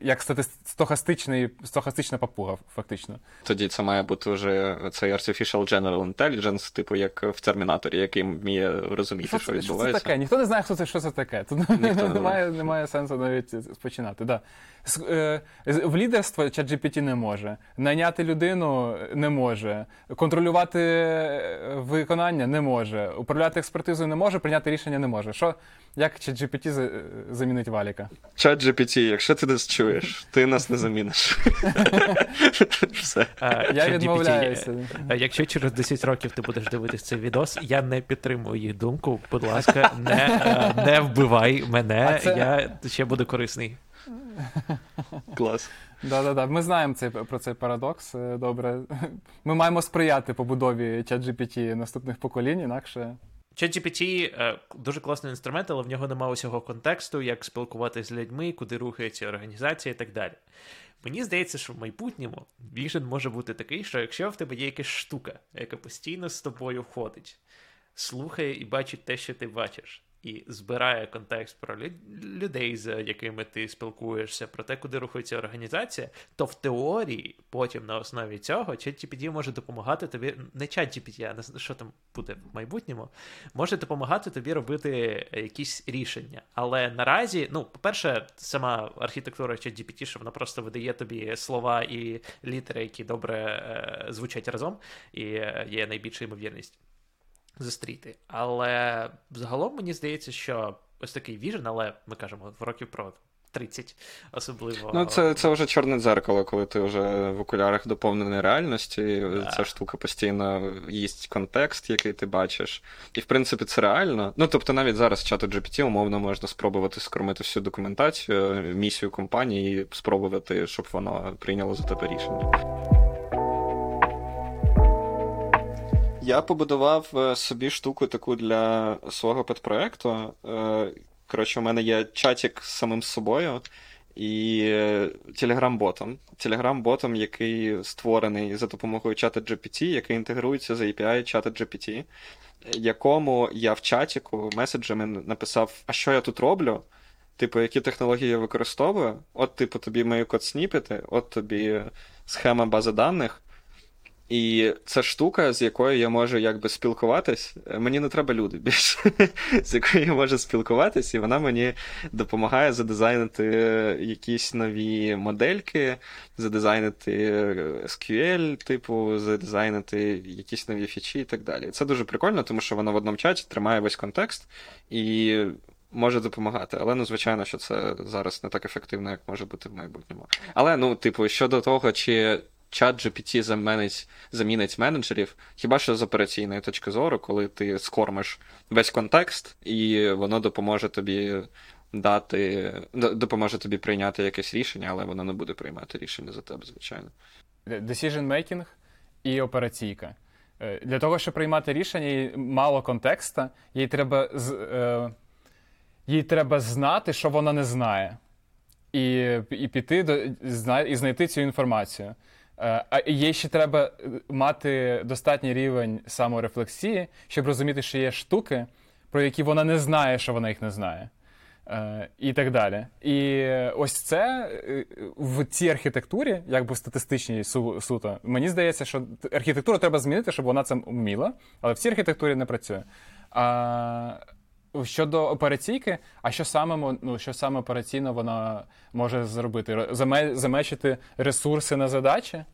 [0.00, 0.22] як
[0.64, 3.18] стохастичний, стохастична папуга, фактично.
[3.42, 8.80] Тоді це має бути вже цей Artificial General Intelligence, типу як в Термінаторі, який вміє
[8.90, 9.98] розуміти, що, що відбувається.
[9.98, 10.18] Що це таке?
[10.18, 11.44] Ніхто не знає, хто це, що це таке.
[11.44, 11.68] Тут
[12.14, 14.24] немає, немає сенсу навіть починати.
[14.24, 14.40] Да.
[15.08, 19.86] Е, в лідерство ChatGPT не може, найняти людину не може,
[20.16, 25.32] контролювати е, виконання не може, управляти експертизою не може, прийняти рішення не може.
[25.32, 25.54] Що,
[25.98, 26.90] Як ChatGPT
[27.30, 28.08] замінить валіка?
[28.36, 31.38] ChatGPT, якщо ти нас чуєш, ти нас не заміниш.
[32.92, 33.26] Все.
[33.74, 34.74] Я відмовляюся.
[35.16, 39.20] Якщо через 10 років ти будеш дивитися цей відос, я не підтримую їх думку.
[39.30, 40.40] Будь ласка, не
[40.86, 43.76] не вбивай мене, я ще буду корисний.
[45.34, 45.70] Клас.
[46.02, 48.14] Да-да-да, Ми знаємо цей, про цей парадокс.
[48.14, 48.80] Е, добре.
[49.44, 53.16] Ми маємо сприяти побудові ChatGPT наступних поколінь, інакше.
[53.56, 58.52] ChatGPT е, дуже класний інструмент, але в нього немає усього контексту, як спілкуватися з людьми,
[58.52, 60.32] куди рухається організація і так далі.
[61.04, 64.86] Мені здається, що в майбутньому віжен може бути такий, що якщо в тебе є якась
[64.86, 67.38] штука, яка постійно з тобою ходить,
[67.94, 71.76] слухає і бачить те, що ти бачиш, і збирає контекст про
[72.22, 77.98] людей, з якими ти спілкуєшся, про те, куди рухається організація, то в теорії потім на
[77.98, 83.08] основі цього ChatGPT може допомагати тобі, не ChatGPT, а що там буде в майбутньому,
[83.54, 84.90] може допомагати тобі робити
[85.32, 86.42] якісь рішення.
[86.54, 92.82] Але наразі, ну, по-перше, сама архітектура ChatGPT, що вона просто видає тобі слова і літери,
[92.82, 94.78] які добре е, звучать разом,
[95.12, 96.78] і е, є найбільша ймовірність
[97.58, 98.16] зустріти.
[98.26, 103.12] Але загалом мені здається, що ось такий віжен, але ми кажемо в років про
[103.58, 103.96] 30
[104.32, 104.90] особливо.
[104.94, 109.20] Ну, це це вже чорне дзеркало, коли ти вже в окулярах доповненої реальності.
[109.20, 109.50] Да.
[109.56, 112.82] Ця штука постійно їсть контекст, який ти бачиш.
[113.14, 114.32] І в принципі це реально.
[114.36, 119.94] Ну тобто, навіть зараз чату GPT умовно можна спробувати скормити всю документацію, місію компанії, і
[119.94, 122.95] спробувати, щоб воно прийняло за тебе рішення.
[126.26, 130.34] Я побудував е, собі штуку таку для свого підпроекту.
[130.44, 130.90] Е,
[131.26, 133.60] коротше, у мене є чатик з самим собою
[134.16, 134.60] і
[135.36, 136.18] телеграм-ботом.
[136.36, 142.04] Телеграм-ботом, який створений за допомогою чата GPT, який інтегрується з API чата GPT,
[142.72, 146.82] якому я в чатіку меседжами написав, а що я тут роблю?
[147.36, 149.18] Типу, які технології я використовую?
[149.34, 151.82] От, типу, тобі мої код сніпети, от тобі
[152.26, 153.42] схема бази даних.
[154.28, 157.54] І це штука, з якою я можу якби спілкуватись.
[157.78, 158.98] Мені не треба люди більше,
[159.64, 161.72] з якою я можу спілкуватись, і вона мені
[162.12, 163.44] допомагає задизайнити
[164.00, 165.96] якісь нові модельки,
[166.38, 167.32] задизайнити
[167.84, 171.70] SQL, типу, задизайнити якісь нові фічі і так далі.
[171.70, 174.48] Це дуже прикольно, тому що вона в одному чаті тримає весь контекст
[174.90, 175.36] і
[175.92, 176.76] може допомагати.
[176.80, 180.26] Але ну, звичайно, що це зараз не так ефективно, як може бути в майбутньому.
[180.54, 182.40] Але ну, типу, щодо того, чи
[182.70, 188.40] чат GPT замінить, замінить менеджерів, хіба що з операційної точки зору, коли ти скормиш
[188.70, 191.42] весь контекст, і воно допоможе тобі
[191.92, 197.08] дати, допоможе тобі прийняти якесь рішення, але воно не буде приймати рішення за тебе, звичайно.
[197.66, 198.64] Decision making
[199.22, 200.14] і операційка.
[200.60, 205.10] Е, для того, щоб приймати рішення, їй мало контекста, їй треба е,
[206.06, 208.16] їй треба знати, що вона не знає,
[208.92, 210.16] і і піти до,
[210.86, 212.14] і знайти цю інформацію.
[212.58, 218.66] Е, а їй ще треба е, мати достатній рівень саморефлексії, щоб розуміти, що є штуки,
[219.10, 221.10] про які вона не знає, що вона їх не знає.
[221.68, 222.86] Е, і так далі.
[223.02, 223.46] І
[223.76, 224.50] ось це
[225.16, 229.02] в цій архітектурі, якби статистичній су, суто, мені здається, що
[229.32, 232.82] архітектуру треба змінити, щоб вона це вміла, але в цій архітектурі не працює.
[233.30, 234.16] А
[234.84, 239.88] Щодо операційки, а що саме ну, що саме операційно вона може зробити?
[240.34, 242.44] Замечити ресурси на задачі?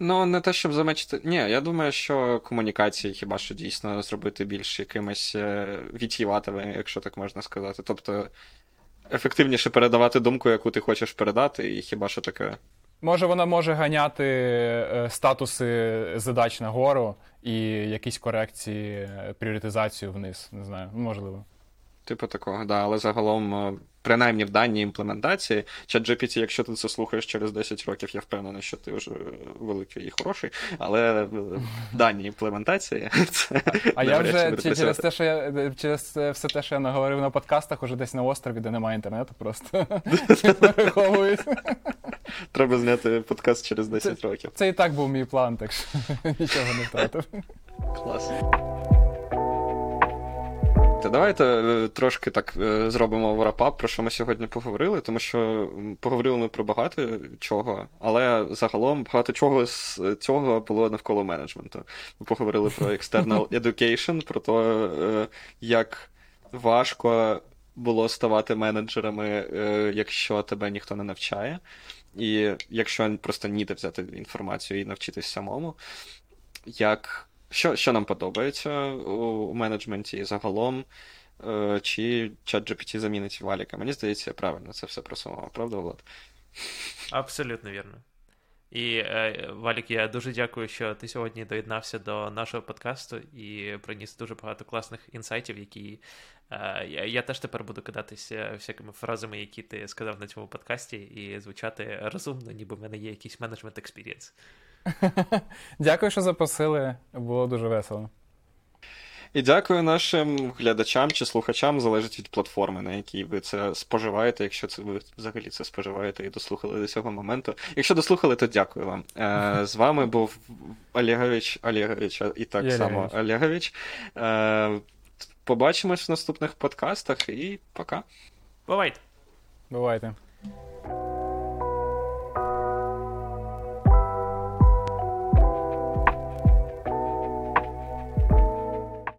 [0.00, 1.20] Ну, не те, щоб замечити.
[1.24, 5.78] Ні, я думаю, що комунікації хіба що дійсно зробити більш якимись е,
[6.76, 7.82] якщо так можна сказати.
[7.86, 8.28] Тобто
[9.12, 12.56] ефективніше передавати думку, яку ти хочеш передати, і хіба що таке.
[13.02, 20.48] Може, вона може ганяти е, статуси задач нагору і якісь корекції, е, пріоритизацію вниз.
[20.52, 21.44] Не знаю, можливо.
[22.04, 25.64] Типу такого, да, але загалом принаймні в даній імплементації.
[25.86, 29.10] ChatGPT, якщо ти це слухаєш через 10 років, я впевнений, що ти вже
[29.60, 31.60] великий і хороший, але в
[31.92, 33.62] даній імплементації це.
[33.94, 36.02] А я вже через те, що я через
[36.32, 39.86] все те, що я наговорив на подкастах, уже десь на острові, де немає інтернету, просто
[40.60, 41.44] переховуюсь.
[42.52, 44.50] Треба зняти подкаст через 10 це, років.
[44.54, 45.88] Це і так був мій план, так що
[46.38, 47.24] нічого не втратив.
[47.96, 48.30] Клас.
[51.02, 55.70] Та давайте е, трошки так е, зробимо врапап, про що ми сьогодні поговорили, тому що
[56.00, 57.08] поговорили ми про багато
[57.38, 61.82] чого, але загалом багато чого з цього було навколо менеджменту.
[62.20, 65.26] Ми поговорили про external education, про те, е,
[65.60, 66.10] як
[66.52, 67.40] важко
[67.76, 69.28] було ставати менеджерами,
[69.94, 71.58] якщо тебе ніхто не навчає,
[72.16, 75.74] і якщо просто ніде взяти інформацію і навчитись самому.
[76.66, 80.84] Як що що нам подобається у менеджменті загалом,
[81.82, 83.76] чи чат GPT замінить валіка?
[83.76, 86.04] Мені здається, правильно це все просував, правда, Влад?
[87.10, 88.02] Абсолютно вірно.
[88.70, 94.16] І е, Валік, я дуже дякую, що ти сьогодні доєднався до нашого подкасту і приніс
[94.16, 96.00] дуже багато класних інсайтів, які
[96.50, 101.40] е, я, теж тепер буду кидатися всякими фразами, які ти сказав на цьому подкасті, і
[101.40, 104.34] звучати розумно, ніби в мене є якийсь management experience.
[105.78, 106.96] Дякую, що запросили.
[107.12, 108.10] Було дуже весело.
[109.34, 114.66] І дякую нашим глядачам чи слухачам, залежить від платформи, на якій ви це споживаєте, якщо
[114.66, 117.54] це ви взагалі це споживаєте і дослухали до цього моменту.
[117.76, 119.04] Якщо дослухали, то дякую вам.
[119.16, 120.38] Е, З вами був
[120.92, 123.74] Олегович Олегович і так Є само Олегович.
[124.16, 124.78] Е,
[125.44, 128.02] Побачимось в наступних подкастах і пока.
[128.66, 129.00] Бувайте.
[129.70, 130.14] Бувайте.